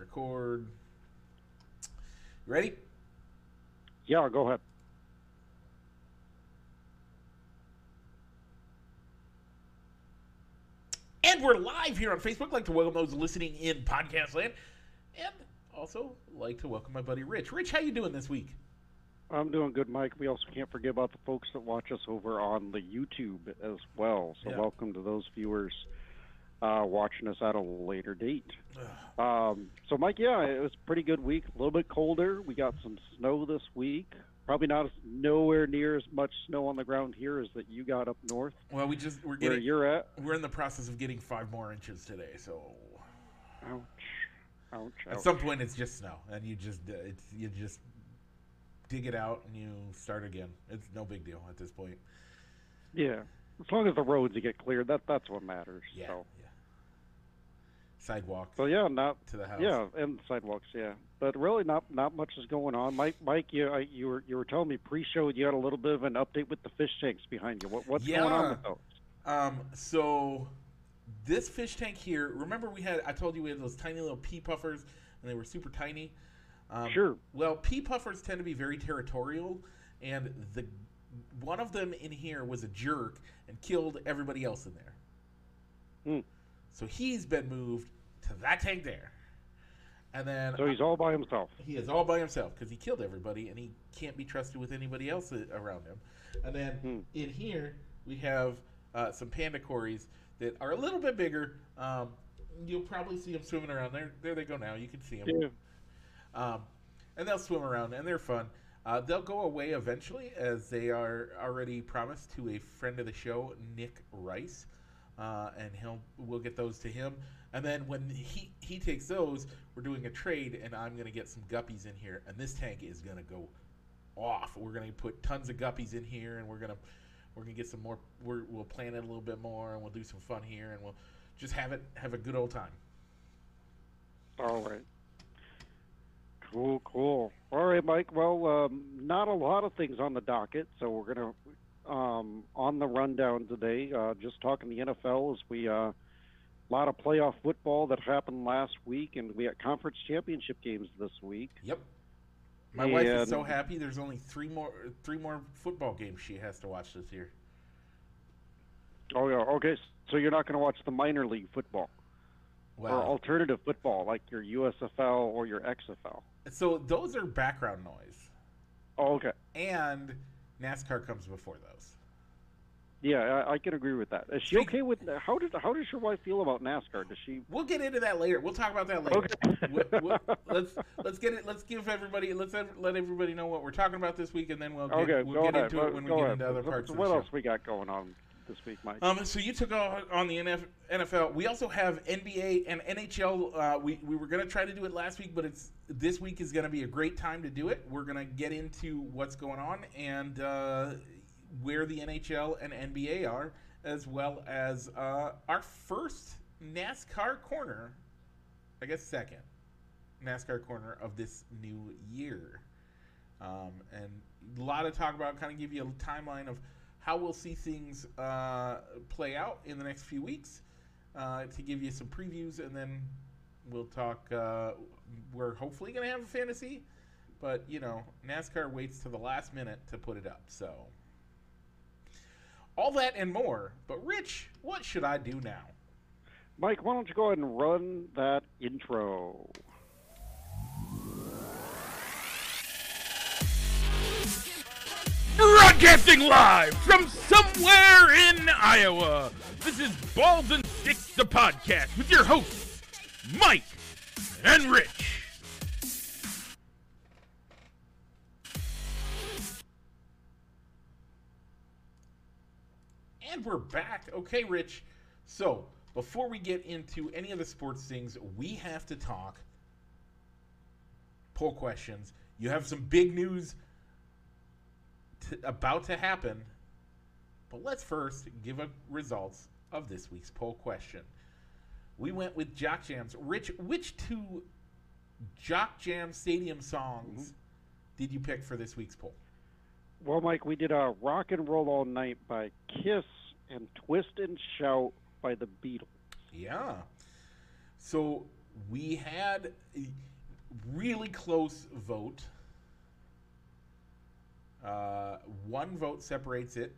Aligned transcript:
record. 0.00 0.66
You 2.46 2.52
ready? 2.52 2.72
Yeah, 4.06 4.28
go 4.32 4.48
ahead. 4.48 4.60
And 11.22 11.42
we're 11.42 11.56
live 11.56 11.98
here 11.98 12.12
on 12.12 12.18
Facebook. 12.18 12.50
like 12.50 12.64
to 12.64 12.72
welcome 12.72 12.94
those 12.94 13.12
listening 13.12 13.54
in 13.56 13.82
podcast 13.82 14.34
land, 14.34 14.54
and 15.18 15.32
also 15.74 16.12
like 16.34 16.60
to 16.62 16.68
welcome 16.68 16.92
my 16.92 17.02
buddy 17.02 17.22
Rich. 17.22 17.52
Rich, 17.52 17.70
how 17.72 17.78
you 17.80 17.92
doing 17.92 18.12
this 18.12 18.28
week? 18.28 18.48
I'm 19.30 19.50
doing 19.50 19.72
good, 19.72 19.88
Mike. 19.88 20.14
We 20.18 20.26
also 20.26 20.44
can't 20.52 20.68
forget 20.70 20.90
about 20.90 21.12
the 21.12 21.18
folks 21.24 21.48
that 21.52 21.60
watch 21.60 21.92
us 21.92 22.00
over 22.08 22.40
on 22.40 22.72
the 22.72 22.80
YouTube 22.80 23.54
as 23.62 23.78
well. 23.96 24.34
So 24.42 24.50
Yeah. 24.50 24.58
welcome 24.58 24.92
to 24.94 25.02
those 25.02 25.28
viewers 25.34 25.72
uh, 26.62 26.82
watching 26.84 27.28
us 27.28 27.36
at 27.40 27.54
a 27.54 27.60
later 27.60 28.14
date. 28.14 28.50
Um, 29.18 29.68
so, 29.88 29.96
Mike, 29.98 30.18
yeah, 30.18 30.40
it 30.42 30.60
was 30.60 30.72
a 30.72 30.86
pretty 30.86 31.02
good 31.02 31.20
week. 31.22 31.44
A 31.54 31.58
little 31.58 31.70
bit 31.70 31.88
colder. 31.88 32.42
We 32.42 32.54
got 32.54 32.74
some 32.82 32.98
snow 33.18 33.44
this 33.44 33.62
week. 33.74 34.12
Probably 34.46 34.66
not 34.66 34.86
as, 34.86 34.92
nowhere 35.04 35.66
near 35.66 35.96
as 35.96 36.02
much 36.12 36.32
snow 36.46 36.66
on 36.66 36.76
the 36.76 36.84
ground 36.84 37.14
here 37.16 37.38
as 37.38 37.46
that 37.54 37.68
you 37.68 37.84
got 37.84 38.08
up 38.08 38.16
north 38.30 38.54
Well, 38.72 38.88
we 38.88 38.96
just 38.96 39.24
we're 39.24 39.36
getting 39.36 39.50
where 39.50 39.58
you're 39.60 39.86
at. 39.86 40.08
we're 40.20 40.34
in 40.34 40.42
the 40.42 40.48
process 40.48 40.88
of 40.88 40.98
getting 40.98 41.18
five 41.20 41.52
more 41.52 41.72
inches 41.72 42.04
today. 42.04 42.30
So 42.36 42.60
Ouch. 43.70 43.80
Ouch. 44.72 44.92
at 45.06 45.18
ouch. 45.18 45.22
some 45.22 45.38
point, 45.38 45.60
it's 45.60 45.74
just 45.74 45.98
snow, 45.98 46.16
and 46.32 46.44
you 46.44 46.56
just 46.56 46.80
uh, 46.88 46.94
it's 47.04 47.22
you 47.32 47.48
just 47.48 47.78
dig 48.88 49.06
it 49.06 49.14
out 49.14 49.42
and 49.46 49.54
you 49.54 49.68
start 49.92 50.24
again. 50.24 50.48
It's 50.68 50.88
no 50.96 51.04
big 51.04 51.24
deal 51.24 51.42
at 51.48 51.56
this 51.56 51.70
point. 51.70 51.98
Yeah. 52.92 53.20
As 53.60 53.70
long 53.70 53.86
as 53.86 53.94
the 53.94 54.02
roads 54.02 54.34
get 54.42 54.58
cleared, 54.58 54.88
that 54.88 55.02
that's 55.06 55.28
what 55.30 55.44
matters. 55.44 55.82
Yeah, 55.94 56.06
So, 56.08 56.26
yeah. 56.39 56.39
Sidewalk 58.00 58.48
so 58.56 58.64
yeah, 58.64 58.88
not 58.88 59.18
to 59.28 59.36
the 59.36 59.46
house. 59.46 59.60
Yeah, 59.60 59.86
and 59.96 60.18
sidewalks. 60.26 60.66
Yeah, 60.74 60.92
but 61.18 61.38
really, 61.38 61.64
not 61.64 61.84
not 61.90 62.16
much 62.16 62.30
is 62.38 62.46
going 62.46 62.74
on. 62.74 62.96
Mike, 62.96 63.16
Mike, 63.24 63.46
you 63.50 63.68
I, 63.68 63.80
you 63.92 64.08
were 64.08 64.24
you 64.26 64.36
were 64.36 64.46
telling 64.46 64.68
me 64.68 64.78
pre-show 64.78 65.28
you 65.28 65.44
had 65.44 65.52
a 65.52 65.58
little 65.58 65.78
bit 65.78 65.92
of 65.92 66.04
an 66.04 66.14
update 66.14 66.48
with 66.48 66.62
the 66.62 66.70
fish 66.70 66.90
tanks 67.00 67.22
behind 67.28 67.62
you. 67.62 67.68
What 67.68 67.86
what's 67.86 68.06
going 68.06 68.20
on 68.32 68.50
with 68.50 68.62
those? 68.62 68.78
Um, 69.26 69.60
so 69.74 70.48
this 71.26 71.48
fish 71.48 71.76
tank 71.76 71.98
here, 71.98 72.32
remember 72.34 72.70
we 72.70 72.80
had 72.80 73.02
I 73.06 73.12
told 73.12 73.36
you 73.36 73.42
we 73.42 73.50
had 73.50 73.60
those 73.60 73.76
tiny 73.76 74.00
little 74.00 74.16
pea 74.16 74.40
puffers 74.40 74.82
and 75.22 75.30
they 75.30 75.34
were 75.34 75.44
super 75.44 75.68
tiny. 75.68 76.10
Um, 76.70 76.90
Sure. 76.92 77.16
Well, 77.32 77.56
pea 77.56 77.80
puffers 77.80 78.22
tend 78.22 78.38
to 78.38 78.44
be 78.44 78.54
very 78.54 78.78
territorial, 78.78 79.60
and 80.00 80.32
the 80.54 80.64
one 81.40 81.60
of 81.60 81.72
them 81.72 81.92
in 81.92 82.12
here 82.12 82.44
was 82.44 82.62
a 82.62 82.68
jerk 82.68 83.20
and 83.48 83.60
killed 83.60 83.98
everybody 84.06 84.44
else 84.44 84.66
in 84.66 84.74
there. 84.74 84.94
Hmm. 86.04 86.20
So 86.72 86.86
he's 86.86 87.24
been 87.26 87.48
moved 87.48 87.88
to 88.28 88.34
that 88.42 88.60
tank 88.60 88.84
there, 88.84 89.10
and 90.14 90.26
then 90.26 90.54
So 90.56 90.66
he's 90.66 90.80
all 90.80 90.96
by 90.96 91.12
himself. 91.12 91.50
he 91.58 91.76
is 91.76 91.88
all 91.88 92.04
by 92.04 92.18
himself 92.18 92.54
because 92.54 92.70
he 92.70 92.76
killed 92.76 93.02
everybody 93.02 93.48
and 93.48 93.58
he 93.58 93.70
can't 93.94 94.16
be 94.16 94.24
trusted 94.24 94.56
with 94.60 94.72
anybody 94.72 95.08
else 95.10 95.32
around 95.52 95.84
him. 95.84 96.00
And 96.44 96.54
then 96.54 96.72
Hmm. 96.82 96.98
in 97.14 97.28
here 97.28 97.76
we 98.06 98.16
have 98.16 98.56
uh, 98.94 99.12
some 99.12 99.28
panda 99.28 99.58
cories 99.58 100.06
that 100.38 100.56
are 100.60 100.70
a 100.72 100.76
little 100.76 100.98
bit 101.00 101.16
bigger. 101.16 101.56
Um, 101.76 102.08
you'll 102.64 102.80
probably 102.80 103.18
see 103.18 103.32
them 103.32 103.42
swimming 103.44 103.70
around 103.70 103.92
there. 103.92 104.12
There 104.22 104.34
they 104.34 104.44
go 104.44 104.56
now. 104.56 104.74
You 104.74 104.88
can 104.88 105.00
see 105.02 105.18
them. 105.18 105.28
Yeah. 105.28 105.48
Um, 106.34 106.62
and 107.16 107.26
they'll 107.28 107.38
swim 107.38 107.62
around 107.62 107.92
and 107.94 108.06
they're 108.06 108.18
fun. 108.18 108.46
Uh, 108.86 109.00
they'll 109.00 109.20
go 109.22 109.42
away 109.42 109.70
eventually, 109.70 110.32
as 110.36 110.70
they 110.70 110.88
are 110.88 111.30
already 111.40 111.82
promised 111.82 112.32
to 112.36 112.48
a 112.48 112.58
friend 112.58 112.98
of 112.98 113.04
the 113.06 113.12
show, 113.12 113.54
Nick 113.76 114.02
Rice, 114.10 114.64
uh, 115.20 115.50
and 115.58 115.70
he'll 115.74 116.00
we'll 116.18 116.38
get 116.38 116.56
those 116.56 116.78
to 116.80 116.88
him. 116.88 117.14
And 117.52 117.64
then 117.64 117.86
when 117.86 118.08
he 118.08 118.50
he 118.60 118.78
takes 118.78 119.06
those, 119.06 119.46
we're 119.74 119.82
doing 119.82 120.06
a 120.06 120.10
trade, 120.10 120.60
and 120.62 120.74
I'm 120.74 120.96
gonna 120.96 121.10
get 121.10 121.28
some 121.28 121.42
guppies 121.50 121.84
in 121.86 121.94
here, 121.96 122.22
and 122.26 122.36
this 122.36 122.54
tank 122.54 122.82
is 122.82 123.00
gonna 123.00 123.22
go 123.22 123.48
off. 124.16 124.56
We're 124.56 124.72
gonna 124.72 124.92
put 124.92 125.22
tons 125.22 125.48
of 125.48 125.56
guppies 125.56 125.94
in 125.94 126.04
here, 126.04 126.38
and 126.38 126.48
we're 126.48 126.58
gonna 126.58 126.76
we're 127.34 127.42
gonna 127.42 127.54
get 127.54 127.68
some 127.68 127.82
more. 127.82 127.98
We're, 128.22 128.42
we'll 128.48 128.64
plan 128.64 128.94
it 128.94 128.98
a 128.98 129.06
little 129.06 129.20
bit 129.20 129.40
more, 129.40 129.74
and 129.74 129.82
we'll 129.82 129.92
do 129.92 130.04
some 130.04 130.20
fun 130.20 130.42
here, 130.42 130.72
and 130.72 130.82
we'll 130.82 130.96
just 131.38 131.52
have 131.52 131.72
it 131.72 131.82
have 131.94 132.14
a 132.14 132.18
good 132.18 132.34
old 132.34 132.50
time. 132.50 132.72
All 134.38 134.62
right. 134.62 134.80
Cool, 136.40 136.80
cool. 136.84 137.32
All 137.52 137.66
right, 137.66 137.84
Mike. 137.84 138.14
Well, 138.14 138.46
um, 138.46 138.82
not 139.00 139.28
a 139.28 139.32
lot 139.32 139.64
of 139.64 139.72
things 139.74 140.00
on 140.00 140.14
the 140.14 140.20
docket, 140.20 140.66
so 140.78 140.90
we're 140.90 141.14
gonna 141.14 141.32
um, 141.86 142.44
on 142.54 142.78
the 142.78 142.86
rundown 142.86 143.46
today. 143.46 143.92
Uh, 143.92 144.14
just 144.20 144.40
talking 144.40 144.68
the 144.70 144.84
NFL 144.84 145.34
as 145.34 145.40
we 145.48 145.68
uh, 145.68 145.72
a 145.72 145.94
lot 146.70 146.88
of 146.88 146.96
playoff 146.98 147.34
football 147.42 147.86
that 147.88 148.00
happened 148.00 148.44
last 148.44 148.74
week, 148.84 149.16
and 149.16 149.34
we 149.34 149.44
had 149.44 149.58
conference 149.58 149.96
championship 150.06 150.56
games 150.62 150.88
this 150.98 151.10
week. 151.22 151.50
Yep. 151.64 151.78
My 152.74 152.84
wife 152.84 153.06
is 153.06 153.28
so 153.28 153.42
happy. 153.42 153.78
There's 153.78 153.98
only 153.98 154.16
three 154.16 154.48
more 154.48 154.70
three 155.02 155.18
more 155.18 155.40
football 155.52 155.92
games 155.94 156.20
she 156.20 156.36
has 156.36 156.60
to 156.60 156.68
watch 156.68 156.94
this 156.94 157.10
year. 157.10 157.30
Oh 159.14 159.28
yeah. 159.28 159.36
Okay. 159.36 159.76
So 160.10 160.16
you're 160.16 160.30
not 160.30 160.46
going 160.46 160.54
to 160.54 160.60
watch 160.60 160.76
the 160.84 160.90
minor 160.90 161.26
league 161.26 161.48
football 161.52 161.90
or 162.78 162.90
alternative 162.90 163.58
football 163.64 164.04
like 164.06 164.22
your 164.30 164.42
USFL 164.42 165.18
or 165.26 165.46
your 165.46 165.60
XFL. 165.60 166.22
so 166.50 166.78
those 166.86 167.14
are 167.14 167.26
background 167.26 167.84
noise, 167.84 168.30
Oh, 168.96 169.14
okay. 169.16 169.32
and 169.54 170.14
NASCAR 170.62 171.06
comes 171.06 171.26
before 171.26 171.56
those. 171.72 171.96
Yeah, 173.02 173.20
I, 173.46 173.52
I 173.52 173.58
can 173.58 173.72
agree 173.72 173.94
with 173.94 174.10
that. 174.10 174.26
Is 174.30 174.42
she 174.42 174.58
okay 174.58 174.82
with 174.82 174.98
how 175.18 175.38
did 175.38 175.54
how 175.54 175.72
does 175.72 175.86
your 175.90 176.02
wife 176.02 176.18
feel 176.22 176.42
about 176.42 176.62
NASCAR? 176.62 177.08
Does 177.08 177.16
she? 177.24 177.40
We'll 177.48 177.64
get 177.64 177.80
into 177.80 177.98
that 178.00 178.20
later. 178.20 178.40
We'll 178.40 178.52
talk 178.52 178.72
about 178.72 178.88
that 178.88 179.04
later. 179.04 179.18
Okay. 179.18 179.68
We'll- 179.70 180.00
we'll- 180.02 180.36
let's 180.48 180.74
let's 181.02 181.18
get 181.18 181.32
it. 181.32 181.46
Let's 181.46 181.62
give 181.62 181.88
everybody. 181.88 182.34
Let's 182.34 182.52
let 182.52 182.96
everybody 182.96 183.32
know 183.32 183.46
what 183.46 183.62
we're 183.62 183.70
talking 183.70 183.94
about 183.94 184.16
this 184.16 184.34
week, 184.34 184.50
and 184.50 184.60
then 184.60 184.74
we'll 184.74 184.88
get, 184.88 184.98
okay, 184.98 185.22
we'll 185.22 185.42
get 185.44 185.54
ahead. 185.54 185.72
into 185.72 185.86
it 185.86 185.94
when 185.94 186.04
we 186.04 186.10
get 186.10 186.18
ahead. 186.18 186.32
into 186.32 186.48
other 186.48 186.62
parts 186.62 186.90
so 186.90 186.94
what 186.94 187.06
the 187.06 187.12
show. 187.12 187.16
else 187.18 187.26
we 187.32 187.40
got 187.40 187.64
going 187.64 187.88
on 187.88 188.14
this 188.50 188.78
Mike? 188.84 188.98
Um, 189.02 189.24
so 189.24 189.38
you 189.38 189.52
took 189.52 189.72
on 189.72 190.28
the 190.28 190.36
NFL. 190.92 191.34
We 191.34 191.46
also 191.46 191.68
have 191.68 192.04
NBA 192.04 192.64
and 192.66 192.80
NHL. 192.82 193.56
Uh, 193.56 193.78
we 193.78 194.00
we 194.02 194.16
were 194.16 194.26
gonna 194.26 194.46
try 194.46 194.64
to 194.64 194.74
do 194.74 194.84
it 194.84 194.92
last 194.92 195.18
week, 195.18 195.34
but 195.34 195.44
it's 195.44 195.72
this 195.88 196.20
week 196.20 196.40
is 196.40 196.52
gonna 196.52 196.68
be 196.68 196.82
a 196.82 196.86
great 196.86 197.16
time 197.16 197.42
to 197.42 197.50
do 197.50 197.68
it. 197.68 197.86
We're 197.88 198.04
gonna 198.04 198.24
get 198.24 198.52
into 198.52 199.02
what's 199.12 199.36
going 199.36 199.60
on 199.60 199.86
and 199.96 200.40
uh, 200.40 200.94
where 201.62 201.86
the 201.86 202.00
NHL 202.00 202.56
and 202.60 202.72
NBA 202.72 203.30
are, 203.30 203.52
as 203.84 204.06
well 204.06 204.42
as 204.46 204.88
uh, 204.96 205.32
our 205.48 205.62
first 205.62 206.34
NASCAR 206.62 207.40
corner. 207.42 207.94
I 208.82 208.86
guess 208.86 209.02
second 209.02 209.42
NASCAR 210.24 210.66
corner 210.66 210.98
of 211.00 211.16
this 211.16 211.44
new 211.62 211.94
year. 212.10 212.60
Um, 213.40 213.82
and 213.92 214.10
a 214.58 214.62
lot 214.62 214.86
of 214.86 214.96
talk 214.96 215.14
about 215.14 215.40
kind 215.40 215.52
of 215.52 215.58
give 215.58 215.72
you 215.72 215.82
a 215.82 216.04
timeline 216.04 216.48
of 216.48 216.58
how 217.00 217.16
we'll 217.16 217.32
see 217.32 217.54
things 217.54 218.06
uh, 218.18 218.76
play 219.08 219.34
out 219.34 219.58
in 219.64 219.78
the 219.78 219.84
next 219.84 220.02
few 220.02 220.22
weeks 220.22 220.62
uh, 221.16 221.44
to 221.46 221.62
give 221.62 221.82
you 221.82 221.90
some 221.90 222.06
previews 222.06 222.58
and 222.58 222.74
then 222.74 223.02
we'll 223.70 223.86
talk 223.86 224.30
uh, 224.32 224.72
we're 225.32 225.54
hopefully 225.54 225.92
going 225.92 226.06
to 226.06 226.12
have 226.12 226.22
a 226.22 226.26
fantasy 226.26 226.82
but 227.40 227.64
you 227.68 227.80
know 227.80 228.02
nascar 228.26 228.70
waits 228.70 229.00
to 229.00 229.08
the 229.08 229.18
last 229.18 229.52
minute 229.54 229.80
to 229.88 229.98
put 229.98 230.16
it 230.16 230.26
up 230.26 230.42
so 230.46 230.72
all 232.76 232.92
that 232.92 233.14
and 233.16 233.32
more 233.32 233.72
but 233.86 234.04
rich 234.04 234.48
what 234.62 234.84
should 234.84 235.04
i 235.04 235.18
do 235.18 235.40
now 235.42 235.62
Mike, 236.60 236.84
why 236.84 236.92
don't 236.92 237.08
you 237.08 237.14
go 237.14 237.26
ahead 237.28 237.38
and 237.38 237.58
run 237.58 238.06
that 238.16 238.42
intro? 238.60 239.48
Broadcasting 245.80 246.20
live 246.20 246.74
from 246.74 247.08
somewhere 247.08 248.12
in 248.12 248.50
Iowa. 248.50 249.32
This 249.60 249.80
is 249.80 249.90
Balls 250.14 250.50
and 250.50 250.64
Sticks, 250.66 251.14
the 251.14 251.24
podcast, 251.24 251.96
with 251.96 252.10
your 252.10 252.22
hosts, 252.22 252.82
Mike 253.38 253.64
and 254.44 254.70
Rich. 254.70 255.22
And 263.32 263.42
we're 263.42 263.56
back. 263.56 264.10
Okay, 264.12 264.44
Rich. 264.44 264.84
So, 265.24 265.64
before 265.94 266.28
we 266.28 266.38
get 266.38 266.66
into 266.66 267.10
any 267.14 267.30
of 267.30 267.38
the 267.38 267.44
sports 267.46 267.84
things, 267.84 268.18
we 268.36 268.48
have 268.56 268.84
to 268.84 268.96
talk 268.96 269.40
poll 271.32 271.54
questions. 271.54 272.12
You 272.38 272.50
have 272.50 272.66
some 272.66 272.80
big 272.82 273.14
news 273.14 273.54
to, 275.28 275.38
about 275.44 275.84
to 275.84 275.96
happen. 275.96 276.42
But 277.48 277.62
let's 277.62 277.82
first 277.82 278.28
give 278.44 278.60
a 278.60 278.68
results 278.88 279.48
of 279.72 279.88
this 279.88 280.10
week's 280.10 280.30
poll 280.30 280.54
question. 280.54 281.00
We 281.98 282.12
went 282.12 282.36
with 282.36 282.54
Jock 282.54 282.84
Jams. 282.84 283.16
Rich, 283.18 283.52
which 283.58 283.96
two 283.96 284.42
Jock 285.38 285.78
Jam 285.78 286.12
Stadium 286.12 286.60
songs 286.60 287.20
mm-hmm. 287.20 287.32
did 287.98 288.12
you 288.12 288.20
pick 288.20 288.44
for 288.44 288.56
this 288.56 288.76
week's 288.76 288.96
poll? 288.96 289.14
Well, 290.04 290.20
Mike, 290.20 290.46
we 290.46 290.56
did 290.56 290.72
a 290.72 290.94
rock 291.02 291.30
and 291.32 291.46
roll 291.46 291.68
all 291.68 291.84
night 291.84 292.16
by 292.26 292.50
Kiss 292.68 293.04
and 293.50 293.68
Twist 293.74 294.18
and 294.18 294.38
Shout 294.58 294.92
by 295.20 295.34
the 295.34 295.46
Beatles. 295.62 295.88
Yeah. 296.32 296.76
So 297.76 298.24
we 298.70 298.96
had 298.96 299.52
a 299.76 299.86
really 300.74 301.08
close 301.08 301.66
vote. 301.86 302.22
Uh, 304.64 305.16
one 305.46 305.76
vote 305.78 306.02
separates 306.02 306.56
it. 306.56 306.74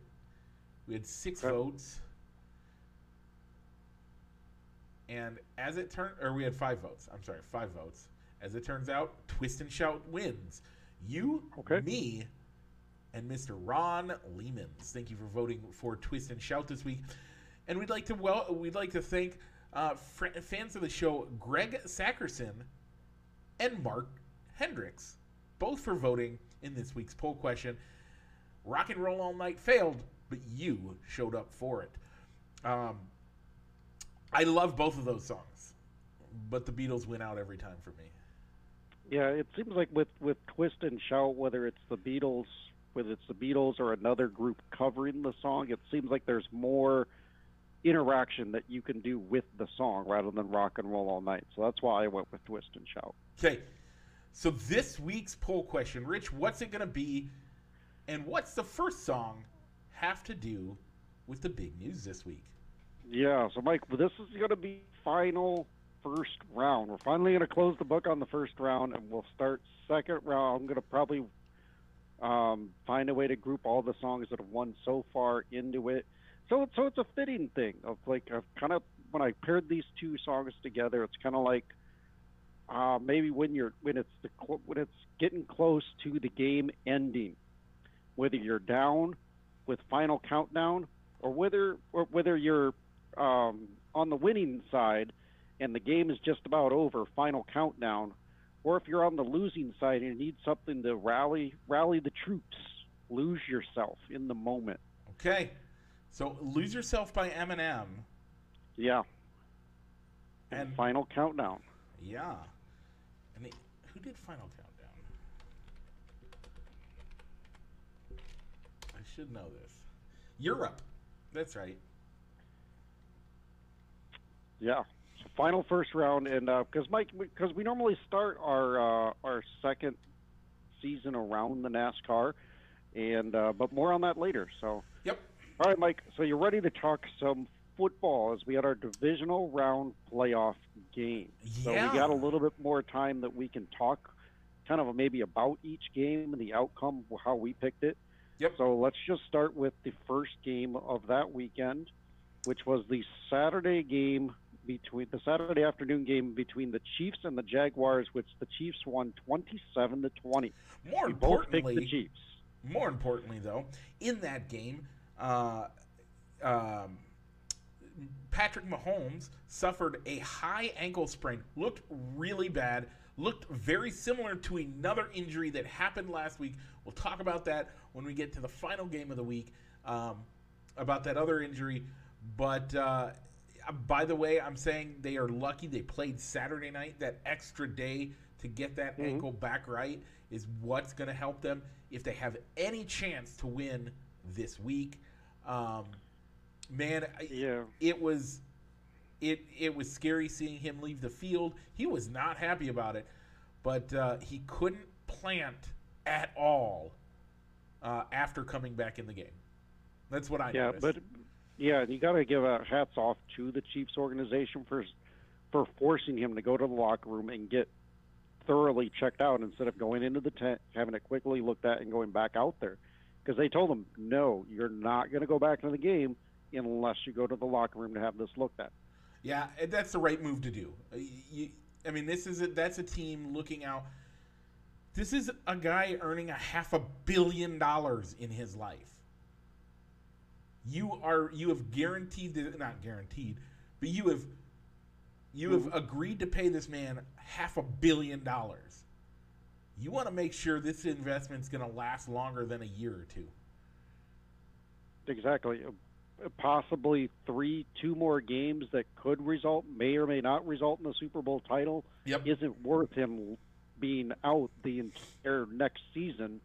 We 0.87 0.93
had 0.93 1.05
six 1.05 1.43
Okay. 1.43 1.53
votes. 1.53 1.99
And 5.09 5.39
as 5.57 5.77
it 5.77 5.91
turned, 5.91 6.15
or 6.21 6.33
we 6.33 6.43
had 6.43 6.55
five 6.55 6.79
votes. 6.79 7.09
I'm 7.13 7.23
sorry, 7.23 7.39
five 7.51 7.71
votes. 7.71 8.07
As 8.41 8.55
it 8.55 8.65
turns 8.65 8.89
out, 8.89 9.27
Twist 9.27 9.61
and 9.61 9.71
Shout 9.71 10.05
wins. 10.09 10.61
You, 11.05 11.49
Okay. 11.59 11.81
me, 11.81 12.25
and 13.13 13.29
Mr. 13.29 13.57
Ron 13.59 14.09
Lehmans. 14.35 14.91
Thank 14.91 15.09
you 15.09 15.15
for 15.17 15.25
voting 15.25 15.61
for 15.71 15.95
Twist 15.97 16.31
and 16.31 16.41
Shout 16.41 16.67
this 16.67 16.83
week. 16.83 17.01
And 17.67 17.77
we'd 17.77 17.89
like 17.89 18.05
to 18.07 18.15
well, 18.15 18.53
we'd 18.53 18.75
like 18.75 18.91
to 18.91 19.01
thank 19.01 19.37
uh, 19.73 19.95
fr- 19.95 20.27
fans 20.41 20.75
of 20.75 20.81
the 20.81 20.89
show, 20.89 21.27
Greg 21.39 21.79
Sackerson 21.85 22.63
and 23.59 23.81
Mark 23.83 24.07
Hendricks, 24.55 25.17
both 25.59 25.79
for 25.79 25.95
voting 25.95 26.37
in 26.63 26.73
this 26.73 26.95
week's 26.95 27.13
poll 27.13 27.35
question. 27.35 27.77
Rock 28.65 28.89
and 28.89 28.97
Roll 28.97 29.21
All 29.21 29.33
Night 29.33 29.59
failed, 29.59 30.01
but 30.29 30.39
you 30.49 30.97
showed 31.07 31.35
up 31.35 31.51
for 31.51 31.83
it. 31.83 31.91
Um, 32.65 32.97
I 34.31 34.43
love 34.43 34.75
both 34.75 34.97
of 34.97 35.05
those 35.05 35.23
songs, 35.23 35.73
but 36.49 36.65
the 36.65 36.71
Beatles 36.71 37.05
win 37.05 37.21
out 37.21 37.37
every 37.37 37.57
time 37.57 37.75
for 37.81 37.91
me. 37.91 38.05
Yeah, 39.11 39.27
it 39.27 39.47
seems 39.55 39.73
like 39.73 39.89
with 39.91 40.07
with 40.21 40.37
Twist 40.47 40.77
and 40.81 40.99
Shout, 41.09 41.35
whether 41.35 41.67
it's 41.67 41.77
the 41.89 41.97
Beatles, 41.97 42.45
whether 42.93 43.11
it's 43.11 43.27
the 43.27 43.33
Beatles 43.33 43.79
or 43.79 43.93
another 43.93 44.27
group 44.27 44.61
covering 44.71 45.21
the 45.21 45.33
song, 45.41 45.69
it 45.69 45.79
seems 45.91 46.09
like 46.09 46.25
there's 46.25 46.47
more 46.51 47.07
interaction 47.83 48.53
that 48.53 48.63
you 48.69 48.81
can 48.81 49.01
do 49.01 49.19
with 49.19 49.43
the 49.57 49.67
song 49.75 50.07
rather 50.07 50.31
than 50.31 50.49
rock 50.49 50.77
and 50.77 50.89
roll 50.89 51.09
all 51.09 51.19
night. 51.19 51.43
So 51.53 51.63
that's 51.63 51.81
why 51.81 52.05
I 52.05 52.07
went 52.07 52.31
with 52.31 52.43
Twist 52.45 52.69
and 52.75 52.87
Shout. 52.87 53.13
Okay, 53.37 53.59
so 54.33 54.49
this 54.49 54.99
week's 54.99 55.35
poll 55.35 55.63
question, 55.63 56.05
Rich, 56.05 56.33
what's 56.33 56.61
it 56.61 56.71
going 56.71 56.81
to 56.81 56.85
be, 56.85 57.29
and 58.07 58.25
what's 58.25 58.53
the 58.55 58.63
first 58.63 59.05
song 59.05 59.45
have 59.91 60.23
to 60.25 60.33
do 60.33 60.75
with 61.27 61.41
the 61.41 61.49
big 61.49 61.79
news 61.79 62.03
this 62.03 62.25
week? 62.25 62.43
Yeah, 63.09 63.47
so 63.53 63.61
Mike, 63.61 63.81
this 63.89 64.11
is 64.19 64.35
going 64.37 64.49
to 64.49 64.55
be 64.55 64.81
final 65.03 65.67
first 66.03 66.37
round. 66.53 66.89
We're 66.89 66.97
finally 66.97 67.31
going 67.31 67.41
to 67.41 67.47
close 67.47 67.75
the 67.77 67.85
book 67.85 68.07
on 68.07 68.19
the 68.19 68.25
first 68.25 68.59
round, 68.59 68.95
and 68.95 69.09
we'll 69.09 69.25
start 69.35 69.61
second 69.87 70.19
round. 70.23 70.61
I'm 70.61 70.67
going 70.67 70.75
to 70.75 70.81
probably 70.81 71.23
um, 72.21 72.69
find 72.87 73.09
a 73.09 73.13
way 73.13 73.27
to 73.27 73.35
group 73.35 73.61
all 73.65 73.81
the 73.81 73.93
songs 74.01 74.27
that 74.31 74.39
have 74.39 74.49
won 74.49 74.73
so 74.83 75.05
far 75.13 75.45
into 75.51 75.89
it. 75.89 76.05
So, 76.49 76.67
so 76.75 76.87
it's 76.87 76.97
a 76.97 77.05
fitting 77.15 77.49
thing 77.55 77.75
of 77.83 77.97
like 78.05 78.23
I've 78.33 78.43
kind 78.59 78.73
of 78.73 78.83
when 79.11 79.21
I 79.21 79.33
paired 79.43 79.69
these 79.69 79.83
two 79.99 80.17
songs 80.17 80.53
together, 80.63 81.03
it's 81.03 81.15
kind 81.21 81.35
of 81.35 81.43
like 81.43 81.65
uh, 82.69 82.99
maybe 83.01 83.29
when 83.31 83.53
you're 83.53 83.73
when 83.81 83.97
it's 83.97 84.09
the 84.21 84.29
when 84.65 84.77
it's 84.77 84.91
getting 85.19 85.43
close 85.45 85.83
to 86.03 86.19
the 86.19 86.29
game 86.29 86.71
ending, 86.85 87.35
whether 88.15 88.35
you're 88.35 88.59
down 88.59 89.15
with 89.65 89.79
final 89.89 90.21
countdown 90.27 90.87
or 91.19 91.31
whether 91.31 91.77
or 91.91 92.05
whether 92.11 92.35
you're 92.37 92.73
um, 93.17 93.67
on 93.93 94.09
the 94.09 94.15
winning 94.15 94.61
side 94.71 95.13
and 95.59 95.73
the 95.75 95.79
game 95.79 96.09
is 96.09 96.17
just 96.25 96.41
about 96.45 96.71
over, 96.71 97.05
final 97.15 97.45
countdown, 97.53 98.11
or 98.63 98.75
if 98.77 98.87
you're 98.87 99.05
on 99.05 99.15
the 99.15 99.23
losing 99.23 99.73
side 99.79 100.01
and 100.01 100.13
you 100.13 100.25
need 100.25 100.35
something 100.43 100.81
to 100.83 100.95
rally 100.95 101.53
rally 101.67 101.99
the 101.99 102.11
troops, 102.25 102.57
lose 103.09 103.39
yourself 103.47 103.97
in 104.09 104.27
the 104.27 104.33
moment. 104.33 104.79
Okay, 105.19 105.51
so 106.11 106.37
"Lose 106.41 106.73
Yourself" 106.73 107.13
by 107.13 107.29
Eminem, 107.29 107.85
Yeah. 108.75 109.03
And- 110.51 110.61
And 110.61 110.75
final 110.75 111.05
countdown. 111.05 111.61
yeah, 112.01 112.35
and 113.35 113.45
it, 113.45 113.55
who 113.93 113.99
did 113.99 114.15
Final 114.25 114.49
Countdown? 114.57 114.89
I 118.95 119.01
should 119.15 119.31
know 119.31 119.47
this. 119.61 119.71
Europe, 120.39 120.81
that's 121.33 121.55
right. 121.55 121.77
Yeah. 124.59 124.83
So 125.21 125.29
final 125.35 125.63
first 125.67 125.93
round, 125.93 126.27
and 126.27 126.45
because 126.45 126.89
Mike, 126.89 127.09
because 127.17 127.53
we 127.53 127.63
normally 127.63 127.97
start 128.07 128.37
our 128.41 129.09
uh, 129.09 129.13
our 129.23 129.43
second 129.61 129.95
season 130.81 131.15
around 131.15 131.63
the 131.63 131.69
NASCAR, 131.69 132.33
and 132.95 133.35
uh, 133.35 133.53
but 133.57 133.71
more 133.71 133.93
on 133.93 134.01
that 134.01 134.17
later. 134.17 134.47
So. 134.61 134.83
Yep. 135.03 135.19
All 135.59 135.69
right, 135.69 135.77
Mike. 135.77 136.01
So 136.17 136.23
you're 136.23 136.37
ready 136.37 136.61
to 136.61 136.69
talk 136.69 137.05
some 137.19 137.47
football 137.77 138.33
as 138.33 138.45
we 138.45 138.55
had 138.55 138.65
our 138.65 138.75
divisional 138.75 139.49
round 139.49 139.93
playoff 140.11 140.55
game. 140.95 141.29
So 141.63 141.71
Yeah. 141.73 141.91
we 141.91 141.97
got 141.97 142.09
a 142.09 142.13
little 142.15 142.39
bit 142.39 142.53
more 142.61 142.81
time 142.83 143.21
that 143.21 143.35
we 143.35 143.47
can 143.47 143.67
talk, 143.77 144.13
kind 144.67 144.79
of 144.79 144.95
maybe 144.95 145.21
about 145.21 145.57
each 145.63 145.91
game 145.93 146.33
and 146.33 146.41
the 146.41 146.53
outcome, 146.53 147.03
how 147.23 147.35
we 147.35 147.53
picked 147.53 147.83
it. 147.83 147.97
Yep. 148.39 148.53
So 148.57 148.75
let's 148.77 148.97
just 149.07 149.23
start 149.27 149.55
with 149.55 149.73
the 149.83 149.93
first 150.07 150.33
game 150.43 150.75
of 150.75 151.07
that 151.07 151.31
weekend, 151.33 151.89
which 152.45 152.65
was 152.65 152.85
the 152.89 153.03
Saturday 153.29 153.83
game 153.83 154.35
between 154.65 155.07
the 155.11 155.19
Saturday 155.25 155.63
afternoon 155.63 156.05
game 156.05 156.33
between 156.33 156.71
the 156.71 156.79
Chiefs 156.97 157.19
and 157.23 157.37
the 157.37 157.43
Jaguars, 157.43 158.07
which 158.13 158.27
the 158.39 158.45
Chiefs 158.57 158.85
won 158.85 159.13
27 159.25 160.01
to 160.03 160.09
20. 160.09 160.53
More 160.89 161.07
We 161.07 161.13
both 161.13 161.41
picked 161.41 161.51
the 161.51 161.57
importantly, 161.57 161.85
Chiefs. 161.87 162.19
more 162.63 162.87
importantly, 162.87 163.39
though, 163.39 163.65
in 163.99 164.19
that 164.21 164.47
game, 164.49 164.87
uh, 165.19 165.67
um, 166.41 166.97
Patrick 168.31 168.65
Mahomes 168.67 169.29
suffered 169.47 170.01
a 170.05 170.19
high 170.19 170.71
ankle 170.77 171.07
sprain. 171.07 171.43
Looked 171.55 171.81
really 172.15 172.49
bad. 172.49 172.87
Looked 173.17 173.49
very 173.51 173.91
similar 173.91 174.35
to 174.35 174.57
another 174.57 175.09
injury 175.13 175.49
that 175.51 175.65
happened 175.65 176.09
last 176.09 176.39
week. 176.39 176.55
We'll 176.83 176.93
talk 176.93 177.21
about 177.21 177.45
that 177.45 177.69
when 177.93 178.05
we 178.05 178.13
get 178.13 178.33
to 178.33 178.41
the 178.41 178.47
final 178.47 178.85
game 178.85 179.11
of 179.11 179.17
the 179.17 179.23
week 179.23 179.53
um, 179.85 180.17
about 180.77 181.03
that 181.03 181.15
other 181.17 181.41
injury. 181.41 181.85
But 182.35 182.73
uh, 182.73 183.11
by 183.87 184.05
the 184.05 184.15
way, 184.15 184.41
I'm 184.41 184.55
saying 184.57 184.95
they 185.01 185.17
are 185.17 185.27
lucky 185.27 185.67
they 185.67 185.81
played 185.81 186.19
Saturday 186.19 186.71
night. 186.71 186.99
That 186.99 187.19
extra 187.25 187.67
day 187.67 188.11
to 188.39 188.47
get 188.47 188.75
that 188.77 188.97
Mhm. 188.97 189.05
ankle 189.05 189.31
back 189.31 189.67
right 189.67 190.01
is 190.31 190.47
what's 190.59 190.93
going 190.93 191.07
to 191.07 191.13
help 191.13 191.41
them 191.41 191.61
if 191.91 192.03
they 192.03 192.13
have 192.13 192.37
any 192.57 192.83
chance 192.83 193.37
to 193.37 193.47
win 193.47 193.91
this 194.25 194.59
week. 194.59 194.99
Um, 195.45 195.85
man, 196.69 197.05
I- 197.19 197.23
Yeah. 197.31 197.63
it 197.79 198.01
was 198.01 198.41
it 199.21 199.45
it 199.57 199.73
was 199.73 199.89
scary 199.91 200.27
seeing 200.27 200.59
him 200.59 200.81
leave 200.81 200.99
the 200.99 201.09
field. 201.09 201.55
He 201.73 201.85
was 201.85 202.09
not 202.09 202.37
happy 202.37 202.67
about 202.67 202.95
it, 202.97 203.07
but 203.63 203.93
uh, 203.93 204.17
he 204.17 204.39
couldn't 204.47 204.85
plant 205.07 205.55
at 206.05 206.31
all 206.35 206.91
uh, 207.81 208.03
after 208.11 208.43
coming 208.43 208.73
back 208.75 208.99
in 208.99 209.07
the 209.07 209.13
game. 209.13 209.31
That's 210.09 210.29
what 210.29 210.41
I 210.41 210.51
Yeah, 210.51 210.65
noticed. 210.71 210.81
but 210.81 210.95
yeah, 211.57 211.85
you 211.87 211.99
got 211.99 212.13
to 212.13 212.25
give 212.25 212.43
a 212.43 212.63
hats 212.65 212.97
off 212.97 213.17
to 213.37 213.51
the 213.51 213.61
Chiefs 213.73 213.97
organization 213.97 214.65
for 214.67 214.83
for 215.51 215.65
forcing 215.77 216.17
him 216.17 216.35
to 216.35 216.41
go 216.41 216.57
to 216.57 216.67
the 216.67 216.73
locker 216.73 217.09
room 217.09 217.29
and 217.29 217.49
get 217.49 217.69
thoroughly 218.45 218.91
checked 218.99 219.21
out 219.21 219.39
instead 219.39 219.67
of 219.67 219.77
going 219.77 220.03
into 220.03 220.19
the 220.19 220.31
tent, 220.31 220.59
having 220.75 220.95
it 220.95 221.03
quickly 221.03 221.39
looked 221.39 221.63
at, 221.63 221.79
and 221.79 221.91
going 221.91 222.11
back 222.11 222.35
out 222.35 222.55
there. 222.59 222.77
Because 223.23 223.37
they 223.37 223.47
told 223.47 223.69
him, 223.69 223.85
no, 223.95 224.45
you're 224.49 224.67
not 224.67 225.11
going 225.11 225.21
to 225.21 225.27
go 225.27 225.39
back 225.39 225.59
into 225.59 225.71
the 225.71 225.77
game 225.77 226.17
unless 226.53 226.97
you 227.05 227.13
go 227.13 227.27
to 227.27 227.35
the 227.35 227.45
locker 227.45 227.79
room 227.79 227.93
to 227.93 227.99
have 227.99 228.17
this 228.17 228.29
looked 228.37 228.59
at. 228.59 228.71
Yeah, 229.21 229.47
that's 229.69 229.91
the 229.91 229.99
right 229.99 230.21
move 230.21 230.41
to 230.41 230.51
do. 230.51 230.73
Uh, 230.93 230.97
You, 231.31 231.49
I 231.85 231.91
mean, 231.91 232.05
this 232.05 232.27
is 232.27 232.41
a, 232.41 232.47
that's 232.47 232.77
a 232.77 232.83
team 232.83 233.33
looking 233.33 233.63
out. 233.63 233.85
This 234.93 235.13
is 235.13 235.31
a 235.47 235.55
guy 235.55 235.97
earning 236.01 236.29
a 236.29 236.35
half 236.35 236.73
a 236.73 236.81
billion 237.05 237.57
dollars 237.57 238.15
in 238.19 238.29
his 238.29 238.55
life. 238.55 238.77
You 240.65 240.99
are 241.01 241.29
you 241.33 241.49
have 241.49 241.71
guaranteed 241.71 242.37
not 242.57 242.81
guaranteed, 242.81 243.37
but 243.79 243.89
you 243.89 244.09
have 244.09 244.23
you 245.33 245.51
have 245.51 245.73
agreed 245.73 246.19
to 246.19 246.27
pay 246.27 246.47
this 246.47 246.69
man 246.69 247.01
half 247.15 247.57
a 247.57 247.63
billion 247.63 248.23
dollars. 248.23 248.83
You 249.77 249.91
want 249.91 250.07
to 250.07 250.13
make 250.13 250.31
sure 250.31 250.59
this 250.59 250.85
investment's 250.85 251.49
going 251.49 251.67
to 251.67 251.75
last 251.75 252.07
longer 252.07 252.45
than 252.45 252.61
a 252.61 252.65
year 252.65 252.91
or 252.93 253.07
two. 253.13 253.27
Exactly. 255.07 255.61
Possibly 256.37 257.09
three, 257.25 257.65
two 257.81 257.95
more 257.95 258.21
games 258.21 258.65
that 258.71 258.85
could 258.95 259.25
result, 259.25 259.65
may 259.75 259.97
or 259.97 260.07
may 260.07 260.21
not 260.21 260.47
result 260.47 260.79
in 260.79 260.85
the 260.85 260.93
Super 260.99 261.21
Bowl 261.21 261.41
title. 261.41 261.83
Yep. 262.05 262.21
isn't 262.25 262.61
worth 262.61 262.93
him 262.93 263.37
being 263.79 264.13
out 264.23 264.49
the 264.63 264.79
entire 264.79 265.45
next 265.51 265.81
season 265.93 266.39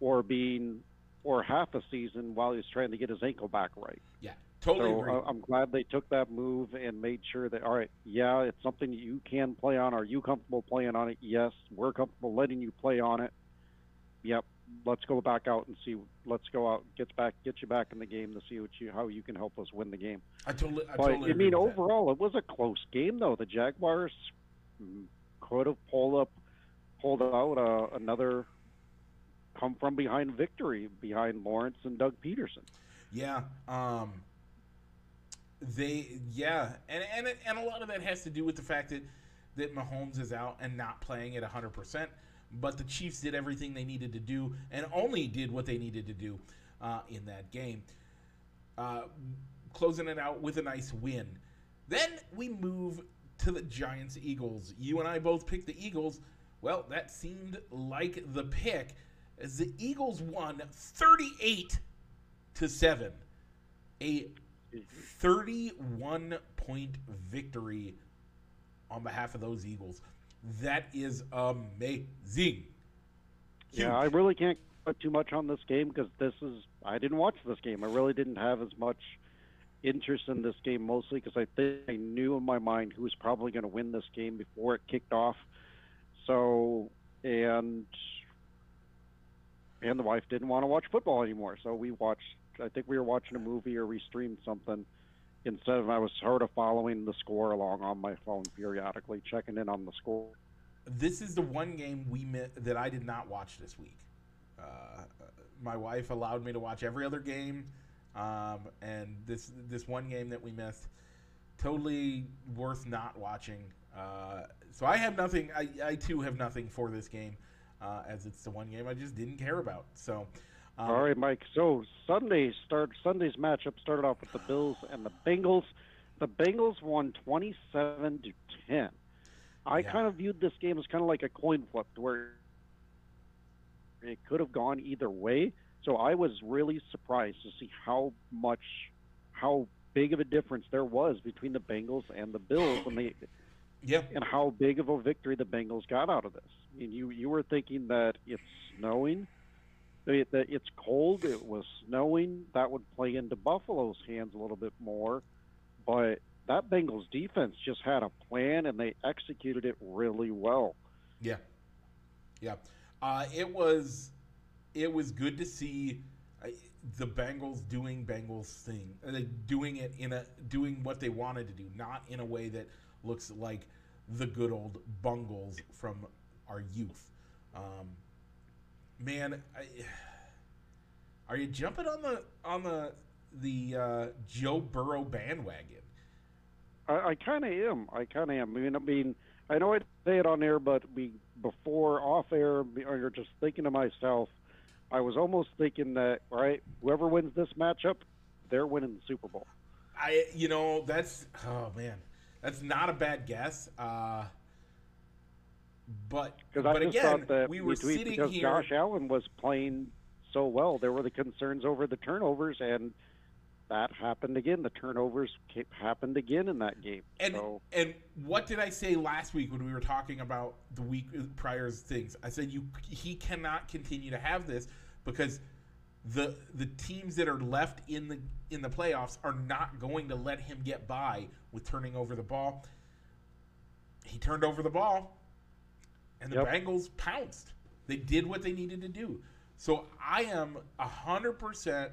or 0.00 0.22
being 0.22 0.80
or 1.22 1.42
half 1.42 1.74
a 1.74 1.82
season 1.90 2.34
while 2.34 2.52
he's 2.52 2.64
trying 2.72 2.90
to 2.90 2.96
get 2.96 3.08
his 3.08 3.22
ankle 3.22 3.48
back 3.48 3.70
right. 3.76 4.02
Yeah, 4.20 4.32
totally 4.60 4.90
so 4.90 5.00
agree. 5.00 5.20
I'm 5.26 5.40
glad 5.40 5.72
they 5.72 5.84
took 5.84 6.08
that 6.10 6.30
move 6.30 6.74
and 6.74 7.00
made 7.00 7.20
sure 7.32 7.48
that 7.48 7.62
all 7.62 7.74
right, 7.74 7.90
yeah, 8.04 8.40
it's 8.40 8.62
something 8.62 8.92
you 8.92 9.20
can 9.24 9.54
play 9.54 9.78
on. 9.78 9.94
Are 9.94 10.04
you 10.04 10.20
comfortable 10.20 10.62
playing 10.62 10.94
on 10.94 11.08
it? 11.08 11.18
Yes, 11.20 11.52
we're 11.74 11.92
comfortable 11.92 12.34
letting 12.34 12.60
you 12.60 12.72
play 12.80 13.00
on 13.00 13.20
it. 13.20 13.32
Yep. 14.22 14.44
Let's 14.86 15.04
go 15.04 15.20
back 15.20 15.46
out 15.48 15.66
and 15.66 15.76
see. 15.84 15.96
Let's 16.26 16.48
go 16.52 16.70
out, 16.70 16.84
get 16.96 17.14
back, 17.16 17.34
get 17.44 17.56
you 17.62 17.68
back 17.68 17.88
in 17.92 17.98
the 17.98 18.06
game 18.06 18.34
to 18.34 18.40
see 18.48 18.60
what 18.60 18.70
you, 18.78 18.92
how 18.92 19.08
you 19.08 19.22
can 19.22 19.34
help 19.34 19.58
us 19.58 19.72
win 19.72 19.90
the 19.90 19.96
game. 19.96 20.20
I 20.46 20.52
totally, 20.52 20.84
I 20.92 20.96
totally 20.96 21.30
I 21.30 21.34
mean, 21.34 21.46
with 21.46 21.52
that. 21.52 21.80
overall, 21.80 22.10
it 22.10 22.18
was 22.18 22.34
a 22.34 22.42
close 22.42 22.84
game, 22.92 23.18
though. 23.18 23.36
The 23.36 23.46
Jaguars 23.46 24.12
could 25.40 25.66
have 25.66 25.86
pulled 25.88 26.20
up, 26.20 26.30
pulled 27.00 27.22
out 27.22 27.58
uh, 27.58 27.96
another 27.96 28.46
come 29.58 29.76
from 29.78 29.94
behind 29.94 30.36
victory 30.36 30.88
behind 31.00 31.44
Lawrence 31.44 31.78
and 31.84 31.96
Doug 31.96 32.14
Pederson. 32.22 32.64
Yeah. 33.12 33.42
Um, 33.68 34.12
they 35.60 36.18
yeah, 36.32 36.72
and 36.88 37.04
and 37.16 37.34
and 37.46 37.58
a 37.58 37.62
lot 37.62 37.80
of 37.80 37.88
that 37.88 38.02
has 38.02 38.24
to 38.24 38.30
do 38.30 38.44
with 38.44 38.56
the 38.56 38.62
fact 38.62 38.90
that 38.90 39.02
that 39.56 39.74
Mahomes 39.74 40.20
is 40.20 40.32
out 40.32 40.58
and 40.60 40.76
not 40.76 41.00
playing 41.00 41.36
at 41.36 41.44
100%, 41.44 42.08
but 42.52 42.78
the 42.78 42.84
Chiefs 42.84 43.20
did 43.20 43.34
everything 43.34 43.74
they 43.74 43.84
needed 43.84 44.12
to 44.12 44.20
do 44.20 44.54
and 44.70 44.86
only 44.92 45.26
did 45.26 45.50
what 45.50 45.66
they 45.66 45.78
needed 45.78 46.06
to 46.06 46.12
do 46.12 46.38
uh, 46.80 47.00
in 47.08 47.24
that 47.26 47.50
game. 47.50 47.82
Uh, 48.78 49.02
closing 49.72 50.08
it 50.08 50.18
out 50.18 50.40
with 50.40 50.56
a 50.56 50.62
nice 50.62 50.92
win. 50.92 51.26
Then 51.88 52.10
we 52.34 52.48
move 52.48 53.02
to 53.38 53.50
the 53.50 53.62
Giants 53.62 54.16
Eagles. 54.20 54.74
You 54.78 55.00
and 55.00 55.08
I 55.08 55.18
both 55.18 55.46
picked 55.46 55.66
the 55.66 55.76
Eagles. 55.84 56.20
Well, 56.62 56.86
that 56.90 57.10
seemed 57.10 57.58
like 57.70 58.22
the 58.32 58.44
pick 58.44 58.90
as 59.38 59.58
the 59.58 59.72
Eagles 59.78 60.22
won 60.22 60.62
38 60.70 61.78
to 62.54 62.68
7. 62.68 63.12
A 64.00 64.28
31 65.18 66.38
point 66.56 66.96
victory 67.30 67.94
on 68.90 69.02
behalf 69.02 69.34
of 69.34 69.40
those 69.40 69.66
Eagles. 69.66 70.00
That 70.60 70.86
is 70.92 71.24
amazing. 71.32 72.64
Yeah, 73.72 73.96
I 73.96 74.04
really 74.04 74.34
can't 74.34 74.58
put 74.84 75.00
too 75.00 75.10
much 75.10 75.32
on 75.32 75.46
this 75.46 75.60
game 75.66 75.88
because 75.88 76.08
this 76.18 76.34
is 76.42 76.62
I 76.84 76.98
didn't 76.98 77.16
watch 77.16 77.36
this 77.46 77.58
game. 77.60 77.82
I 77.82 77.88
really 77.88 78.12
didn't 78.12 78.36
have 78.36 78.60
as 78.60 78.68
much 78.78 78.98
interest 79.82 80.28
in 80.28 80.42
this 80.42 80.54
game 80.64 80.82
mostly 80.82 81.20
because 81.20 81.36
I 81.36 81.46
think 81.56 81.80
I 81.88 81.96
knew 81.96 82.36
in 82.36 82.42
my 82.42 82.58
mind 82.58 82.92
who 82.94 83.02
was 83.02 83.14
probably 83.14 83.52
going 83.52 83.62
to 83.62 83.68
win 83.68 83.92
this 83.92 84.04
game 84.14 84.36
before 84.36 84.74
it 84.74 84.82
kicked 84.86 85.12
off. 85.12 85.36
So 86.26 86.90
and 87.22 87.86
and 89.82 89.98
the 89.98 90.02
wife 90.02 90.24
didn't 90.28 90.48
want 90.48 90.62
to 90.62 90.66
watch 90.66 90.84
football 90.90 91.22
anymore, 91.22 91.58
so 91.62 91.74
we 91.74 91.90
watched. 91.90 92.36
I 92.62 92.68
think 92.68 92.86
we 92.86 92.96
were 92.96 93.04
watching 93.04 93.36
a 93.36 93.40
movie 93.40 93.76
or 93.76 93.86
we 93.86 94.00
streamed 94.08 94.38
something 94.44 94.84
instead 95.44 95.78
of 95.78 95.90
I 95.90 95.98
was 95.98 96.10
sort 96.20 96.42
of 96.42 96.50
following 96.54 97.04
the 97.04 97.12
score 97.14 97.52
along 97.52 97.82
on 97.82 98.00
my 98.00 98.14
phone 98.24 98.44
periodically, 98.56 99.22
checking 99.24 99.58
in 99.58 99.68
on 99.68 99.84
the 99.84 99.92
score. 99.92 100.28
This 100.86 101.22
is 101.22 101.34
the 101.34 101.42
one 101.42 101.76
game 101.76 102.06
we 102.10 102.24
mi- 102.24 102.48
that 102.56 102.76
I 102.76 102.88
did 102.88 103.06
not 103.06 103.28
watch 103.28 103.58
this 103.58 103.78
week. 103.78 103.96
Uh, 104.58 105.04
my 105.62 105.76
wife 105.76 106.10
allowed 106.10 106.44
me 106.44 106.52
to 106.52 106.58
watch 106.58 106.82
every 106.82 107.06
other 107.06 107.20
game, 107.20 107.66
um, 108.14 108.68
and 108.82 109.16
this 109.26 109.52
this 109.68 109.88
one 109.88 110.08
game 110.08 110.28
that 110.30 110.42
we 110.42 110.50
missed, 110.50 110.88
totally 111.58 112.26
worth 112.54 112.86
not 112.86 113.18
watching. 113.18 113.64
Uh, 113.96 114.42
so 114.70 114.86
I 114.86 114.96
have 114.96 115.16
nothing. 115.16 115.50
I, 115.56 115.68
I 115.82 115.94
too 115.94 116.20
have 116.20 116.36
nothing 116.36 116.68
for 116.68 116.90
this 116.90 117.08
game, 117.08 117.36
uh, 117.80 118.02
as 118.08 118.26
it's 118.26 118.42
the 118.44 118.50
one 118.50 118.68
game 118.68 118.86
I 118.86 118.94
just 118.94 119.14
didn't 119.14 119.38
care 119.38 119.58
about. 119.58 119.86
So. 119.94 120.26
Um, 120.76 120.90
All 120.90 121.02
right, 121.02 121.16
Mike. 121.16 121.42
So 121.54 121.84
Sunday 122.06 122.52
start 122.66 122.90
Sunday's 123.02 123.36
matchup 123.36 123.78
started 123.80 124.04
off 124.04 124.20
with 124.20 124.32
the 124.32 124.40
Bills 124.40 124.76
and 124.90 125.04
the 125.06 125.12
Bengals. 125.26 125.64
The 126.18 126.28
Bengals 126.28 126.80
won 126.82 127.12
twenty-seven 127.24 128.22
to 128.22 128.32
ten. 128.68 128.90
I 129.66 129.78
Yeah. 129.80 129.92
kind 129.92 130.06
of 130.06 130.16
viewed 130.16 130.40
this 130.40 130.52
game 130.60 130.78
as 130.78 130.86
kind 130.86 131.02
of 131.02 131.08
like 131.08 131.22
a 131.22 131.28
coin 131.28 131.66
flip, 131.70 131.86
where 131.96 132.32
it 134.02 134.18
could 134.28 134.40
have 134.40 134.52
gone 134.52 134.80
either 134.80 135.10
way. 135.10 135.52
So 135.84 135.96
I 135.96 136.14
was 136.14 136.32
really 136.42 136.80
surprised 136.90 137.42
to 137.42 137.50
see 137.60 137.70
how 137.84 138.12
much, 138.30 138.64
how 139.32 139.68
big 139.94 140.12
of 140.12 140.20
a 140.20 140.24
difference 140.24 140.66
there 140.70 140.84
was 140.84 141.20
between 141.20 141.52
the 141.52 141.60
Bengals 141.60 142.04
and 142.14 142.32
the 142.32 142.38
Bills, 142.38 142.80
and 142.84 142.96
they 142.98 143.14
Yeah. 143.82 144.02
and 144.14 144.24
how 144.24 144.50
big 144.50 144.78
of 144.80 144.88
a 144.88 145.00
victory 145.00 145.36
the 145.36 145.44
Bengals 145.44 145.86
got 145.86 146.08
out 146.10 146.24
of 146.24 146.32
this. 146.32 146.50
I 146.72 146.78
mean, 146.78 146.90
you 146.90 147.10
you 147.10 147.28
were 147.30 147.42
thinking 147.42 147.86
that 147.88 148.18
it's 148.26 148.42
snowing, 148.76 149.26
it's 150.06 150.68
cold, 150.76 151.24
it 151.24 151.44
was 151.44 151.64
snowing. 151.86 152.44
That 152.54 152.70
would 152.70 152.82
play 152.96 153.16
into 153.16 153.36
Buffalo's 153.36 153.98
hands 154.06 154.34
a 154.34 154.38
little 154.38 154.56
bit 154.56 154.72
more, 154.80 155.22
but 155.86 156.18
that 156.46 156.68
Bengals 156.68 157.10
defense 157.10 157.56
just 157.64 157.80
had 157.82 158.02
a 158.02 158.10
plan 158.28 158.66
and 158.66 158.78
they 158.78 158.94
executed 159.04 159.64
it 159.64 159.76
really 159.80 160.30
well. 160.30 160.74
Yeah, 161.20 161.36
yeah. 162.40 162.56
Uh, 163.00 163.26
it 163.34 163.52
was 163.52 164.10
it 164.74 164.92
was 164.92 165.10
good 165.10 165.38
to 165.38 165.44
see 165.44 166.00
uh, 166.44 166.48
the 166.98 167.06
Bengals 167.06 167.66
doing 167.68 168.04
Bengals 168.04 168.64
thing, 168.64 168.94
uh, 169.06 169.12
like 169.12 169.46
doing 169.46 169.76
it 169.78 169.92
in 169.98 170.12
a 170.12 170.24
doing 170.48 170.82
what 170.82 171.00
they 171.00 171.08
wanted 171.08 171.46
to 171.48 171.54
do, 171.54 171.64
not 171.76 172.02
in 172.08 172.20
a 172.20 172.24
way 172.24 172.48
that 172.48 172.68
looks 173.02 173.30
like 173.30 173.60
the 174.08 174.26
good 174.26 174.52
old 174.52 174.78
Bungles 175.02 175.58
from 175.72 176.06
our 176.48 176.62
youth. 176.74 177.10
Um, 177.54 177.88
man, 179.04 179.42
I, 179.56 179.64
are 181.28 181.36
you 181.36 181.46
jumping 181.46 181.86
on 181.86 182.02
the 182.02 182.22
on 182.44 182.62
the 182.62 182.92
the 183.40 183.76
uh, 183.76 184.06
Joe 184.28 184.60
Burrow 184.60 185.04
bandwagon? 185.04 185.82
I, 186.88 187.10
I 187.10 187.14
kind 187.14 187.44
of 187.44 187.52
am. 187.52 187.88
I 187.92 188.04
kind 188.04 188.30
of 188.30 188.36
am. 188.36 188.56
I 188.56 188.60
mean, 188.60 188.76
I 188.76 188.78
mean, 188.78 189.14
I 189.50 189.58
know 189.58 189.74
I 189.74 189.78
say 190.04 190.18
it 190.18 190.26
on 190.26 190.42
air, 190.42 190.58
but 190.58 190.82
we 190.94 191.12
before 191.42 192.00
off 192.00 192.26
air, 192.32 192.64
or 192.86 193.12
just 193.14 193.28
thinking 193.40 193.64
to 193.64 193.70
myself, 193.70 194.28
I 194.90 195.00
was 195.00 195.16
almost 195.16 195.50
thinking 195.58 195.94
that 195.94 196.20
right, 196.30 196.62
whoever 196.82 197.08
wins 197.08 197.34
this 197.34 197.48
matchup, 197.58 197.96
they're 198.50 198.66
winning 198.66 198.94
the 198.94 199.00
Super 199.06 199.28
Bowl. 199.28 199.46
I 199.98 200.26
you 200.34 200.48
know 200.48 200.84
that's 200.86 201.26
oh 201.46 201.70
man 201.76 201.94
that's 202.42 202.62
not 202.62 202.90
a 202.90 202.92
bad 202.92 203.26
guess. 203.26 203.68
Uh, 203.78 204.24
but 206.08 206.38
Because 206.52 206.64
but 206.64 206.76
I 206.76 206.84
just 206.84 206.96
again 206.96 207.18
thought 207.18 207.28
that 207.28 207.48
we 207.48 207.60
were 207.60 207.76
sitting 207.76 208.04
because 208.04 208.32
here. 208.32 208.42
Josh 208.42 208.72
Allen 208.72 209.08
was 209.08 209.24
playing 209.38 209.88
so 210.32 210.46
well. 210.46 210.78
There 210.78 210.92
were 210.92 211.02
the 211.02 211.10
concerns 211.10 211.64
over 211.64 211.86
the 211.86 211.96
turnovers, 211.96 212.58
and 212.60 212.92
that 213.68 213.90
happened 213.92 214.36
again. 214.36 214.62
The 214.62 214.70
turnovers 214.70 215.30
happened 215.70 216.16
again 216.16 216.48
in 216.48 216.58
that 216.58 216.82
game. 216.82 217.02
And 217.20 217.34
so 217.34 217.60
and 217.72 217.94
what 218.24 218.46
did 218.46 218.58
I 218.58 218.70
say 218.70 218.94
last 218.94 219.34
week 219.34 219.52
when 219.52 219.64
we 219.64 219.72
were 219.72 219.80
talking 219.80 220.20
about 220.20 220.54
the 220.74 220.82
week 220.82 221.06
uh, 221.18 221.22
prior's 221.36 221.80
things? 221.80 222.16
I 222.22 222.28
said 222.28 222.50
you 222.50 222.66
he 222.88 223.14
cannot 223.14 223.68
continue 223.68 224.10
to 224.10 224.18
have 224.18 224.46
this 224.46 224.68
because 225.04 225.40
the 226.04 226.36
the 226.54 226.66
teams 226.66 227.16
that 227.16 227.28
are 227.28 227.40
left 227.40 227.80
in 227.88 228.08
the 228.08 228.18
in 228.50 228.60
the 228.60 228.70
playoffs 228.70 229.18
are 229.24 229.34
not 229.34 229.78
going 229.78 230.08
to 230.08 230.14
let 230.14 230.40
him 230.40 230.60
get 230.64 230.86
by 230.86 231.26
with 231.52 231.64
turning 231.64 231.96
over 231.96 232.14
the 232.14 232.22
ball. 232.22 232.64
He 234.04 234.18
turned 234.18 234.44
over 234.44 234.62
the 234.62 234.70
ball 234.70 235.16
and 236.20 236.30
the 236.30 236.36
Yep. 236.36 236.48
Bengals 236.48 236.88
pounced. 236.96 237.52
They 237.86 237.96
did 237.96 238.26
what 238.26 238.42
they 238.42 238.52
needed 238.52 238.80
to 238.82 238.88
do. 238.88 239.20
So 239.56 239.84
I 240.00 240.22
am 240.22 240.58
hundred 240.78 241.34
percent 241.34 241.92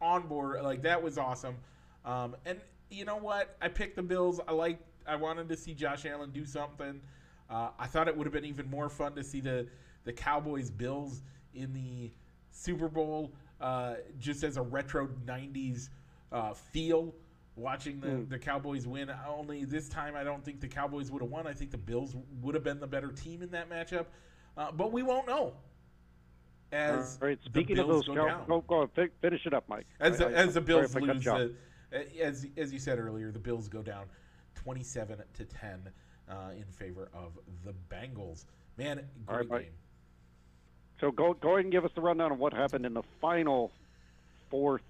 on 0.00 0.26
board. 0.26 0.62
Like 0.62 0.82
that 0.82 1.02
was 1.02 1.18
awesome. 1.18 1.56
Um, 2.04 2.36
and 2.44 2.60
you 2.90 3.04
know 3.04 3.16
what? 3.16 3.56
I 3.60 3.68
picked 3.68 3.96
the 3.96 4.02
Bills. 4.02 4.40
I 4.46 4.52
like. 4.52 4.78
I 5.06 5.16
wanted 5.16 5.48
to 5.50 5.56
see 5.56 5.74
Josh 5.74 6.06
Allen 6.06 6.30
do 6.30 6.46
something. 6.46 7.00
Uh, 7.50 7.70
I 7.78 7.86
thought 7.86 8.08
it 8.08 8.16
would 8.16 8.26
have 8.26 8.32
been 8.32 8.44
even 8.46 8.70
more 8.70 8.88
fun 8.88 9.14
to 9.16 9.24
see 9.24 9.40
the 9.40 9.66
the 10.04 10.12
Cowboys 10.12 10.70
Bills 10.70 11.22
in 11.54 11.72
the 11.72 12.10
Super 12.50 12.88
Bowl, 12.88 13.32
uh, 13.60 13.94
just 14.18 14.44
as 14.44 14.56
a 14.56 14.62
retro 14.62 15.08
'90s 15.26 15.88
uh, 16.32 16.54
feel. 16.54 17.14
Watching 17.56 18.00
the, 18.00 18.08
Mm. 18.08 18.28
the 18.28 18.38
Cowboys 18.38 18.84
win, 18.86 19.10
only 19.28 19.64
this 19.64 19.88
time 19.88 20.16
I 20.16 20.24
don't 20.24 20.44
think 20.44 20.60
the 20.60 20.66
Cowboys 20.66 21.12
would 21.12 21.22
have 21.22 21.30
won. 21.30 21.46
I 21.46 21.52
think 21.52 21.70
the 21.70 21.78
Bills 21.78 22.16
would 22.42 22.54
have 22.56 22.64
been 22.64 22.80
the 22.80 22.86
better 22.88 23.12
team 23.12 23.42
in 23.42 23.50
that 23.52 23.70
matchup, 23.70 24.06
uh, 24.56 24.72
but 24.72 24.90
we 24.90 25.02
won't 25.04 25.28
know. 25.28 25.54
As 26.72 27.18
all 27.22 27.28
right. 27.28 27.38
the 27.44 27.50
Speaking 27.50 27.78
of 27.78 27.86
Bills 27.86 28.06
those, 28.06 28.16
go 28.16 28.22
Cow- 28.22 28.26
down. 28.38 28.46
go, 28.48 28.60
go 28.62 28.74
on, 28.80 28.88
finish 29.20 29.46
it 29.46 29.54
up, 29.54 29.68
Mike. 29.68 29.86
As 30.00 30.18
the, 30.18 30.26
I- 30.26 30.30
I- 30.30 30.32
as 30.32 30.54
the 30.54 30.60
Bills 30.60 30.96
if 30.96 31.00
lose, 31.00 31.24
you 31.24 31.54
the, 31.90 32.20
as 32.20 32.46
as 32.56 32.72
you 32.72 32.80
said 32.80 32.98
earlier, 32.98 33.30
the 33.30 33.38
Bills 33.38 33.68
go 33.68 33.82
down 33.82 34.06
twenty-seven 34.56 35.22
to 35.34 35.44
ten 35.44 35.88
uh, 36.28 36.50
in 36.56 36.64
favor 36.64 37.08
of 37.14 37.38
the 37.64 37.72
Bengals. 37.88 38.46
Man, 38.76 39.02
great 39.26 39.48
Mike. 39.48 39.62
game. 39.62 39.72
So 41.00 41.12
go 41.12 41.34
go 41.34 41.50
ahead 41.50 41.66
and 41.66 41.70
give 41.72 41.84
us 41.84 41.92
the 41.94 42.00
rundown 42.00 42.32
of 42.32 42.40
what 42.40 42.52
happened 42.52 42.84
in 42.84 42.94
the 42.94 43.04
final 43.20 43.70
fourth 44.50 44.82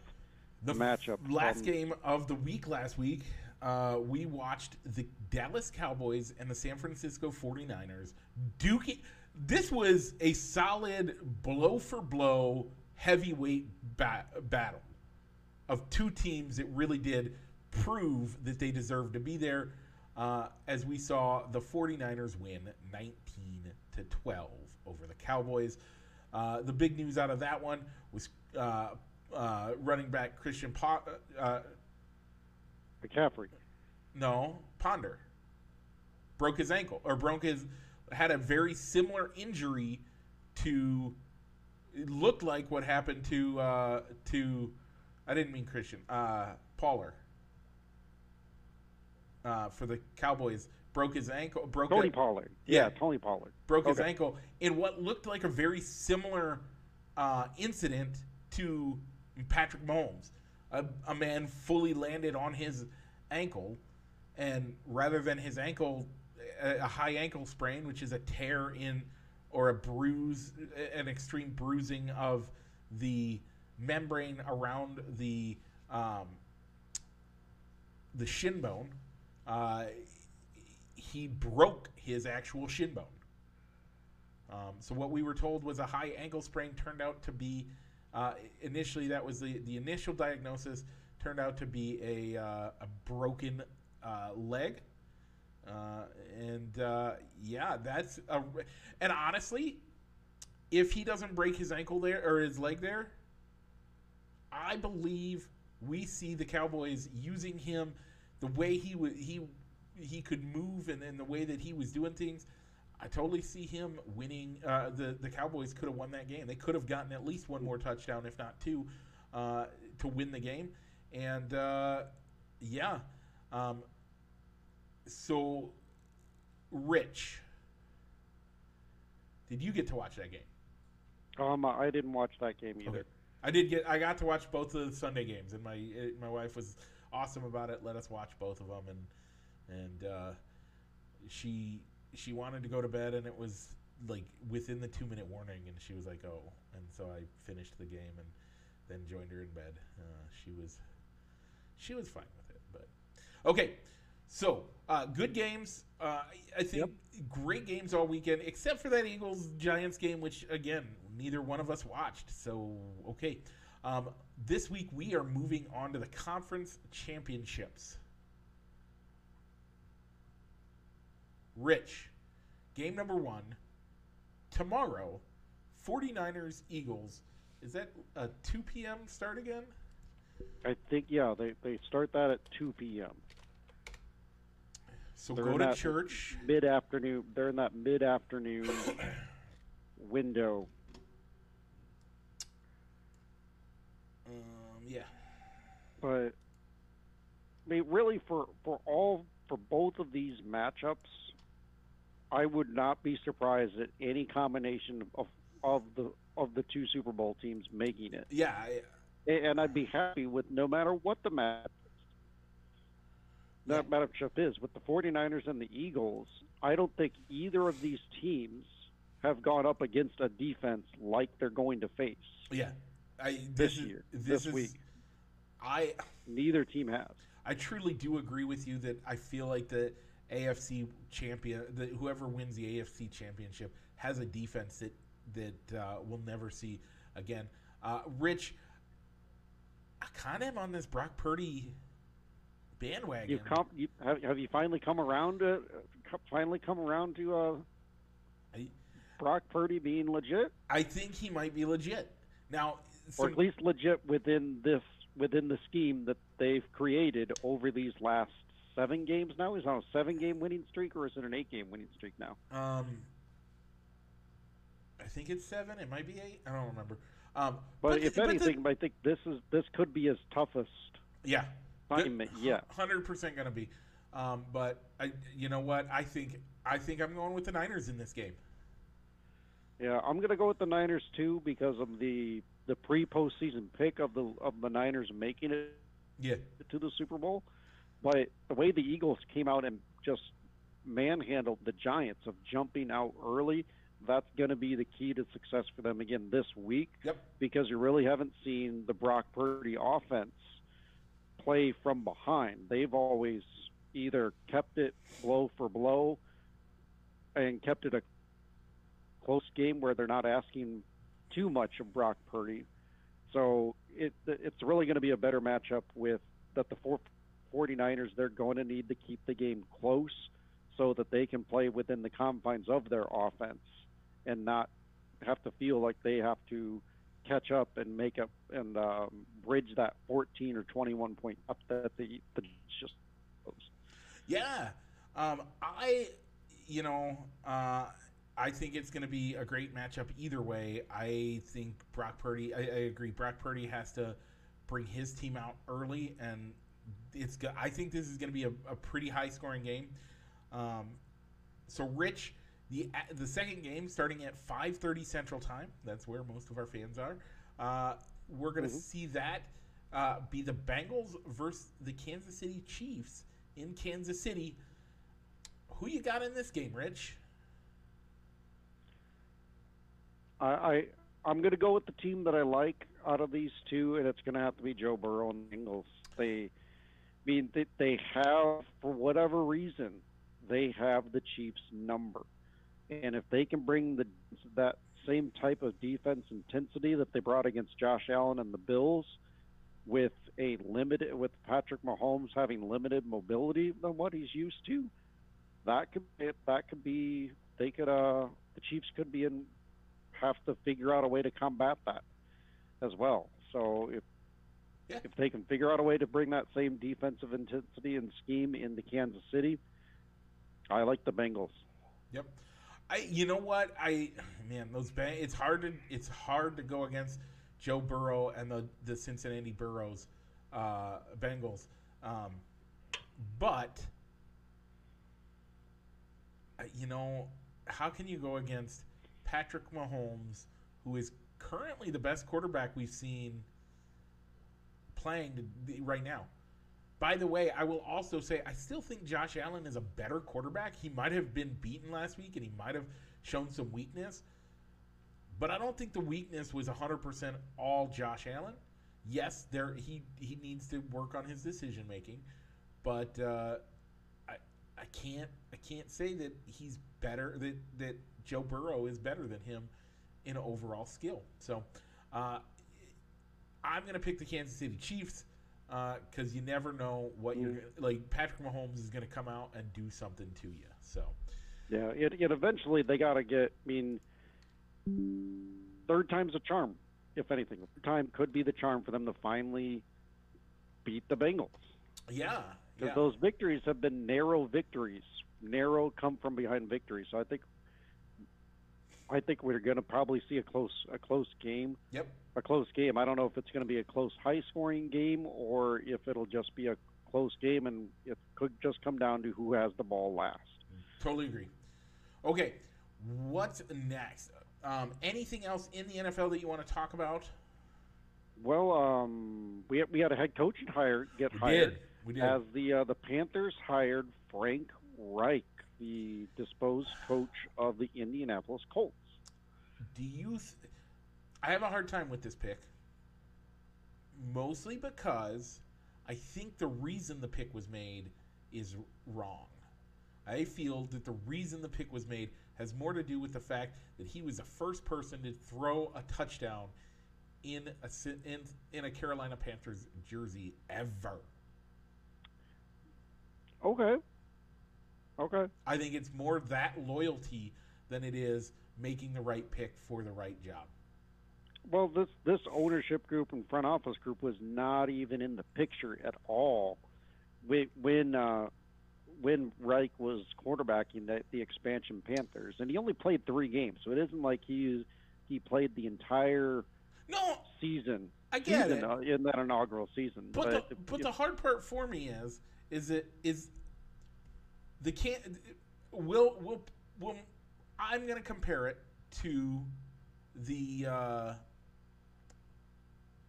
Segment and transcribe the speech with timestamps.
[0.64, 1.18] The matchup.
[1.30, 3.21] last Um, game of the week last week,
[3.62, 8.12] uh, we watched the Dallas Cowboys and the San Francisco 49ers
[8.59, 9.00] duking.
[9.35, 14.80] This was a solid blow for blow heavyweight ba- battle
[15.68, 17.37] of two teams that really did
[17.71, 19.73] prove that they deserved to be there.
[20.16, 23.12] Uh, as we saw the 49ers win 19
[23.97, 24.50] to 12
[24.87, 25.78] over the Cowboys.
[26.33, 27.80] Uh, the big news out of that one
[28.12, 28.90] was uh,
[29.34, 31.00] uh, running back Christian po-
[31.38, 31.60] uh,
[33.04, 33.48] McCaffrey.
[34.14, 35.18] no Ponder.
[36.38, 37.64] broke his ankle or broke his
[38.12, 40.00] had a very similar injury
[40.56, 41.14] to
[41.94, 44.72] it looked like what happened to uh, to
[45.26, 47.14] I didn't mean Christian uh, Pollard
[49.44, 52.50] uh, for the Cowboys broke his ankle broke Tony a- Pollard.
[52.66, 52.84] Yeah.
[52.84, 53.52] Yeah, Tony Pollard.
[53.66, 56.60] broke his ankle in what looked like a very similar
[57.16, 58.16] uh, incident
[58.52, 58.98] to
[59.48, 60.30] Patrick Mahomes.
[60.72, 62.86] A, a man fully landed on his
[63.30, 63.78] ankle,
[64.36, 66.06] and rather than his ankle,
[66.60, 69.02] a, a high ankle sprain, which is a tear in
[69.50, 70.52] or a bruise,
[70.94, 72.50] an extreme bruising of
[72.98, 73.40] the
[73.78, 75.56] membrane around the
[75.90, 76.26] um,
[78.16, 78.88] the shin bone,
[79.46, 79.84] uh,
[80.94, 83.04] he broke his actual shin bone.
[84.50, 87.66] Um, so what we were told was a high ankle sprain turned out to be
[88.14, 90.85] uh, initially that was the, the initial diagnosis
[91.21, 93.62] turned out to be a, uh, a broken
[94.02, 94.76] uh, leg
[95.68, 96.04] uh,
[96.38, 98.42] and uh, yeah that's a,
[99.00, 99.78] and honestly
[100.71, 103.09] if he doesn't break his ankle there or his leg there
[104.54, 105.49] I believe
[105.80, 107.92] we see the Cowboys using him
[108.40, 109.40] the way he would he
[109.97, 112.47] he could move and, and the way that he was doing things.
[113.04, 114.56] I totally see him winning.
[114.66, 116.46] Uh, the the Cowboys could have won that game.
[116.46, 118.87] They could have gotten at least one more touchdown, if not two,
[119.34, 119.66] uh,
[119.99, 120.70] to win the game.
[121.12, 122.04] And uh,
[122.61, 123.00] yeah,
[123.52, 123.82] um,
[125.06, 125.70] so
[126.73, 127.40] Rich,
[129.50, 130.40] did you get to watch that game?
[131.38, 133.00] Um, I didn't watch that game either.
[133.00, 133.08] Okay.
[133.42, 133.84] I did get.
[133.87, 136.76] I got to watch both of the Sunday games, and my eh, my wife was
[137.12, 137.80] awesome about it.
[137.82, 140.30] Let us watch both of them, and and uh,
[141.28, 141.82] she
[142.14, 143.68] she wanted to go to bed, and it was
[144.09, 147.78] like within the two minute warning, and she was like, "Oh," and so I finished
[147.78, 148.26] the game and
[148.88, 149.75] then joined her in bed.
[149.99, 150.02] Uh,
[150.44, 150.78] she was
[151.76, 152.88] she was fine with it, but
[153.50, 153.73] okay.
[154.28, 155.85] So uh, good games.
[156.00, 156.23] Uh,
[156.59, 156.90] I- think
[157.28, 161.71] great games all weekend, except for that Eagles Giants game, which again neither one of
[161.71, 162.30] us watched.
[162.30, 162.77] So
[163.09, 163.38] okay.
[163.85, 164.09] Um,
[164.46, 167.98] this week we are moving on to the conference championships.
[171.56, 172.10] Rich,
[172.74, 173.54] game number one
[174.50, 175.20] tomorrow.
[175.86, 177.20] 49ers Eagles.
[177.62, 178.98] Is that a 2 p.m.
[179.06, 179.64] start again?
[180.64, 183.10] I think yeah, they they start that at two p.m.
[185.14, 186.36] So They're go to church.
[186.46, 187.24] mid afternoon.
[187.34, 188.68] They're in that mid afternoon
[189.96, 190.66] window.
[194.26, 195.02] Um, yeah.
[196.00, 200.96] But I mean, really, for for all for both of these matchups,
[202.35, 205.29] I would not be surprised at any combination of
[205.62, 208.53] of the of the two Super Bowl teams making it, Yeah.
[209.27, 211.68] And I'd be happy with no matter what the match.
[213.66, 216.27] That matchup is with the 49ers and the Eagles.
[216.62, 218.66] I don't think either of these teams
[219.23, 222.16] have gone up against a defense like they're going to face.
[222.51, 222.73] yeah.
[223.18, 224.70] I, This is- year, This, this is, week.
[225.62, 225.94] I
[226.27, 227.09] Neither team has.
[227.47, 229.92] I truly do agree with you that I feel like the
[230.32, 234.92] AFC champion, the, whoever wins the AFC championship, has a defense that
[235.34, 236.80] that uh, we'll never see
[237.16, 237.48] again.
[237.82, 238.54] Uh, Rich,
[240.02, 241.72] I kind of am on this Brock Purdy
[242.78, 243.30] bandwagon.
[243.30, 245.62] You've come, you, have, have you finally come around to
[246.30, 247.54] finally come around to uh,
[248.54, 248.66] I,
[249.18, 252.10] Brock Purdy being legit, I think he might be legit.
[252.50, 252.78] Now,
[253.18, 254.82] or at least legit within this
[255.16, 258.32] within the scheme that they've created over these last
[258.74, 259.34] seven games.
[259.38, 261.70] Now is it on a seven game winning streak, or is it an eight game
[261.70, 262.37] winning streak now?
[262.50, 262.87] um,
[265.00, 265.78] I think it's seven.
[265.78, 266.40] It might be eight.
[266.46, 266.98] I don't remember.
[267.37, 270.70] Um, But, the- if the- anything, I think this is this could be his toughest
[271.24, 271.44] yeah,
[271.90, 272.64] assignment yet.
[272.70, 273.68] hundred percent gonna be.
[274.12, 275.88] Um, but I, you know what?
[275.90, 278.32] I think I think I'm going with the Niners in this game.
[279.80, 283.98] Yeah, I'm gonna go with the Niners too because of the the pre postseason pick
[283.98, 285.76] of the of the Niners making it
[286.18, 286.37] Yeah,
[286.70, 287.42] to the Super Bowl.
[288.04, 290.20] But the way the Eagles came out and just
[290.86, 293.64] manhandled the Giants of jumping out early,
[294.06, 297.16] that's going to be the key to success for them again this week Yep.
[297.38, 300.34] because you really haven't seen the Brock Purdy offense
[301.42, 302.66] play from behind.
[302.68, 303.40] They've always
[303.94, 306.18] either kept it blow for blow
[307.34, 308.02] and kept it a
[309.24, 310.82] close game where they're not asking
[311.30, 312.64] too much of Brock Purdy.
[313.32, 316.20] So it it's really going to be a better matchup with
[316.54, 317.00] that the four,
[317.54, 320.28] 49ers they're going to need to keep the game close
[320.76, 323.58] so that they can play within the confines of their offense
[324.26, 324.68] and not
[325.24, 326.80] have to feel like they have to
[327.26, 329.10] catch up and make up and um,
[329.46, 332.42] bridge that 14 or 21 point up that the, the
[332.80, 332.92] just
[334.26, 334.68] yeah.
[335.16, 336.08] Um, I
[336.66, 337.84] you know, uh,
[338.36, 340.82] I think it's going to be a great matchup either way.
[340.92, 342.54] I think Brock Purdy.
[342.54, 343.10] I, I agree.
[343.10, 344.16] Brock Purdy has to
[344.66, 346.52] bring his team out early, and
[347.14, 347.37] it's.
[347.37, 349.88] go- I think this is going to be a, a pretty high scoring game.
[350.53, 350.87] Um,
[351.68, 352.35] so, Rich,
[352.70, 355.68] the the second game starting at 5:30 Central Time.
[355.85, 357.16] That's where most of our fans are.
[357.59, 357.94] Uh,
[358.29, 358.81] we're going to Mhm.
[358.81, 359.42] see that
[359.92, 363.24] uh, be the Bengals versus the Kansas City Chiefs
[363.57, 364.57] in Kansas City.
[365.77, 367.16] Who you got in this game, Rich?
[370.40, 370.85] I, I
[371.24, 374.07] I'm going to go with the team that I like out of these two, and
[374.07, 375.85] it's going to have to be Joe Burrow and Bengals.
[376.16, 376.50] They,
[377.26, 379.92] I mean, they, they have for whatever reason,
[380.48, 382.20] they have the Chiefs' number,
[382.90, 384.06] and if they can bring the
[384.56, 389.06] that same type of defense intensity that they brought against Josh Allen and the Bills,
[389.87, 394.84] with a limited with Patrick Mahomes having limited mobility than what he's used to,
[395.66, 399.44] that could that could be they could uh the Chiefs could be in
[400.20, 402.02] have to figure out a way to combat that
[402.82, 403.28] as well.
[403.52, 404.02] So if
[404.88, 404.99] Yeah.
[405.03, 408.55] if they can figure out a way to bring that same defensive intensity and scheme
[408.55, 409.59] into Kansas City,
[410.70, 411.51] I like the Bengals.
[412.12, 412.27] Yep.
[412.90, 414.11] I you know what I
[414.49, 417.18] man those bang it's hard to it's hard to go against
[417.59, 420.07] Joe Burrow and the the Cincinnati Burrows
[420.53, 421.66] uh, Bengals,
[422.03, 422.33] um,
[423.38, 423.81] but
[426.77, 427.27] you know
[427.66, 428.83] how can you go against
[429.25, 430.44] Patrick Mahomes,
[430.85, 433.42] who is currently the best quarterback we've seen
[435.04, 435.48] playing
[435.82, 436.22] right now?
[436.98, 440.20] By the way, I will also say I still think Josh Allen is a better
[440.20, 440.74] quarterback.
[440.74, 442.86] He might have been beaten last week and he might have
[443.22, 444.22] shown some weakness.
[445.38, 448.54] But I don't think the weakness was 100% all Josh Allen.
[449.06, 452.20] Yes, there he he needs to work on his decision making,
[452.82, 453.56] but uh,
[454.26, 454.36] I
[454.78, 459.40] I can't I can't say that he's better that that Joe Burrow is better than
[459.40, 459.68] him
[460.24, 461.22] in overall skill.
[461.38, 461.62] So
[462.14, 462.38] uh,
[463.64, 465.24] I'm going to pick the Kansas City Chiefs
[465.72, 467.62] uh, because you never know what you're mm.
[467.79, 468.11] like.
[468.11, 470.66] Patrick Mahomes is going to come out and do something to you.
[470.81, 471.03] So
[471.70, 473.53] Yeah, it, it eventually they got to get.
[473.64, 474.00] I mean,
[475.88, 476.74] third time's a charm,
[477.16, 477.59] if anything.
[477.59, 479.81] Third time could be the charm for them to finally
[480.85, 481.48] beat the Bengals.
[482.11, 482.42] yeah,
[482.77, 482.94] Because yeah.
[482.94, 485.03] those victories have been narrow victories,
[485.40, 487.07] narrow come from behind victories.
[487.11, 487.40] So I think,
[489.10, 491.76] I think we're going to probably see a close a close game.
[491.92, 492.06] Yep.
[492.36, 492.98] A close game.
[492.98, 496.00] I don't know if it's going to be a close, high scoring game or if
[496.08, 496.76] it'll just be a
[497.10, 500.40] close game and it could just come down to who has the ball last.
[501.00, 501.46] Totally agree.
[502.24, 502.54] Okay,
[503.28, 504.30] what's next?
[504.64, 507.28] Um, anything else in the NFL that you want to talk about?
[508.42, 511.78] Well, um, we we had a head coach hire get We hired did.
[512.04, 512.22] We did.
[512.24, 515.44] as the uh, the Panthers hired Frank Reich,
[515.78, 518.94] the disposed coach of the Indianapolis Colts.
[519.96, 520.30] Do you?
[520.30, 520.72] Th-
[521.42, 522.58] I have a hard time with this pick,
[524.32, 525.60] mostly because
[526.08, 528.10] I think the reason the pick was made
[528.52, 529.46] is wrong.
[530.26, 533.40] I feel that the reason the pick was made has more to do with the
[533.40, 536.68] fact that he was the first person to throw a touchdown
[537.42, 538.40] in a in,
[538.72, 541.20] in a Carolina Panthers jersey ever.
[543.64, 543.96] Okay.
[545.18, 545.46] Okay.
[545.66, 547.53] I think it's more that loyalty
[547.88, 550.64] than it is making the right pick for the right job.
[551.70, 555.98] Well, this this ownership group and front office group was not even in the picture
[556.05, 556.79] at all
[557.46, 558.48] when when uh,
[559.20, 563.92] when Reich was quarterbacking the, the expansion Panthers, and he only played three games, so
[563.92, 564.85] it isn't like he
[565.29, 566.64] he played the entire
[567.09, 568.85] No, season I get season, it.
[568.85, 570.24] uh, in that inaugural season.
[570.33, 573.48] But but the, but the hard part for me is is it is
[574.85, 575.16] the can
[575.90, 576.62] will will
[577.01, 577.16] will
[577.79, 578.79] I'm gonna compare it
[579.23, 579.61] to
[580.37, 581.35] the uh,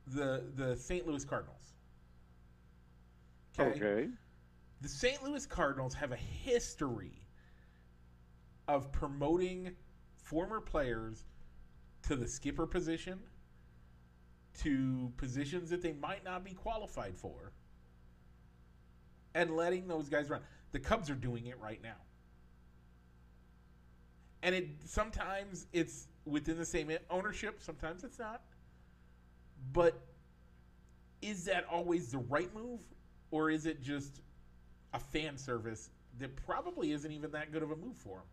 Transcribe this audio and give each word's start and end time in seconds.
the 0.08 0.44
the 0.56 0.76
St. 0.76 1.08
Louis 1.08 1.26
Cardinals. 1.26 1.74
okay. 3.58 4.10
The 4.82 4.90
St. 4.90 5.24
Louis 5.24 5.46
Cardinals 5.46 5.94
have 5.96 6.12
a 6.12 6.18
history 6.18 7.24
of 8.68 8.92
promoting 8.92 9.72
former 10.18 10.60
players 10.60 11.24
to 12.04 12.16
the 12.16 12.28
skipper 12.28 12.68
position, 12.68 13.20
to 14.60 15.12
positions 15.18 15.70
that 15.70 15.82
they 15.82 15.94
might 15.94 16.24
not 16.24 16.44
be 16.44 16.52
qualified 16.52 17.16
for, 17.16 17.54
and 19.34 19.56
letting 19.56 19.88
those 19.88 20.10
guys 20.10 20.30
run. 20.30 20.42
The 20.76 20.82
Cubs 20.82 21.10
are 21.10 21.16
doing 21.16 21.46
it 21.46 21.58
right 21.62 21.82
now. 21.82 21.96
And 24.44 24.54
it 24.54 24.68
sometimes 24.84 25.68
it's 25.72 26.08
within 26.26 26.58
the 26.58 26.66
same 26.66 26.92
ownership, 27.10 27.62
sometimes 27.62 28.04
it's 28.04 28.20
not. 28.20 28.42
But 29.72 29.98
is 31.22 31.46
that 31.46 31.66
always 31.72 32.12
the 32.12 32.18
right 32.18 32.54
move 32.54 32.82
or 33.32 33.50
is 33.50 33.66
it 33.66 33.82
just 33.82 34.20
a 34.94 35.00
fan 35.00 35.38
service 35.38 35.92
that 36.20 36.36
probably 36.46 36.92
isn't 36.92 37.10
even 37.10 37.32
that 37.32 37.54
good 37.54 37.64
of 37.64 37.72
a 37.72 37.78
move 37.78 37.96
for 37.96 38.18
him? 38.18 38.26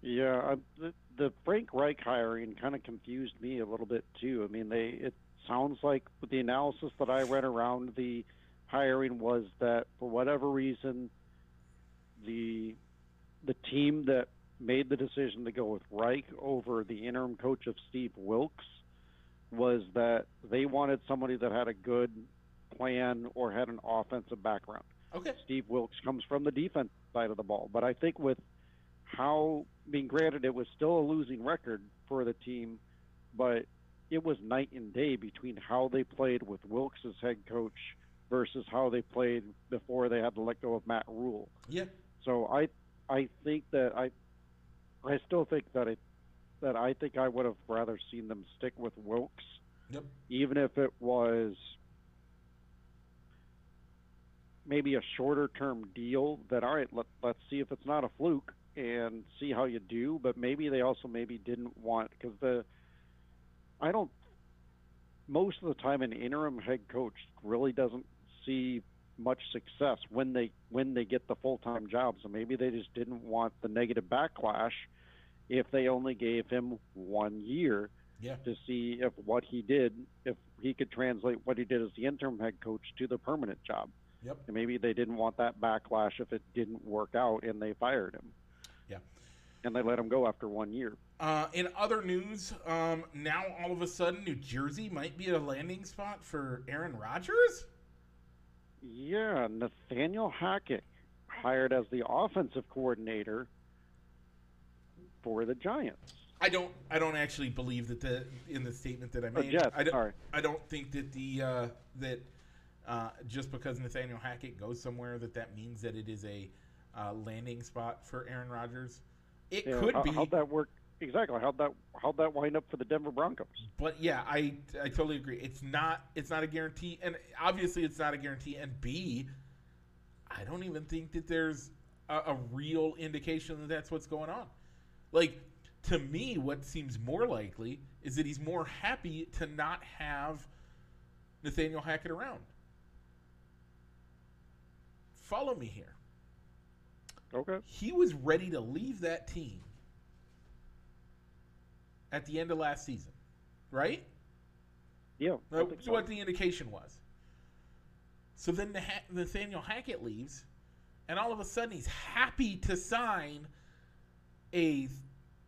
Yeah, 0.00 0.36
I, 0.36 0.56
the, 0.80 0.92
the 1.16 1.32
Frank 1.44 1.68
Reich 1.72 2.00
hiring 2.00 2.56
kind 2.60 2.74
of 2.74 2.82
confused 2.82 3.34
me 3.40 3.60
a 3.60 3.64
little 3.64 3.86
bit 3.86 4.04
too. 4.20 4.44
I 4.48 4.52
mean, 4.52 4.68
they 4.68 4.98
it 5.00 5.14
sounds 5.46 5.78
like 5.84 6.02
with 6.20 6.30
the 6.30 6.40
analysis 6.40 6.90
that 6.98 7.08
I 7.08 7.22
read 7.22 7.44
around 7.44 7.92
the 7.94 8.24
hiring 8.72 9.18
was 9.18 9.44
that 9.60 9.86
for 9.98 10.08
whatever 10.08 10.50
reason, 10.50 11.10
the 12.26 12.74
the 13.44 13.54
team 13.70 14.06
that 14.06 14.28
made 14.58 14.88
the 14.88 14.96
decision 14.96 15.44
to 15.44 15.52
go 15.52 15.66
with 15.66 15.82
Reich 15.90 16.24
over 16.38 16.84
the 16.84 17.06
interim 17.06 17.36
coach 17.36 17.66
of 17.66 17.74
Steve 17.90 18.12
Wilks 18.16 18.64
was 19.50 19.82
that 19.94 20.24
they 20.48 20.64
wanted 20.64 21.00
somebody 21.06 21.36
that 21.36 21.52
had 21.52 21.68
a 21.68 21.74
good 21.74 22.10
plan 22.78 23.26
or 23.34 23.52
had 23.52 23.68
an 23.68 23.78
offensive 23.84 24.42
background. 24.42 24.84
Okay. 25.14 25.32
Steve 25.44 25.64
Wilks 25.68 25.96
comes 26.04 26.24
from 26.26 26.44
the 26.44 26.50
defense 26.50 26.88
side 27.12 27.30
of 27.30 27.36
the 27.36 27.42
ball, 27.42 27.68
but 27.72 27.84
I 27.84 27.92
think 27.92 28.18
with 28.18 28.38
how 29.04 29.66
being 29.90 30.06
granted 30.06 30.44
it 30.44 30.54
was 30.54 30.66
still 30.74 30.98
a 30.98 31.04
losing 31.04 31.44
record 31.44 31.82
for 32.08 32.24
the 32.24 32.32
team, 32.32 32.78
but 33.36 33.66
it 34.10 34.24
was 34.24 34.38
night 34.42 34.70
and 34.72 34.94
day 34.94 35.16
between 35.16 35.56
how 35.56 35.90
they 35.92 36.04
played 36.04 36.42
with 36.42 36.64
Wilks 36.64 37.00
as 37.04 37.14
head 37.20 37.38
coach 37.46 37.72
versus 38.32 38.64
how 38.72 38.88
they 38.88 39.02
played 39.02 39.44
before 39.68 40.08
they 40.08 40.18
had 40.18 40.34
to 40.34 40.40
let 40.40 40.58
go 40.62 40.74
of 40.74 40.86
Matt 40.86 41.04
Rhule. 41.06 41.50
Yeah. 41.68 41.84
So 42.24 42.46
I 42.46 42.68
I 43.08 43.28
think 43.44 43.64
that 43.72 43.92
I 43.94 44.10
I 45.04 45.18
still 45.26 45.44
think 45.44 45.64
that 45.74 45.86
it 45.86 45.98
that 46.62 46.74
I 46.74 46.94
think 46.94 47.18
I 47.18 47.28
would 47.28 47.44
have 47.44 47.56
rather 47.68 47.98
seen 48.10 48.28
them 48.28 48.46
stick 48.56 48.72
with 48.78 48.94
Wilks, 48.96 49.44
Yep. 49.90 50.04
even 50.30 50.56
if 50.56 50.78
it 50.78 50.90
was 50.98 51.56
maybe 54.64 54.94
a 54.94 55.02
shorter 55.16 55.50
term 55.58 55.88
deal. 55.94 56.40
That 56.48 56.64
all 56.64 56.74
right, 56.74 56.88
let, 56.90 57.04
let's 57.22 57.38
see 57.50 57.60
if 57.60 57.70
it's 57.70 57.84
not 57.84 58.02
a 58.02 58.08
fluke 58.16 58.54
and 58.76 59.24
see 59.38 59.52
how 59.52 59.64
you 59.64 59.78
do. 59.78 60.18
But 60.22 60.38
maybe 60.38 60.70
they 60.70 60.80
also 60.80 61.06
maybe 61.06 61.36
didn't 61.36 61.76
want 61.76 62.10
because 62.18 62.34
the 62.40 62.64
I 63.78 63.92
don't 63.92 64.10
most 65.28 65.58
of 65.62 65.68
the 65.68 65.74
time 65.82 66.00
an 66.00 66.14
interim 66.14 66.58
head 66.58 66.80
coach 66.88 67.14
really 67.42 67.72
doesn't 67.72 68.06
see 68.46 68.82
much 69.18 69.38
success 69.52 69.98
when 70.10 70.32
they 70.32 70.50
when 70.70 70.94
they 70.94 71.04
get 71.04 71.26
the 71.28 71.36
full 71.36 71.58
time 71.58 71.88
job. 71.88 72.16
So 72.22 72.28
maybe 72.28 72.56
they 72.56 72.70
just 72.70 72.92
didn't 72.94 73.22
want 73.22 73.52
the 73.62 73.68
negative 73.68 74.04
backlash 74.04 74.72
if 75.48 75.70
they 75.70 75.88
only 75.88 76.14
gave 76.14 76.48
him 76.48 76.78
one 76.94 77.40
year 77.44 77.90
Yeah. 78.20 78.36
to 78.44 78.54
see 78.66 78.98
if 79.00 79.12
what 79.24 79.44
he 79.44 79.60
did, 79.62 79.92
if 80.24 80.36
he 80.60 80.72
could 80.72 80.90
translate 80.90 81.38
what 81.44 81.58
he 81.58 81.64
did 81.64 81.82
as 81.82 81.90
the 81.96 82.06
interim 82.06 82.38
head 82.38 82.60
coach 82.60 82.80
to 82.98 83.06
the 83.06 83.18
permanent 83.18 83.62
job. 83.64 83.90
Yep. 84.24 84.38
And 84.46 84.54
maybe 84.54 84.78
they 84.78 84.92
didn't 84.92 85.16
want 85.16 85.36
that 85.38 85.60
backlash 85.60 86.20
if 86.20 86.32
it 86.32 86.42
didn't 86.54 86.84
work 86.84 87.14
out 87.14 87.42
and 87.42 87.60
they 87.60 87.74
fired 87.74 88.14
him. 88.14 88.32
Yeah. 88.88 88.98
And 89.64 89.74
they 89.76 89.82
let 89.82 89.98
him 89.98 90.08
go 90.08 90.26
after 90.26 90.48
one 90.48 90.72
year. 90.72 90.96
Uh, 91.20 91.48
in 91.52 91.68
other 91.76 92.02
news, 92.02 92.54
um, 92.66 93.04
now 93.12 93.44
all 93.62 93.72
of 93.72 93.82
a 93.82 93.86
sudden, 93.86 94.24
New 94.24 94.36
Jersey 94.36 94.88
might 94.88 95.16
be 95.18 95.28
a 95.30 95.38
landing 95.38 95.84
spot 95.84 96.24
for 96.24 96.62
Aaron 96.68 96.96
Rodgers. 96.96 97.66
Yeah, 98.82 99.46
Nathaniel 99.50 100.30
Hackett 100.30 100.84
hired 101.28 101.72
as 101.72 101.84
the 101.90 102.04
offensive 102.08 102.64
coordinator 102.68 103.46
for 105.22 105.44
the 105.44 105.54
Giants. 105.54 106.14
I 106.40 106.48
don't. 106.48 106.72
I 106.90 106.98
don't 106.98 107.16
actually 107.16 107.50
believe 107.50 107.86
that 107.88 108.00
the 108.00 108.26
in 108.48 108.64
the 108.64 108.72
statement 108.72 109.12
that 109.12 109.24
I 109.24 109.28
Or 109.28 109.42
made. 109.42 109.52
Jets, 109.52 109.70
I 109.76 109.84
don't. 109.84 109.92
sorry. 109.92 110.12
I 110.32 110.40
don't 110.40 110.60
think 110.68 110.90
that 110.92 111.12
the 111.12 111.42
uh, 111.42 111.66
that 112.00 112.20
uh, 112.88 113.10
just 113.28 113.52
because 113.52 113.78
Nathaniel 113.78 114.18
Hackett 114.18 114.58
goes 114.58 114.80
somewhere 114.80 115.18
that 115.18 115.34
that 115.34 115.54
means 115.54 115.80
that 115.82 115.94
it 115.94 116.08
is 116.08 116.24
a 116.24 116.50
uh, 116.98 117.12
landing 117.12 117.62
spot 117.62 118.04
for 118.04 118.26
Aaron 118.28 118.48
Rodgers. 118.48 119.00
It 119.52 119.66
Yeah, 119.66 119.78
could 119.78 119.94
how, 119.94 120.02
be, 120.02 120.10
How'd 120.12 120.32
that 120.32 120.48
work? 120.48 120.68
Exactly. 121.02 121.40
How'd 121.40 121.58
that 121.58 121.72
how'd 122.00 122.16
that 122.18 122.32
wind 122.32 122.56
up 122.56 122.64
for 122.70 122.76
the 122.76 122.84
Denver 122.84 123.10
Broncos? 123.10 123.46
but 123.76 124.00
yeah, 124.00 124.22
I 124.26 124.54
I 124.80 124.88
totally 124.88 125.16
agree. 125.16 125.38
It's 125.38 125.62
not. 125.62 126.04
It's 126.14 126.30
not 126.30 126.44
a 126.44 126.46
guarantee, 126.46 126.98
and 127.02 127.16
obviously 127.40 127.84
it's 127.84 127.98
not 127.98 128.14
a 128.14 128.16
guarantee. 128.16 128.56
And 128.56 128.80
B, 128.80 129.28
I 130.30 130.44
don't 130.44 130.62
even 130.62 130.84
think 130.84 131.12
that 131.12 131.26
there's 131.26 131.70
a, 132.08 132.14
a 132.14 132.38
real 132.52 132.94
indication 132.98 133.60
that 133.60 133.68
that's 133.68 133.90
what's 133.90 134.06
going 134.06 134.30
on. 134.30 134.46
Like 135.10 135.38
to 135.88 135.98
me, 135.98 136.38
what 136.38 136.64
seems 136.64 136.98
more 137.00 137.26
likely 137.26 137.80
is 138.02 138.14
that 138.16 138.24
he's 138.24 138.38
more 138.38 138.64
happy 138.64 139.28
to 139.38 139.46
not 139.46 139.82
have 139.98 140.46
Nathaniel 141.42 141.82
Hackett 141.82 142.12
around. 142.12 142.40
Follow 145.14 145.54
me 145.56 145.66
here. 145.66 145.94
Okay. 147.34 147.58
He 147.64 147.90
was 147.90 148.14
ready 148.14 148.50
to 148.50 148.60
leave 148.60 149.00
that 149.00 149.26
team 149.26 149.60
at 152.12 152.26
the 152.26 152.38
end 152.38 152.50
of 152.50 152.58
last 152.58 152.84
season, 152.84 153.12
right? 153.70 154.04
Yeah. 155.18 155.36
That's 155.50 155.84
so. 155.84 155.92
what 155.92 156.06
the 156.06 156.20
indication 156.20 156.70
was. 156.70 156.98
So 158.36 158.52
then 158.52 158.76
Nathaniel 159.10 159.60
Hackett 159.60 160.02
leaves, 160.02 160.44
and 161.08 161.18
all 161.18 161.32
of 161.32 161.40
a 161.40 161.44
sudden 161.44 161.70
he's 161.70 161.86
happy 161.86 162.56
to 162.56 162.76
sign 162.76 163.46
a 164.52 164.88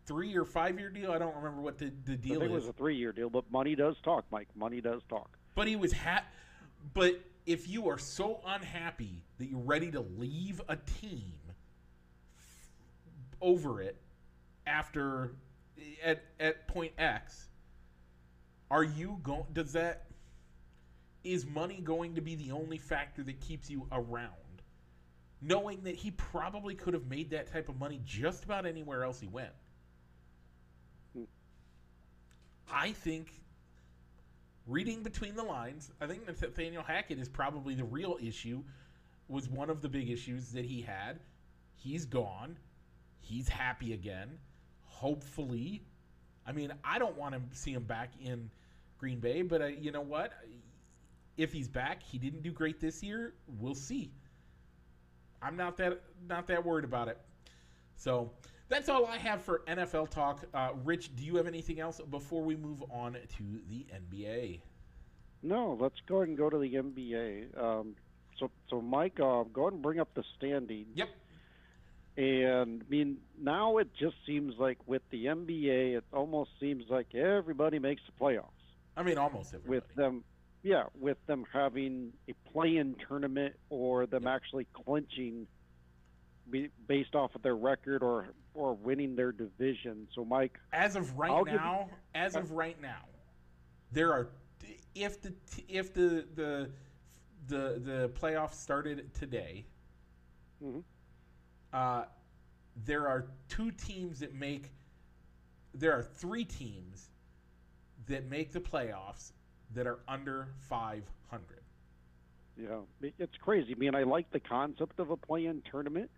three 0.07 0.37
or 0.37 0.45
five 0.45 0.79
year 0.79 0.91
deal. 0.91 1.13
I 1.13 1.19
don't 1.19 1.35
remember 1.35 1.61
what 1.61 1.79
the, 1.79 1.93
the 2.05 2.13
I 2.13 2.17
deal 2.17 2.41
think 2.41 2.53
it 2.53 2.55
was 2.55 2.69
a 2.69 2.73
three 2.73 2.97
year 2.97 3.13
deal, 3.13 3.31
but 3.31 3.51
money 3.51 3.75
does 3.75 3.97
talk, 4.03 4.25
Mike. 4.31 4.49
Money 4.55 4.81
does 4.81 5.03
talk. 5.09 5.37
But 5.55 5.67
he 5.67 5.77
was 5.77 5.93
ha- 5.93 6.25
But 6.95 7.21
if 7.47 7.69
you 7.69 7.89
are 7.89 7.99
so 7.99 8.41
unhappy 8.47 9.23
that 9.39 9.47
you're 9.47 9.61
ready 9.61 9.91
to 9.91 10.01
leave 10.01 10.61
a 10.69 10.77
team 10.77 11.35
over 13.41 13.81
it 13.81 14.01
after 14.67 15.33
at 16.03 16.25
at 16.39 16.69
point 16.69 16.93
X, 16.99 17.49
are 18.71 18.85
you 18.85 19.19
going? 19.23 19.45
Does 19.53 19.73
that 19.73 20.07
is 21.23 21.47
money 21.47 21.81
going 21.83 22.15
to 22.15 22.21
be 22.21 22.35
the 22.35 22.53
only 22.53 22.79
factor 22.79 23.23
that 23.23 23.41
keeps 23.41 23.71
you 23.71 23.87
around? 23.91 24.31
Knowing 25.41 25.83
that 25.83 25.95
he 25.95 26.11
probably 26.11 26.75
could 26.75 26.95
have 26.95 27.07
made 27.07 27.31
that 27.31 27.51
type 27.53 27.69
of 27.69 27.79
money 27.79 28.01
just 28.05 28.45
about 28.45 28.67
anywhere 28.67 29.05
else 29.05 29.21
he 29.21 29.27
went. 29.27 29.53
I 32.71 32.93
think 32.93 33.31
reading 34.67 35.03
between 35.03 35.37
the 35.37 35.43
lines, 35.43 35.91
I 36.01 36.07
think 36.07 36.27
Nathaniel 36.27 36.83
Hackett 36.83 37.19
is 37.19 37.29
probably 37.29 37.75
the 37.75 37.85
real 37.85 38.17
issue. 38.23 38.63
Was 39.29 39.49
one 39.49 39.71
of 39.71 39.81
the 39.81 39.89
big 39.89 40.11
issues 40.11 40.53
that 40.53 40.67
he 40.67 40.83
had. 40.83 41.21
He's 41.77 42.05
gone. 42.05 42.59
He's 43.21 43.49
happy 43.49 43.95
again. 43.95 44.39
Hopefully, 44.95 45.83
I 46.47 46.53
mean, 46.53 46.73
I 46.85 46.99
don't 46.99 47.17
want 47.17 47.35
to 47.35 47.41
see 47.59 47.73
him 47.73 47.83
back 47.83 48.11
in 48.23 48.51
Green 48.99 49.19
Bay, 49.19 49.43
but 49.43 49.61
uh, 49.61 49.67
you 49.67 49.91
know 49.91 50.01
what? 50.01 50.33
If 51.37 51.53
he's 51.53 51.69
back, 51.69 52.03
he 52.03 52.17
didn't 52.17 52.43
do 52.43 52.53
great 52.53 52.81
this 52.81 53.03
year. 53.03 53.35
We'll 53.59 53.75
see. 53.75 54.13
I'm 55.43 55.57
not 55.57 55.77
that 55.79 56.01
not 56.29 56.47
that 56.47 56.65
worried 56.65 56.85
about 56.85 57.09
it. 57.09 57.19
So 57.97 58.31
that's 58.69 58.89
all 58.89 59.05
I 59.07 59.19
have 59.19 59.43
for 59.43 59.63
NFL 59.67 60.11
talk. 60.11 60.45
Uh, 60.55 60.71
Rich, 60.85 61.15
do 61.17 61.25
you 61.25 61.37
have 61.37 61.47
anything 61.47 61.81
else 61.81 62.01
before 62.11 62.43
we 62.43 62.57
move 62.57 62.83
on 62.91 63.15
to 63.15 63.43
the 63.69 63.87
NBA? 63.93 64.61
No, 65.43 65.77
let's 65.79 66.01
go 66.07 66.19
ahead 66.19 66.29
and 66.29 66.39
go 66.39 66.49
to 66.49 66.59
the 66.59 66.73
NBA. 66.73 67.63
Um, 67.63 67.95
so, 68.39 68.51
so 68.71 68.81
Mike, 68.81 69.21
uh, 69.21 69.43
go 69.53 69.63
ahead 69.63 69.75
and 69.75 69.83
bring 69.83 70.01
up 70.01 70.09
the 70.15 70.25
standings. 70.37 70.89
Yep. 70.95 71.09
And 72.17 72.83
I 72.87 72.91
mean, 72.91 73.19
now 73.41 73.79
it 73.79 73.89
just 73.99 74.17
seems 74.27 74.55
like 74.59 74.79
with 74.87 75.03
the 75.11 75.27
NBA, 75.27 75.97
it 75.97 76.05
almost 76.13 76.51
seems 76.61 76.85
like 76.89 77.15
everybody 77.15 77.79
makes 77.79 78.03
the 78.07 78.25
playoffs. 78.25 78.51
I 78.97 79.03
mean, 79.03 79.19
almost 79.19 79.53
everybody. 79.53 79.71
With 79.81 79.95
them, 79.97 80.23
yeah, 80.63 80.85
with 80.99 81.19
them 81.27 81.45
having 81.53 82.13
a 82.29 82.35
play-in 82.53 82.95
tournament 83.09 83.57
or 83.69 84.07
them 84.07 84.27
actually 84.27 84.67
clinching 84.73 85.47
based 86.87 87.15
off 87.15 87.35
of 87.35 87.43
their 87.43 87.57
record 87.57 88.03
or 88.03 88.29
or 88.53 88.75
winning 88.75 89.17
their 89.17 89.33
division. 89.33 90.07
So, 90.15 90.25
Mike, 90.25 90.59
as 90.73 90.95
of 90.95 91.19
right 91.19 91.31
I'll 91.33 91.45
now, 91.45 91.89
as 92.15 92.37
of 92.37 92.53
right 92.53 92.81
now, 92.81 93.03
there 93.91 94.13
are 94.13 94.29
if 94.95 95.21
the 95.21 95.35
if 95.69 95.93
the 95.93 96.27
the 96.35 96.71
the 97.49 97.81
the 97.83 98.13
playoffs 98.15 98.55
started 98.55 99.13
today, 99.15 99.67
Mhm. 100.63 100.85
Uh, 101.75 102.05
there 102.87 103.09
are 103.09 103.27
two 103.49 103.71
teams 103.73 104.21
that 104.21 104.35
make. 104.35 104.71
There 105.75 105.93
are 105.93 106.03
three 106.03 106.45
teams 106.45 107.09
that 108.07 108.31
make 108.31 108.53
the 108.53 108.61
playoffs 108.61 109.33
that 109.75 109.87
are 109.87 109.99
under 110.07 110.49
five 110.69 111.03
hundred. 111.31 111.61
Yeah, 112.57 113.11
it's 113.19 113.37
crazy. 113.39 113.75
I 113.75 113.79
mean, 113.79 113.95
I 113.97 114.05
like 114.05 114.31
the 114.31 114.39
concept 114.39 115.01
of 115.01 115.11
a 115.11 115.17
play-in 115.17 115.63
tournament, 115.69 116.11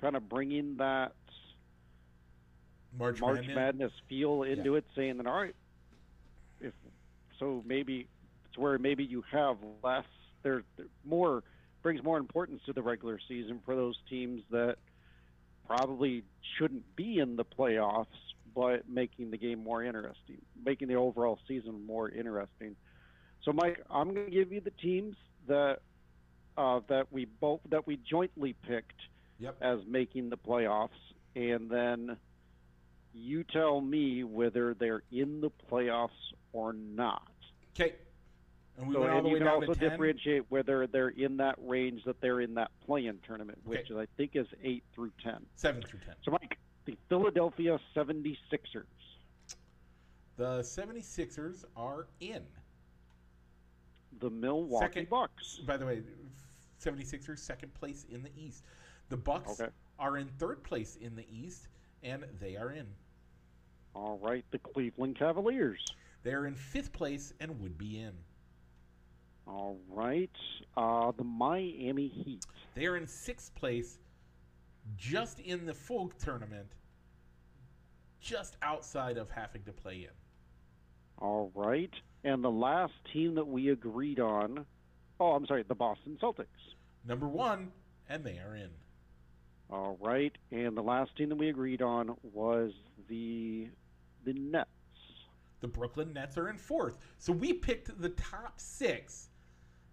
kind 0.00 0.16
of 0.16 0.26
bringing 0.30 0.78
that 0.78 1.12
March, 2.98 3.20
March 3.20 3.40
Madness. 3.40 3.54
Madness 3.54 3.92
feel 4.08 4.42
into 4.42 4.76
it, 4.76 4.86
saying 4.96 5.18
that 5.18 5.26
all 5.26 5.40
right, 5.40 5.54
if 6.62 6.72
so, 7.38 7.62
maybe 7.66 8.08
it's 8.48 8.56
where 8.56 8.78
maybe 8.78 9.04
you 9.04 9.22
have 9.30 9.58
less. 9.82 10.04
There 10.42 10.62
more 11.04 11.42
brings 11.82 12.02
more 12.02 12.16
importance 12.16 12.62
to 12.66 12.72
the 12.72 12.82
regular 12.82 13.18
season 13.28 13.60
for 13.64 13.76
those 13.76 13.96
teams 14.08 14.42
that 14.50 14.76
probably 15.66 16.24
shouldn't 16.58 16.96
be 16.96 17.18
in 17.18 17.36
the 17.36 17.44
playoffs, 17.44 18.06
but 18.54 18.88
making 18.88 19.30
the 19.30 19.38
game 19.38 19.62
more 19.62 19.82
interesting, 19.82 20.38
making 20.64 20.88
the 20.88 20.94
overall 20.96 21.38
season 21.48 21.86
more 21.86 22.08
interesting. 22.10 22.76
So, 23.42 23.52
Mike, 23.52 23.82
I'm 23.90 24.14
going 24.14 24.26
to 24.26 24.32
give 24.32 24.52
you 24.52 24.60
the 24.60 24.70
teams 24.70 25.16
that 25.48 25.78
uh, 26.56 26.80
that 26.88 27.10
we 27.10 27.24
both 27.24 27.60
that 27.70 27.86
we 27.86 27.96
jointly 27.96 28.54
picked 28.66 29.00
Yep. 29.38 29.56
as 29.60 29.80
making 29.88 30.30
the 30.30 30.36
playoffs, 30.36 30.90
and 31.34 31.68
then 31.68 32.16
you 33.12 33.42
tell 33.42 33.80
me 33.80 34.22
whether 34.22 34.74
they're 34.74 35.02
in 35.10 35.40
the 35.40 35.50
playoffs 35.70 36.10
or 36.52 36.72
not. 36.72 37.26
Okay. 37.74 37.94
And 38.78 38.88
we 38.88 38.94
so, 38.94 39.00
went 39.00 39.12
all 39.12 39.22
the 39.22 39.28
you 39.28 39.34
way 39.34 39.40
can 39.40 39.46
down 39.46 39.54
also 39.62 39.74
to 39.74 39.80
10. 39.80 39.90
differentiate 39.90 40.42
whether 40.50 40.86
they're 40.86 41.10
in 41.10 41.36
that 41.38 41.56
range 41.58 42.02
that 42.04 42.20
they're 42.20 42.40
in 42.40 42.54
that 42.54 42.70
play-in 42.84 43.18
tournament, 43.26 43.58
which 43.64 43.80
Okay. 43.90 43.94
is, 43.94 43.98
I 43.98 44.06
think 44.16 44.34
is 44.34 44.46
eight 44.62 44.82
through 44.94 45.12
ten. 45.22 45.44
7 45.56 45.82
through 45.82 46.00
10. 46.00 46.14
So, 46.24 46.30
Mike, 46.30 46.58
the 46.86 46.96
Philadelphia 47.08 47.78
76ers. 47.94 48.86
The 50.36 50.60
76ers 50.62 51.64
are 51.76 52.06
in. 52.20 52.42
The 54.20 54.30
Milwaukee 54.30 54.84
Second- 54.86 55.10
Bucks. 55.10 55.58
By 55.66 55.76
the 55.76 55.84
way, 55.86 56.02
76ers 56.80 57.38
second 57.38 57.74
place 57.74 58.04
in 58.04 58.22
the 58.22 58.30
East. 58.36 58.64
The 59.10 59.16
Bucks 59.16 59.60
Okay. 59.60 59.70
are 59.98 60.16
in 60.16 60.28
third 60.28 60.62
place 60.64 60.96
in 60.96 61.14
the 61.14 61.26
East, 61.30 61.68
and 62.02 62.22
they 62.40 62.56
are 62.56 62.72
in. 62.72 62.86
All 63.94 64.18
right, 64.18 64.44
the 64.50 64.58
Cleveland 64.58 65.16
Cavaliers. 65.16 65.84
They're 66.22 66.46
in 66.46 66.54
fifth 66.54 66.92
place 66.92 67.34
and 67.40 67.60
would 67.60 67.76
be 67.76 68.00
in. 68.00 68.16
All 69.46 69.78
right, 69.88 70.30
uh, 70.76 71.12
the 71.16 71.24
Miami 71.24 72.08
Heat. 72.08 72.46
They 72.74 72.86
are 72.86 72.96
in 72.96 73.06
sixth 73.06 73.54
place, 73.54 73.98
just 74.96 75.40
in 75.40 75.66
the 75.66 75.74
full 75.74 76.08
tournament, 76.18 76.72
just 78.20 78.56
outside 78.62 79.18
of 79.18 79.30
having 79.30 79.62
to 79.64 79.72
play 79.72 79.96
in. 79.96 80.14
All 81.18 81.50
right, 81.54 81.92
and 82.24 82.42
the 82.42 82.50
last 82.50 82.94
team 83.12 83.34
that 83.34 83.46
we 83.46 83.70
agreed 83.70 84.20
on. 84.20 84.64
Oh, 85.20 85.32
I'm 85.32 85.46
sorry, 85.46 85.64
the 85.64 85.74
Boston 85.74 86.18
Celtics. 86.20 86.46
Number 87.06 87.28
one, 87.28 87.72
and 88.08 88.24
they 88.24 88.38
are 88.38 88.56
in. 88.56 88.70
All 89.70 89.98
right, 90.00 90.32
and 90.50 90.76
the 90.76 90.82
last 90.82 91.16
team 91.16 91.28
that 91.30 91.36
we 91.36 91.48
agreed 91.48 91.82
on 91.82 92.16
was 92.22 92.72
the 93.08 93.68
the 94.24 94.32
Nets. 94.34 94.68
The 95.60 95.68
Brooklyn 95.68 96.12
Nets 96.12 96.36
are 96.36 96.48
in 96.48 96.58
fourth. 96.58 96.98
So 97.18 97.32
we 97.32 97.52
picked 97.52 98.00
the 98.00 98.10
top 98.10 98.60
six, 98.60 99.30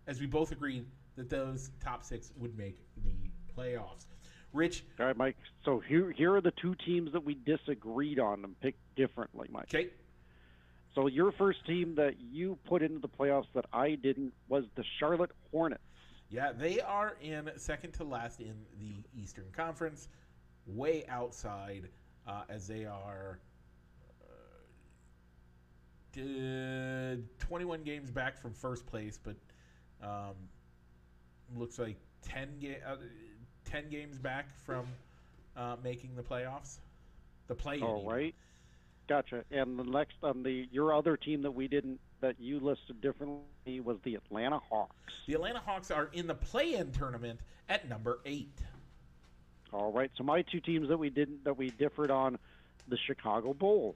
as 0.10 0.20
we 0.20 0.26
both 0.26 0.52
agreed 0.52 0.86
that 1.16 1.30
those 1.30 1.70
top 1.84 2.04
six 2.04 2.32
would 2.38 2.58
make 2.58 2.80
the 3.06 3.14
playoffs. 3.56 4.06
Rich, 4.52 4.84
All 5.00 5.06
right, 5.06 5.16
Mike. 5.16 5.38
So 5.64 5.80
here 5.88 6.12
here 6.12 6.34
are 6.36 6.42
the 6.42 6.54
two 6.60 6.74
teams 6.84 7.14
that 7.14 7.24
we 7.24 7.36
disagreed 7.36 8.20
on 8.20 8.44
and 8.44 8.60
picked 8.60 8.80
differently, 8.96 9.48
Mike. 9.52 9.66
okay, 9.66 9.90
So 10.96 11.06
your 11.06 11.32
first 11.34 11.64
team 11.68 11.94
that 11.96 12.16
you 12.20 12.58
put 12.68 12.82
into 12.82 12.98
the 12.98 13.08
playoffs 13.08 13.46
that 13.54 13.66
I 13.72 13.94
didn't 13.94 14.34
was 14.48 14.64
the 14.76 14.84
Charlotte 15.00 15.30
Hornets. 15.52 15.84
yeah, 16.30 16.52
they 16.52 16.80
are 16.80 17.16
in 17.22 17.52
second 17.58 17.92
to 17.94 18.04
last 18.04 18.40
in 18.40 18.56
the 18.80 19.04
Eastern 19.22 19.46
Conference, 19.52 20.08
way 20.66 21.06
outside, 21.08 21.88
uh, 22.28 22.42
as 22.50 22.68
they 22.68 22.86
are 22.86 23.38
uh, 26.18 27.16
21 27.38 27.84
games 27.84 28.10
back 28.10 28.36
from 28.40 28.52
first 28.54 28.88
place, 28.88 29.20
but 29.24 29.36
um, 30.04 30.36
looks 31.56 31.80
like 31.80 31.98
10, 32.24 32.50
ga- 32.60 32.82
uh, 32.86 32.96
10 33.66 33.90
games 33.90 34.18
back 34.18 34.48
from 34.66 34.86
uh, 35.56 35.76
making 35.84 36.16
the 36.16 36.24
playoffs. 36.24 36.78
The 37.48 37.56
play. 37.56 37.78
In. 37.78 37.84
All 37.84 38.10
right. 38.10 38.36
Gotcha. 39.08 39.44
And 39.52 39.78
the 39.80 39.84
next 39.84 40.18
on 40.22 40.44
the 40.44 40.68
your 40.72 40.94
other 40.94 41.18
team 41.18 41.42
that 41.42 41.52
we 41.52 41.68
didn't 41.68 42.00
that 42.22 42.36
you 42.40 42.60
listed 42.60 43.02
differently 43.02 43.80
was 43.80 43.98
the 44.04 44.16
Atlanta 44.16 44.60
Hawks. 44.60 45.14
The 45.26 45.34
Atlanta 45.34 45.60
Hawks 45.60 45.90
are 45.90 46.10
in 46.14 46.28
the 46.28 46.36
play-in 46.36 46.92
tournament 46.92 47.40
at 47.68 47.90
number 47.90 48.20
eight. 48.26 48.60
All 49.74 49.92
right. 49.92 50.12
So 50.16 50.24
my 50.24 50.44
two 50.44 50.60
teams 50.60 50.90
that 50.90 50.98
we 50.98 51.10
didn't 51.10 51.44
that 51.44 51.58
we 51.58 51.72
differed 51.72 52.12
on, 52.12 52.38
the 52.88 52.98
Chicago 52.98 53.54
Bulls. 53.54 53.96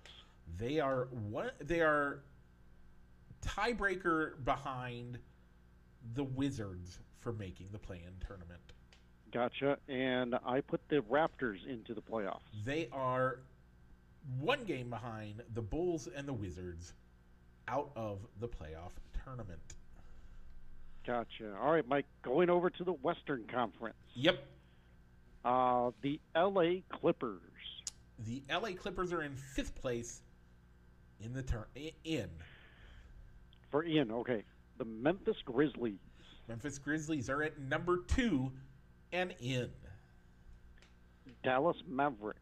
They 0.57 0.79
are 0.79 1.07
one. 1.29 1.51
They 1.61 1.81
are 1.81 2.19
tiebreaker 3.45 4.43
behind 4.43 5.19
the 6.15 6.23
Wizards 6.23 6.99
for 7.19 7.33
making 7.33 7.67
the 7.71 7.79
play-in 7.79 8.13
tournament. 8.25 8.61
Gotcha. 9.31 9.77
And 9.87 10.35
I 10.45 10.61
put 10.61 10.81
the 10.89 11.01
Raptors 11.01 11.65
into 11.67 11.93
the 11.93 12.01
playoffs. 12.01 12.41
They 12.65 12.87
are 12.91 13.39
one 14.39 14.63
game 14.63 14.89
behind 14.89 15.41
the 15.53 15.61
Bulls 15.61 16.07
and 16.15 16.27
the 16.27 16.33
Wizards 16.33 16.93
out 17.67 17.91
of 17.95 18.19
the 18.39 18.47
playoff 18.47 18.91
tournament. 19.23 19.59
Gotcha. 21.05 21.55
All 21.61 21.71
right, 21.71 21.87
Mike. 21.87 22.05
Going 22.21 22.49
over 22.49 22.69
to 22.69 22.83
the 22.83 22.93
Western 22.93 23.45
Conference. 23.51 23.97
Yep. 24.13 24.45
Uh, 25.43 25.91
the 26.01 26.19
L.A. 26.35 26.83
Clippers. 26.89 27.41
The 28.19 28.43
LA 28.49 28.71
Clippers 28.77 29.11
are 29.11 29.23
in 29.23 29.35
fifth 29.35 29.75
place 29.75 30.21
in 31.19 31.33
the 31.33 31.43
turn 31.43 31.65
in. 32.03 32.29
For 33.69 33.83
Ian, 33.83 34.11
okay. 34.11 34.43
The 34.83 34.89
Memphis 34.89 35.37
Grizzlies. 35.45 35.95
Memphis 36.49 36.77
Grizzlies 36.77 37.29
are 37.29 37.41
at 37.41 37.57
number 37.57 37.99
two 38.05 38.51
and 39.13 39.33
in. 39.39 39.69
Dallas 41.41 41.77
Mavericks. 41.87 42.39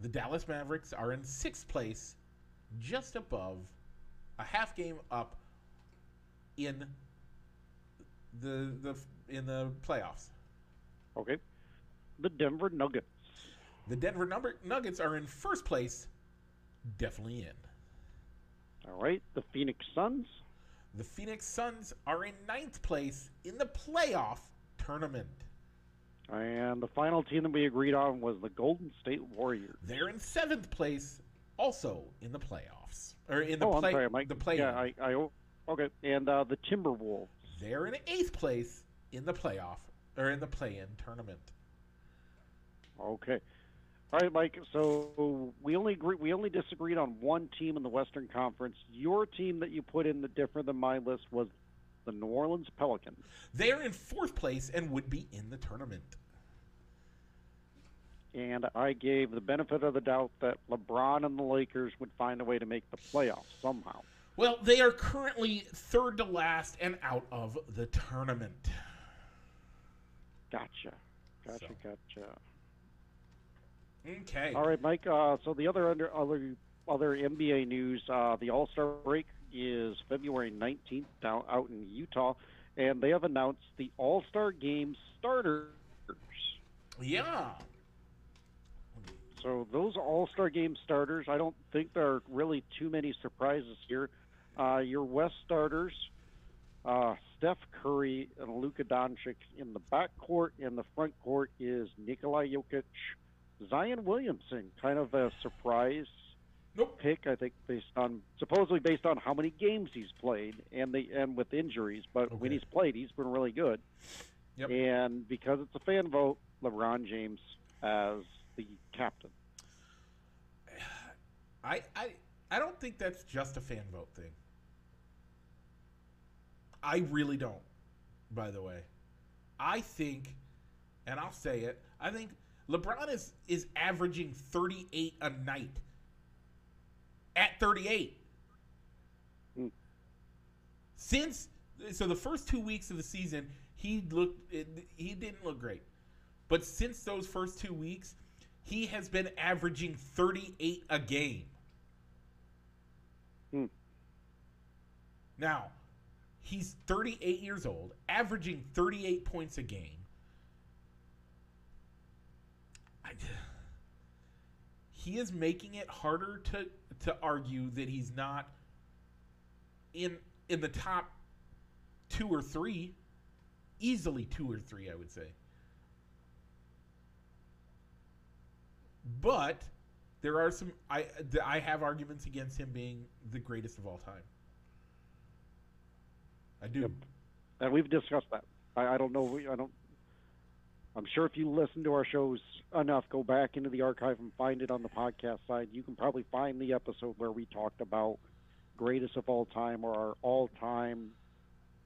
The 0.00 0.08
Dallas 0.08 0.48
Mavericks 0.48 0.92
are 0.92 1.12
in 1.12 1.22
sixth 1.22 1.68
place, 1.68 2.16
just 2.80 3.14
above, 3.14 3.58
a 4.40 4.42
half 4.42 4.74
game 4.74 4.96
up 5.12 5.36
in 6.56 6.84
the 8.40 8.72
the 8.82 8.96
in 9.28 9.46
the 9.46 9.70
playoffs. 9.86 10.30
Okay. 11.16 11.36
The 12.18 12.30
Denver 12.30 12.68
Nuggets. 12.68 13.06
The 13.86 13.94
Denver 13.94 14.26
number, 14.26 14.56
Nuggets 14.64 14.98
are 14.98 15.16
in 15.16 15.24
first 15.24 15.64
place, 15.64 16.08
definitely 16.98 17.42
in. 17.42 18.90
All 18.90 19.00
right. 19.00 19.22
The 19.34 19.42
Phoenix 19.52 19.86
Suns. 19.94 20.26
The 20.98 21.04
Phoenix 21.04 21.46
Suns 21.46 21.92
are 22.08 22.24
in 22.24 22.32
ninth 22.48 22.82
place 22.82 23.30
in 23.44 23.56
the 23.56 23.66
playoff 23.66 24.40
tournament. 24.84 25.28
And 26.28 26.82
the 26.82 26.88
final 26.88 27.22
team 27.22 27.44
that 27.44 27.52
we 27.52 27.66
agreed 27.66 27.94
on 27.94 28.20
was 28.20 28.36
the 28.42 28.48
Golden 28.48 28.90
State 29.00 29.22
Warriors. 29.22 29.78
They're 29.84 30.08
in 30.08 30.18
seventh 30.18 30.68
place, 30.70 31.22
also 31.56 32.02
in 32.20 32.32
the 32.32 32.40
playoffs 32.40 33.14
or 33.28 33.42
in 33.42 33.60
the 33.60 33.66
oh, 33.66 33.78
play 33.78 33.90
I'm 33.90 33.94
sorry, 33.94 34.10
Mike. 34.10 34.28
the 34.28 34.34
play. 34.34 34.58
Yeah, 34.58 34.72
I, 34.72 34.92
I, 35.00 35.28
okay. 35.68 35.88
And 36.02 36.28
uh, 36.28 36.42
the 36.42 36.58
Timberwolves. 36.68 37.28
They're 37.60 37.86
in 37.86 37.94
eighth 38.08 38.32
place 38.32 38.82
in 39.12 39.24
the 39.24 39.32
playoff 39.32 39.78
or 40.16 40.30
in 40.30 40.40
the 40.40 40.48
play-in 40.48 40.88
tournament. 41.04 41.38
Okay. 43.00 43.38
All 44.12 44.20
right, 44.20 44.32
Mike. 44.32 44.58
So 44.72 45.52
we 45.62 45.76
only 45.76 45.92
agree, 45.92 46.16
we 46.18 46.32
only 46.32 46.48
disagreed 46.48 46.96
on 46.96 47.16
one 47.20 47.48
team 47.58 47.76
in 47.76 47.82
the 47.82 47.90
Western 47.90 48.26
Conference. 48.26 48.76
Your 48.90 49.26
team 49.26 49.60
that 49.60 49.70
you 49.70 49.82
put 49.82 50.06
in 50.06 50.22
the 50.22 50.28
different 50.28 50.66
than 50.66 50.76
my 50.76 50.98
list 50.98 51.24
was 51.30 51.48
the 52.06 52.12
New 52.12 52.26
Orleans 52.26 52.68
Pelicans. 52.78 53.22
They're 53.52 53.82
in 53.82 53.92
fourth 53.92 54.34
place 54.34 54.70
and 54.72 54.90
would 54.92 55.10
be 55.10 55.26
in 55.30 55.50
the 55.50 55.58
tournament. 55.58 56.02
And 58.34 58.66
I 58.74 58.94
gave 58.94 59.30
the 59.30 59.40
benefit 59.40 59.82
of 59.82 59.92
the 59.94 60.00
doubt 60.00 60.30
that 60.40 60.56
LeBron 60.70 61.26
and 61.26 61.38
the 61.38 61.42
Lakers 61.42 61.92
would 61.98 62.10
find 62.16 62.40
a 62.40 62.44
way 62.44 62.58
to 62.58 62.66
make 62.66 62.84
the 62.90 62.96
playoffs 62.96 63.44
somehow. 63.60 64.00
Well, 64.36 64.58
they 64.62 64.80
are 64.80 64.92
currently 64.92 65.64
third 65.74 66.18
to 66.18 66.24
last 66.24 66.76
and 66.80 66.98
out 67.02 67.26
of 67.32 67.58
the 67.74 67.86
tournament. 67.86 68.68
Gotcha. 70.50 70.94
Gotcha. 71.46 71.66
So. 71.82 71.90
Gotcha. 72.14 72.28
Okay. 74.06 74.52
All 74.54 74.64
right, 74.64 74.80
Mike. 74.80 75.06
Uh, 75.06 75.36
so 75.44 75.54
the 75.54 75.68
other 75.68 75.90
under 75.90 76.14
other 76.14 76.54
other 76.88 77.16
NBA 77.16 77.68
news, 77.68 78.02
uh, 78.08 78.36
the 78.36 78.50
All 78.50 78.68
Star 78.72 78.94
break 79.04 79.26
is 79.52 79.96
February 80.08 80.50
19th 80.50 81.04
down 81.22 81.42
out 81.50 81.68
in 81.68 81.86
Utah, 81.90 82.34
and 82.76 83.00
they 83.00 83.10
have 83.10 83.24
announced 83.24 83.62
the 83.76 83.90
All 83.96 84.24
Star 84.30 84.52
Game 84.52 84.96
starters. 85.18 85.66
Yeah. 87.00 87.50
So 89.42 89.66
those 89.72 89.96
All 89.96 90.28
Star 90.32 90.50
Game 90.50 90.76
starters, 90.84 91.26
I 91.28 91.38
don't 91.38 91.54
think 91.72 91.92
there 91.94 92.06
are 92.06 92.22
really 92.28 92.64
too 92.78 92.88
many 92.88 93.14
surprises 93.22 93.76
here. 93.88 94.10
Uh, 94.58 94.78
your 94.78 95.04
West 95.04 95.34
starters, 95.44 95.92
uh, 96.84 97.14
Steph 97.36 97.58
Curry 97.82 98.28
and 98.40 98.56
Luka 98.56 98.82
Doncic 98.82 99.36
in 99.56 99.72
the 99.72 99.80
backcourt. 99.92 100.50
In 100.58 100.74
the 100.74 100.84
front 100.96 101.14
court 101.22 101.50
is 101.60 101.88
Nikolai 101.98 102.48
Jokic, 102.48 102.82
Zion 103.68 104.04
Williamson, 104.04 104.70
kind 104.80 104.98
of 104.98 105.14
a 105.14 105.30
surprise 105.42 106.06
Nope. 106.76 106.98
pick. 107.00 107.26
I 107.26 107.34
think 107.34 107.54
based 107.66 107.86
on 107.96 108.22
supposedly 108.38 108.78
based 108.78 109.04
on 109.04 109.16
how 109.16 109.34
many 109.34 109.50
games 109.50 109.90
he's 109.92 110.12
played 110.20 110.54
and 110.72 110.92
the 110.92 111.08
and 111.14 111.36
with 111.36 111.52
injuries, 111.52 112.04
but 112.12 112.32
when 112.38 112.52
he's 112.52 112.64
played, 112.64 112.94
he's 112.94 113.10
been 113.12 113.26
really 113.30 113.52
good. 113.52 113.80
Yep. 114.56 114.70
And 114.70 115.28
because 115.28 115.60
it's 115.60 115.74
a 115.74 115.80
fan 115.80 116.08
vote, 116.08 116.38
LeBron 116.62 117.06
James 117.08 117.40
as 117.82 118.22
the 118.56 118.66
captain. 118.92 119.30
I, 121.64 121.82
I 121.96 122.10
I 122.50 122.58
don't 122.58 122.78
think 122.80 122.98
that's 122.98 123.24
just 123.24 123.56
a 123.56 123.60
fan 123.60 123.84
vote 123.92 124.08
thing. 124.14 124.30
I 126.82 126.98
really 127.10 127.36
don't. 127.36 127.62
By 128.30 128.50
the 128.50 128.62
way, 128.62 128.80
I 129.58 129.80
think, 129.80 130.34
and 131.06 131.18
I'll 131.18 131.32
say 131.32 131.60
it. 131.60 131.82
I 132.00 132.10
think 132.10 132.30
LeBron 132.70 133.12
is 133.12 133.32
is 133.46 133.66
averaging 133.76 134.32
38 134.32 135.14
a 135.20 135.30
night. 135.30 135.70
At 137.34 137.58
38. 137.60 138.16
Hmm. 139.56 139.66
Since 140.96 141.48
so 141.92 142.06
the 142.06 142.16
first 142.16 142.48
2 142.48 142.60
weeks 142.60 142.90
of 142.90 142.96
the 142.96 143.02
season, 143.02 143.48
he 143.76 144.02
looked 144.10 144.52
he 144.96 145.14
didn't 145.14 145.44
look 145.44 145.58
great. 145.58 145.82
But 146.48 146.64
since 146.64 147.02
those 147.04 147.26
first 147.26 147.60
2 147.60 147.72
weeks, 147.72 148.14
he 148.64 148.86
has 148.86 149.08
been 149.08 149.30
averaging 149.38 149.94
38 149.94 150.84
a 150.90 150.98
game. 150.98 151.44
Hmm. 153.50 153.66
Now, 155.38 155.66
he's 156.42 156.76
38 156.86 157.40
years 157.40 157.64
old, 157.64 157.92
averaging 158.08 158.64
38 158.74 159.24
points 159.24 159.56
a 159.56 159.62
game. 159.62 159.98
I, 163.08 163.12
he 164.92 165.18
is 165.18 165.32
making 165.32 165.74
it 165.74 165.88
harder 165.88 166.42
to 166.52 166.66
to 167.04 167.16
argue 167.22 167.70
that 167.70 167.88
he's 167.88 168.12
not 168.16 168.48
in 169.94 170.16
in 170.48 170.60
the 170.60 170.68
top 170.68 171.10
two 172.08 172.28
or 172.28 172.42
three, 172.42 172.94
easily 173.80 174.24
two 174.24 174.50
or 174.50 174.58
three, 174.58 174.90
I 174.90 174.94
would 174.94 175.10
say. 175.10 175.32
But 179.20 179.62
there 180.20 180.40
are 180.40 180.50
some 180.50 180.72
I 180.90 181.06
I 181.44 181.60
have 181.60 181.82
arguments 181.82 182.26
against 182.26 182.58
him 182.58 182.70
being 182.72 183.04
the 183.30 183.38
greatest 183.38 183.78
of 183.78 183.86
all 183.86 183.98
time. 183.98 184.22
I 186.62 186.66
do. 186.66 186.80
Yep. 186.80 186.90
and 187.60 187.72
we've 187.72 187.88
discussed 187.88 188.26
that. 188.32 188.44
I, 188.76 188.94
I 188.94 188.98
don't 188.98 189.12
know. 189.12 189.38
I 189.50 189.56
don't. 189.56 189.70
I'm 190.98 191.06
sure 191.14 191.24
if 191.26 191.36
you 191.36 191.48
listen 191.48 191.84
to 191.84 191.92
our 191.92 192.04
shows 192.04 192.40
enough, 192.74 193.04
go 193.08 193.22
back 193.22 193.56
into 193.56 193.70
the 193.70 193.82
archive 193.82 194.18
and 194.18 194.32
find 194.36 194.62
it 194.62 194.70
on 194.72 194.82
the 194.82 194.88
podcast 194.88 195.38
side. 195.46 195.68
You 195.70 195.84
can 195.84 195.94
probably 195.94 196.24
find 196.32 196.60
the 196.60 196.72
episode 196.72 197.14
where 197.18 197.30
we 197.30 197.46
talked 197.46 197.80
about 197.80 198.18
greatest 198.76 199.16
of 199.16 199.28
all 199.28 199.44
time 199.46 199.84
or 199.84 199.94
our 199.94 200.16
all-time 200.22 201.10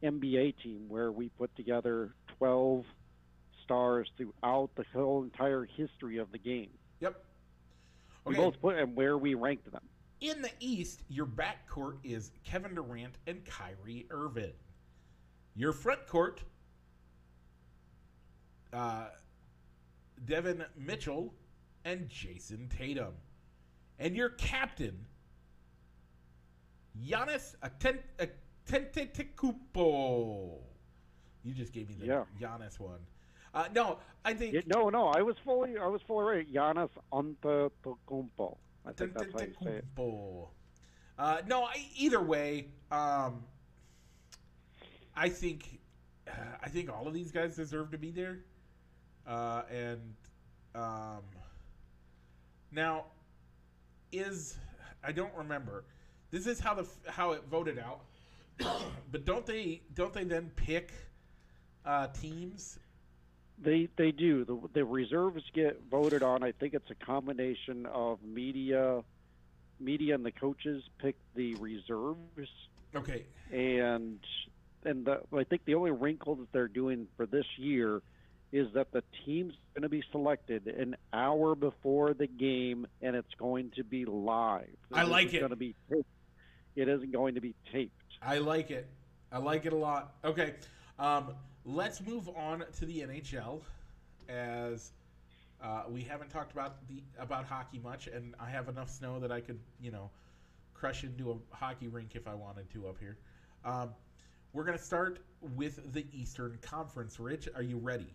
NBA 0.02 0.54
team, 0.62 0.86
where 0.88 1.12
we 1.12 1.28
put 1.28 1.54
together 1.56 2.14
12 2.38 2.86
stars 3.62 4.10
throughout 4.16 4.70
the 4.76 4.84
whole 4.94 5.24
entire 5.24 5.66
history 5.76 6.16
of 6.16 6.32
the 6.32 6.38
game. 6.38 6.70
Yep. 7.00 7.22
We 8.24 8.34
both 8.34 8.58
put 8.62 8.78
and 8.78 8.96
where 8.96 9.18
we 9.18 9.34
ranked 9.34 9.70
them. 9.70 9.82
In 10.22 10.40
the 10.40 10.52
East, 10.58 11.02
your 11.10 11.26
backcourt 11.26 11.98
is 12.02 12.30
Kevin 12.44 12.74
Durant 12.74 13.18
and 13.26 13.44
Kyrie 13.44 14.06
Irving. 14.08 14.52
Your 15.54 15.72
front 15.72 16.06
court, 16.06 16.42
uh, 18.72 19.08
Devin 20.24 20.64
Mitchell 20.76 21.34
and 21.84 22.08
Jayson 22.08 22.68
Tatum. 22.68 23.14
And 23.98 24.16
your 24.16 24.30
captain, 24.30 25.06
Giannis 27.00 27.54
Aten- 27.62 28.02
Antetokounmpo. 28.66 30.58
You 31.44 31.54
just 31.54 31.72
gave 31.72 31.88
me 31.88 31.96
the 31.98 32.06
Yeah. 32.06 32.24
Giannis 32.40 32.78
one. 32.78 33.00
Uh, 33.54 33.68
no, 33.74 33.98
I 34.24 34.32
think 34.32 34.66
no, 34.66 34.88
no, 34.88 35.08
I 35.08 35.20
was 35.22 35.36
fully, 35.44 35.76
I 35.76 35.86
was 35.86 36.00
fully 36.02 36.24
right. 36.24 36.52
Giannis 36.52 36.90
Antetokounmpo. 37.12 38.56
I 38.86 38.92
think 38.92 39.14
that's 39.14 39.32
how 39.32 39.40
you 39.40 39.54
say 39.62 39.76
it. 39.76 39.84
Uh, 41.18 41.42
no, 41.46 41.64
I, 41.64 41.86
either 41.96 42.20
way, 42.20 42.68
um, 42.90 43.44
I 45.14 45.28
think 45.28 45.80
uh, 46.26 46.32
I 46.62 46.68
think 46.68 46.90
all 46.90 47.06
of 47.06 47.14
these 47.14 47.30
guys 47.30 47.54
deserve 47.54 47.90
to 47.90 47.98
be 47.98 48.10
there. 48.10 48.38
Uh, 49.26 49.62
and 49.70 50.00
um, 50.74 51.22
now 52.70 53.04
is 54.10 54.56
I 55.04 55.12
don't 55.12 55.34
remember. 55.34 55.84
This 56.30 56.46
is 56.46 56.60
how 56.60 56.74
the 56.74 56.86
how 57.06 57.32
it 57.32 57.44
voted 57.50 57.78
out. 57.78 58.00
but 59.10 59.24
don't 59.24 59.46
they 59.46 59.82
don't 59.94 60.12
they 60.12 60.24
then 60.24 60.50
pick 60.56 60.92
uh, 61.84 62.08
teams? 62.08 62.78
They 63.62 63.88
they 63.96 64.12
do. 64.12 64.44
The 64.44 64.58
the 64.72 64.84
reserves 64.84 65.44
get 65.54 65.80
voted 65.90 66.22
on. 66.22 66.42
I 66.42 66.52
think 66.52 66.74
it's 66.74 66.90
a 66.90 67.04
combination 67.04 67.86
of 67.86 68.18
media, 68.22 69.02
media 69.78 70.14
and 70.14 70.24
the 70.24 70.32
coaches 70.32 70.82
pick 70.98 71.16
the 71.34 71.54
reserves, 71.56 72.50
Okay, 72.94 73.24
and 73.50 74.18
and 74.84 75.04
the, 75.06 75.20
I 75.36 75.44
think 75.44 75.64
the 75.64 75.74
only 75.74 75.92
wrinkle 75.92 76.34
that 76.36 76.52
they're 76.52 76.68
doing 76.68 77.06
for 77.16 77.26
this 77.26 77.46
year 77.56 78.02
is 78.52 78.68
that 78.74 78.92
the 78.92 79.02
team's 79.24 79.54
going 79.74 79.82
to 79.82 79.88
be 79.88 80.02
selected 80.12 80.66
an 80.66 80.94
hour 81.12 81.54
before 81.54 82.12
the 82.12 82.26
game, 82.26 82.86
and 83.00 83.16
it's 83.16 83.32
going 83.38 83.70
to 83.76 83.82
be 83.82 84.04
live. 84.04 84.68
I 84.92 85.04
like 85.04 85.32
it. 85.32 85.40
Going 85.40 85.50
to 85.50 85.56
be 85.56 85.74
taped. 85.90 86.06
It 86.76 86.88
isn't 86.88 87.12
going 87.12 87.34
to 87.34 87.40
be 87.40 87.54
taped. 87.72 87.94
I 88.20 88.38
like 88.38 88.70
it. 88.70 88.86
I 89.32 89.38
like 89.38 89.64
it 89.64 89.72
a 89.72 89.76
lot. 89.76 90.14
Okay, 90.24 90.54
um, 90.98 91.34
let's 91.64 92.02
move 92.02 92.28
on 92.36 92.64
to 92.78 92.86
the 92.86 93.00
NHL, 93.00 93.62
as 94.28 94.92
uh, 95.62 95.84
we 95.88 96.02
haven't 96.02 96.28
talked 96.28 96.52
about 96.52 96.86
the 96.88 97.02
about 97.18 97.46
hockey 97.46 97.78
much, 97.78 98.06
and 98.06 98.34
I 98.38 98.50
have 98.50 98.68
enough 98.68 98.90
snow 98.90 99.18
that 99.20 99.32
I 99.32 99.40
could, 99.40 99.58
you 99.80 99.90
know, 99.90 100.10
crush 100.74 101.04
into 101.04 101.30
a 101.30 101.56
hockey 101.56 101.88
rink 101.88 102.10
if 102.14 102.28
I 102.28 102.34
wanted 102.34 102.70
to 102.74 102.88
up 102.88 102.98
here. 103.00 103.16
Um, 103.64 103.90
we're 104.52 104.64
gonna 104.64 104.76
start 104.76 105.20
with 105.56 105.92
the 105.94 106.04
Eastern 106.12 106.58
Conference. 106.60 107.18
Rich, 107.18 107.48
are 107.56 107.62
you 107.62 107.78
ready? 107.78 108.14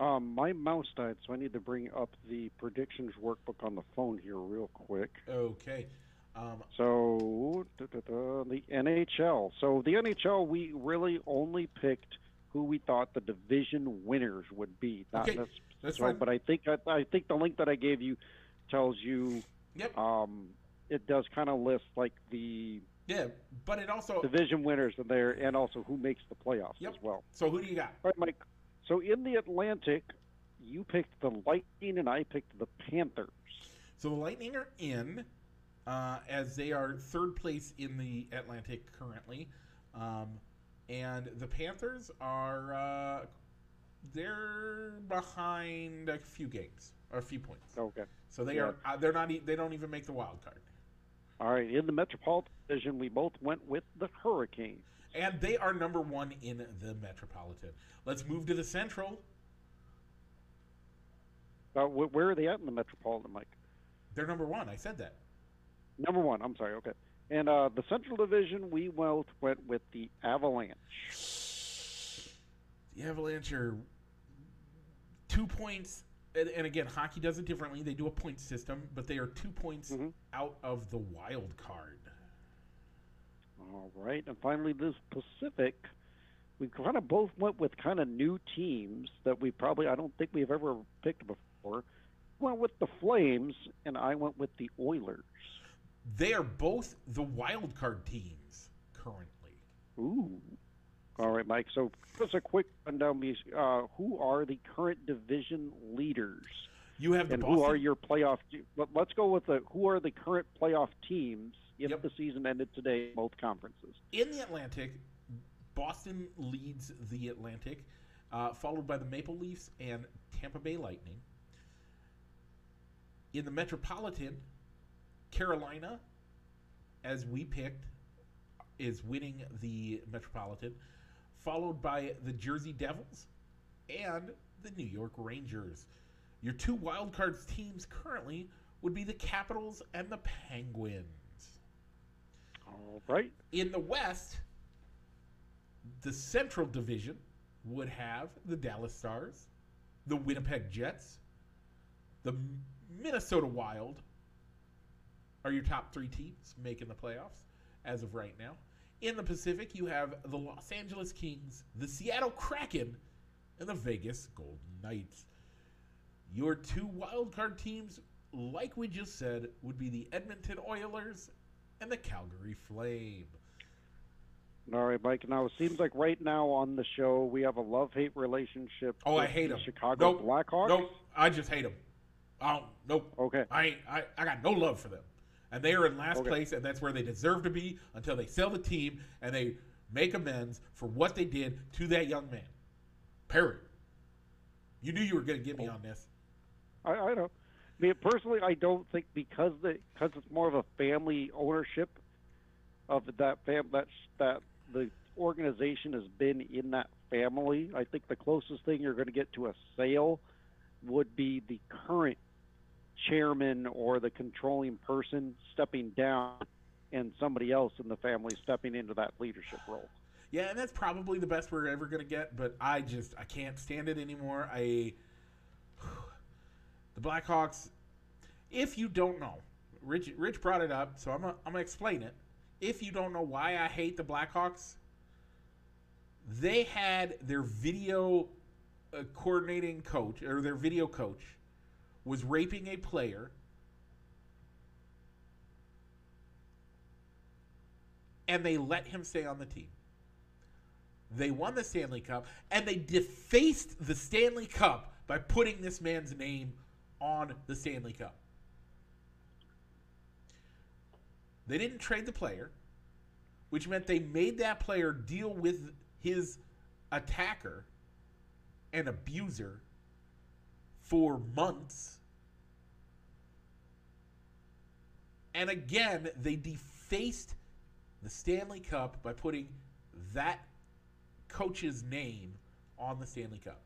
Um, 0.00 0.34
my 0.34 0.54
mouse 0.54 0.86
died, 0.96 1.16
so 1.26 1.34
I 1.34 1.36
need 1.36 1.52
to 1.52 1.60
bring 1.60 1.90
up 1.94 2.08
the 2.28 2.48
predictions 2.58 3.12
workbook 3.22 3.62
on 3.62 3.74
the 3.74 3.82
phone 3.94 4.18
here 4.24 4.38
real 4.38 4.70
quick. 4.72 5.10
Okay. 5.28 5.86
Um, 6.34 6.62
So 6.76 7.66
da, 7.76 7.84
da, 7.92 8.00
da, 8.08 8.44
the 8.44 8.62
NHL. 8.72 9.50
So 9.60 9.82
the 9.84 9.94
NHL, 9.94 10.46
we 10.46 10.72
really 10.74 11.20
only 11.26 11.66
picked 11.66 12.16
who 12.54 12.64
we 12.64 12.78
thought 12.78 13.12
the 13.12 13.20
division 13.20 14.04
winners 14.06 14.46
would 14.56 14.80
be. 14.80 15.04
Not 15.12 15.28
Okay, 15.28 15.38
that's 15.82 15.98
so, 15.98 16.04
fine. 16.04 16.16
But 16.16 16.30
I 16.30 16.38
think 16.38 16.62
I, 16.66 16.78
I 16.90 17.04
think 17.04 17.28
the 17.28 17.36
link 17.36 17.58
that 17.58 17.68
I 17.68 17.74
gave 17.74 18.00
you 18.00 18.16
tells 18.70 18.96
you. 18.98 19.42
Yep. 19.76 19.96
Um, 19.98 20.48
it 20.88 21.06
does 21.06 21.24
kind 21.34 21.48
of 21.48 21.60
list 21.60 21.84
like 21.94 22.12
the 22.30 22.80
yeah, 23.06 23.26
but 23.66 23.78
it 23.78 23.90
also. 23.90 24.22
division 24.22 24.62
winners 24.62 24.94
in 24.98 25.06
there, 25.08 25.30
and 25.32 25.54
also 25.54 25.84
who 25.86 25.96
makes 25.96 26.22
the 26.28 26.34
playoffs 26.34 26.74
Yep. 26.80 26.94
as 26.94 27.02
well. 27.02 27.22
So 27.32 27.50
who 27.50 27.60
do 27.60 27.66
you 27.68 27.76
got? 27.76 27.92
All 28.02 28.08
right, 28.10 28.18
Mike. 28.18 28.36
So 28.90 28.98
in 28.98 29.22
the 29.22 29.36
Atlantic, 29.36 30.02
you 30.60 30.82
picked 30.82 31.20
the 31.20 31.30
Lightning, 31.46 31.98
and 31.98 32.08
I 32.08 32.24
picked 32.24 32.58
the 32.58 32.66
Panthers. 32.90 33.28
So 33.96 34.08
the 34.08 34.16
Lightning 34.16 34.56
are 34.56 34.66
in, 34.80 35.24
uh, 35.86 36.18
as 36.28 36.56
they 36.56 36.72
are 36.72 36.96
third 36.96 37.36
place 37.36 37.72
in 37.78 37.96
the 37.96 38.26
Atlantic 38.36 38.82
currently, 38.98 39.48
um, 39.94 40.40
and 40.88 41.26
the 41.38 41.46
Panthers 41.46 42.10
are 42.20 42.74
uh, 42.74 43.26
they're 44.12 44.94
behind 45.08 46.08
a 46.08 46.18
few 46.18 46.48
games 46.48 46.94
or 47.12 47.20
a 47.20 47.22
few 47.22 47.38
points. 47.38 47.78
Okay. 47.78 48.02
So 48.28 48.44
they 48.44 48.56
Yeah. 48.56 48.62
are 48.62 48.74
uh, 48.84 48.96
they're 48.96 49.12
not 49.12 49.30
e- 49.30 49.42
they 49.44 49.54
don't 49.54 49.72
even 49.72 49.88
make 49.88 50.04
the 50.04 50.12
wild 50.12 50.42
card, 50.42 50.58
All 51.40 51.52
right. 51.52 51.70
In 51.70 51.86
the 51.86 51.92
Metropolitan 51.92 52.50
Division, 52.66 52.98
we 52.98 53.08
both 53.08 53.34
went 53.40 53.64
with 53.68 53.84
the 54.00 54.08
Hurricanes. 54.24 54.82
And 55.14 55.40
they 55.40 55.56
are 55.56 55.72
number 55.72 56.00
one 56.00 56.34
in 56.42 56.66
the 56.80 56.94
Metropolitan. 56.94 57.70
Let's 58.04 58.24
move 58.26 58.46
to 58.46 58.54
the 58.54 58.64
Central. 58.64 59.18
Uh, 61.76 61.84
wh- 61.84 62.12
where 62.14 62.30
are 62.30 62.34
they 62.34 62.48
at 62.48 62.60
in 62.60 62.66
the 62.66 62.72
Metropolitan, 62.72 63.32
Mike? 63.32 63.48
They're 64.14 64.26
number 64.26 64.46
one. 64.46 64.68
I 64.68 64.76
said 64.76 64.98
that. 64.98 65.14
Number 65.98 66.20
one. 66.20 66.42
I'm 66.42 66.56
sorry. 66.56 66.74
Okay. 66.74 66.92
And 67.30 67.48
uh, 67.48 67.70
the 67.74 67.84
Central 67.88 68.16
Division, 68.16 68.70
we 68.70 68.88
both 68.88 69.26
went 69.40 69.64
with 69.66 69.82
the 69.92 70.10
Avalanche. 70.24 70.74
The 72.96 73.04
Avalanche 73.04 73.52
are 73.52 73.76
two 75.28 75.46
points, 75.46 76.02
and, 76.34 76.48
and 76.48 76.66
again, 76.66 76.86
hockey 76.86 77.20
does 77.20 77.38
it 77.38 77.44
differently. 77.44 77.82
They 77.84 77.94
do 77.94 78.08
a 78.08 78.10
point 78.10 78.40
system, 78.40 78.82
but 78.96 79.06
they 79.06 79.18
are 79.18 79.28
two 79.28 79.50
points 79.50 79.92
Mhm. 79.92 80.12
out 80.32 80.56
of 80.64 80.90
the 80.90 80.98
wild 80.98 81.56
card. 81.56 81.98
All 83.72 83.90
right. 83.94 84.24
And 84.26 84.36
finally, 84.42 84.72
this 84.72 84.94
Pacific, 85.10 85.74
we 86.58 86.68
kind 86.68 86.96
of 86.96 87.06
both 87.08 87.30
went 87.38 87.60
with 87.60 87.76
kind 87.76 88.00
of 88.00 88.08
new 88.08 88.38
teams 88.56 89.10
that 89.24 89.40
we 89.40 89.50
probably 89.50 89.86
I 89.86 89.94
don't 89.94 90.16
think 90.18 90.30
we've 90.32 90.50
ever 90.50 90.76
picked 91.02 91.26
before. 91.26 91.84
Went 92.38 92.58
with 92.58 92.78
the 92.78 92.86
Flames, 93.00 93.54
and 93.84 93.98
I 93.98 94.14
went 94.14 94.38
with 94.38 94.50
the 94.56 94.70
Oilers. 94.80 95.24
They 96.16 96.32
are 96.32 96.42
both 96.42 96.96
the 97.06 97.22
wild 97.22 97.74
card 97.74 98.06
teams 98.06 98.70
currently. 98.94 99.26
Ooh. 99.98 100.40
All 101.18 101.30
right, 101.30 101.46
Mike. 101.46 101.66
So 101.74 101.92
just 102.18 102.34
a 102.34 102.40
quick 102.40 102.66
rundown. 102.86 103.22
Uh, 103.56 103.82
who 103.98 104.18
are 104.18 104.46
the 104.46 104.58
current 104.74 105.04
division 105.04 105.70
leaders? 105.92 106.44
You 106.98 107.12
have 107.12 107.28
the 107.28 107.34
and 107.34 107.42
who 107.42 107.62
are 107.62 107.76
your 107.76 107.94
playoff? 107.94 108.38
Let, 108.76 108.88
let's 108.94 109.12
go 109.12 109.26
with 109.26 109.46
the 109.46 109.62
who 109.70 109.88
are 109.88 110.00
the 110.00 110.10
current 110.10 110.46
playoff 110.60 110.88
teams 111.06 111.54
if 111.80 111.90
Yep. 111.90 112.02
the 112.02 112.10
season 112.16 112.46
ended 112.46 112.72
today, 112.74 113.08
in 113.08 113.14
both 113.14 113.36
conferences. 113.38 113.94
in 114.12 114.30
the 114.30 114.40
Atlantic, 114.40 114.92
Boston 115.74 116.28
leads 116.36 116.92
the 117.10 117.28
Atlantic, 117.28 117.84
uh, 118.32 118.52
followed 118.52 118.86
by 118.86 118.96
the 118.98 119.04
Maple 119.06 119.36
Leafs 119.38 119.70
and 119.80 120.04
Tampa 120.40 120.58
Bay 120.58 120.76
Lightning. 120.76 121.20
In 123.32 123.44
the 123.44 123.50
Metropolitan, 123.50 124.36
Carolina, 125.30 126.00
as 127.04 127.24
we 127.26 127.44
picked, 127.44 127.86
is 128.78 129.02
winning 129.04 129.42
the 129.60 130.02
Metropolitan, 130.10 130.74
followed 131.44 131.80
by 131.80 132.14
the 132.24 132.32
Jersey 132.32 132.72
Devils 132.72 133.26
and 133.88 134.30
the 134.62 134.70
New 134.76 134.84
York 134.86 135.12
Rangers. 135.16 135.86
Your 136.42 136.54
two 136.54 136.76
wildcards 136.76 137.46
teams 137.46 137.86
currently 137.86 138.48
would 138.82 138.94
be 138.94 139.04
the 139.04 139.12
Capitals 139.14 139.82
and 139.94 140.10
the 140.10 140.18
Penguins. 140.18 141.19
All 142.72 143.02
right. 143.08 143.32
In 143.52 143.72
the 143.72 143.78
West, 143.78 144.38
the 146.02 146.12
Central 146.12 146.66
Division 146.66 147.16
would 147.64 147.88
have 147.88 148.28
the 148.46 148.56
Dallas 148.56 148.94
Stars, 148.94 149.48
the 150.06 150.16
Winnipeg 150.16 150.70
Jets, 150.70 151.18
the 152.22 152.34
Minnesota 152.98 153.46
Wild 153.46 154.02
are 155.44 155.52
your 155.52 155.62
top 155.62 155.92
three 155.92 156.08
teams 156.08 156.54
making 156.62 156.88
the 156.88 156.94
playoffs 156.94 157.46
as 157.84 158.02
of 158.02 158.14
right 158.14 158.34
now. 158.38 158.52
In 159.00 159.16
the 159.16 159.22
Pacific, 159.22 159.74
you 159.74 159.86
have 159.86 160.16
the 160.26 160.36
Los 160.36 160.70
Angeles 160.70 161.12
Kings, 161.12 161.64
the 161.76 161.88
Seattle 161.88 162.30
Kraken, 162.30 162.96
and 163.58 163.68
the 163.68 163.74
Vegas 163.74 164.28
Golden 164.34 164.58
Knights. 164.82 165.24
Your 166.32 166.54
two 166.54 166.88
wildcard 166.88 167.56
teams, 167.56 168.00
like 168.32 168.76
we 168.76 168.88
just 168.88 169.18
said, 169.18 169.48
would 169.62 169.78
be 169.78 169.88
the 169.88 170.06
Edmonton 170.12 170.58
Oilers 170.68 171.30
and 171.80 171.90
the 171.90 171.96
Calgary 171.96 172.54
Flame. 172.68 173.26
All 174.72 174.84
right, 174.84 175.02
Mike. 175.02 175.28
Now 175.28 175.46
it 175.46 175.52
seems 175.58 175.80
like 175.80 175.90
right 175.94 176.20
now 176.20 176.46
on 176.46 176.76
the 176.76 176.84
show 176.96 177.24
we 177.24 177.42
have 177.42 177.56
a 177.56 177.62
love-hate 177.62 178.12
relationship. 178.14 178.96
Oh, 179.04 179.16
I 179.16 179.26
hate 179.26 179.48
them. 179.48 179.58
Chicago 179.64 180.12
nope. 180.12 180.24
Blackhawks. 180.24 180.68
Nope. 180.68 180.94
I 181.16 181.28
just 181.30 181.48
hate 181.48 181.62
them. 181.62 181.72
Oh, 182.40 182.64
nope. 182.88 183.12
Okay. 183.18 183.44
I, 183.50 183.66
ain't- 183.66 183.78
I 183.90 184.04
I 184.16 184.24
got 184.24 184.42
no 184.44 184.52
love 184.52 184.78
for 184.80 184.88
them, 184.88 185.02
and 185.50 185.62
they 185.62 185.74
are 185.74 185.86
in 185.86 185.98
last 185.98 186.18
Okay. 186.18 186.28
place, 186.28 186.52
and 186.52 186.64
that's 186.64 186.80
where 186.80 186.92
they 186.92 187.02
deserve 187.02 187.42
to 187.44 187.50
be 187.50 187.78
until 187.94 188.14
they 188.14 188.26
sell 188.26 188.48
the 188.48 188.58
team 188.58 189.00
and 189.22 189.34
they 189.34 189.54
make 189.92 190.14
amends 190.14 190.60
for 190.74 190.86
what 190.86 191.14
they 191.16 191.24
did 191.24 191.58
to 191.72 191.88
that 191.88 192.06
young 192.06 192.30
man. 192.30 192.40
Period. 193.28 193.60
You 194.82 194.92
knew 194.92 195.02
you 195.02 195.14
were 195.14 195.20
going 195.20 195.38
to 195.38 195.44
get 195.44 195.58
me 195.58 195.68
oh. 195.68 195.74
on 195.74 195.82
this. 195.82 196.06
I, 196.84 196.92
I 196.92 197.14
know. 197.14 197.30
Mean, 197.80 197.94
personally, 198.02 198.40
I 198.42 198.54
don't 198.54 198.86
think 198.92 199.06
because 199.14 199.52
the 199.62 199.78
because 199.94 200.10
it's 200.14 200.30
more 200.30 200.46
of 200.46 200.54
a 200.54 200.64
family 200.76 201.30
ownership 201.34 201.88
of 202.90 203.04
that 203.16 203.38
fam 203.46 203.68
that 203.72 203.86
that 204.18 204.42
the 204.72 204.90
organization 205.16 205.94
has 205.94 206.04
been 206.18 206.42
in 206.52 206.72
that 206.72 206.88
family. 207.08 207.70
I 207.74 207.84
think 207.84 208.06
the 208.08 208.16
closest 208.16 208.64
thing 208.64 208.82
you're 208.82 208.94
going 208.94 209.06
to 209.06 209.12
get 209.12 209.32
to 209.34 209.46
a 209.46 209.54
sale 209.76 210.20
would 210.82 211.16
be 211.16 211.42
the 211.48 211.58
current 211.86 212.18
chairman 213.08 213.66
or 213.66 213.98
the 213.98 214.10
controlling 214.10 214.76
person 214.86 215.34
stepping 215.52 215.90
down 215.90 216.34
and 216.92 217.12
somebody 217.18 217.50
else 217.50 217.72
in 217.82 217.88
the 217.88 217.96
family 217.96 218.34
stepping 218.42 218.74
into 218.74 218.92
that 218.94 219.14
leadership 219.18 219.60
role. 219.66 219.88
Yeah, 220.30 220.50
and 220.50 220.58
that's 220.58 220.72
probably 220.72 221.18
the 221.18 221.26
best 221.26 221.50
we're 221.50 221.68
ever 221.68 221.86
going 221.86 222.02
to 222.02 222.08
get, 222.08 222.36
but 222.36 222.56
I 222.60 222.82
just 222.82 223.14
I 223.18 223.24
can't 223.24 223.58
stand 223.58 223.88
it 223.88 223.98
anymore. 223.98 224.50
I 224.52 224.92
the 227.00 227.08
Blackhawks 227.08 227.68
if 228.50 228.76
you 228.76 228.88
don't 228.88 229.20
know, 229.20 229.38
Rich 229.82 230.12
Rich 230.16 230.40
brought 230.40 230.60
it 230.60 230.72
up, 230.72 230.98
so 230.98 231.12
I'm 231.12 231.20
gonna, 231.20 231.34
I'm 231.46 231.52
going 231.52 231.62
to 231.64 231.66
explain 231.66 232.02
it. 232.02 232.14
If 232.60 232.82
you 232.82 232.92
don't 232.92 233.12
know 233.12 233.22
why 233.22 233.56
I 233.56 233.68
hate 233.68 233.96
the 233.96 234.04
Blackhawks, 234.04 234.74
they 236.28 236.64
had 236.64 237.14
their 237.22 237.42
video 237.42 238.28
uh, 238.92 239.04
coordinating 239.14 239.80
coach 239.82 240.22
or 240.22 240.42
their 240.42 240.54
video 240.54 240.86
coach 240.86 241.22
was 242.04 242.24
raping 242.24 242.66
a 242.68 242.76
player 242.76 243.30
and 248.28 248.44
they 248.44 248.58
let 248.58 248.86
him 248.86 249.04
stay 249.04 249.24
on 249.24 249.38
the 249.38 249.46
team. 249.46 249.68
They 251.16 251.30
won 251.30 251.56
the 251.56 251.64
Stanley 251.64 252.00
Cup, 252.00 252.26
and 252.52 252.64
they 252.64 252.76
defaced 252.76 253.84
the 253.84 253.96
Stanley 253.96 254.46
Cup 254.46 254.92
by 255.08 255.18
putting 255.18 255.60
this 255.60 255.80
man's 255.80 256.16
name 256.16 256.52
on 257.00 257.34
the 257.46 257.54
Stanley 257.54 257.92
Cup. 257.92 258.14
They 261.46 261.58
didn't 261.58 261.78
trade 261.78 262.06
the 262.06 262.12
player, 262.12 262.50
which 263.50 263.66
meant 263.66 263.86
they 263.86 263.98
made 263.98 264.38
that 264.38 264.60
player 264.60 264.92
deal 264.92 265.32
with 265.32 265.72
his 266.00 266.38
attacker 266.92 267.64
and 268.72 268.88
abuser 268.88 269.60
for 270.82 271.20
months. 271.34 271.98
And 275.34 275.50
again, 275.50 276.10
they 276.20 276.36
defaced 276.36 277.34
the 278.02 278.10
Stanley 278.10 278.60
Cup 278.60 279.02
by 279.02 279.12
putting 279.12 279.48
that 280.14 280.40
coach's 281.28 281.82
name 281.82 282.34
on 282.78 282.98
the 282.98 283.06
Stanley 283.06 283.38
Cup. 283.38 283.60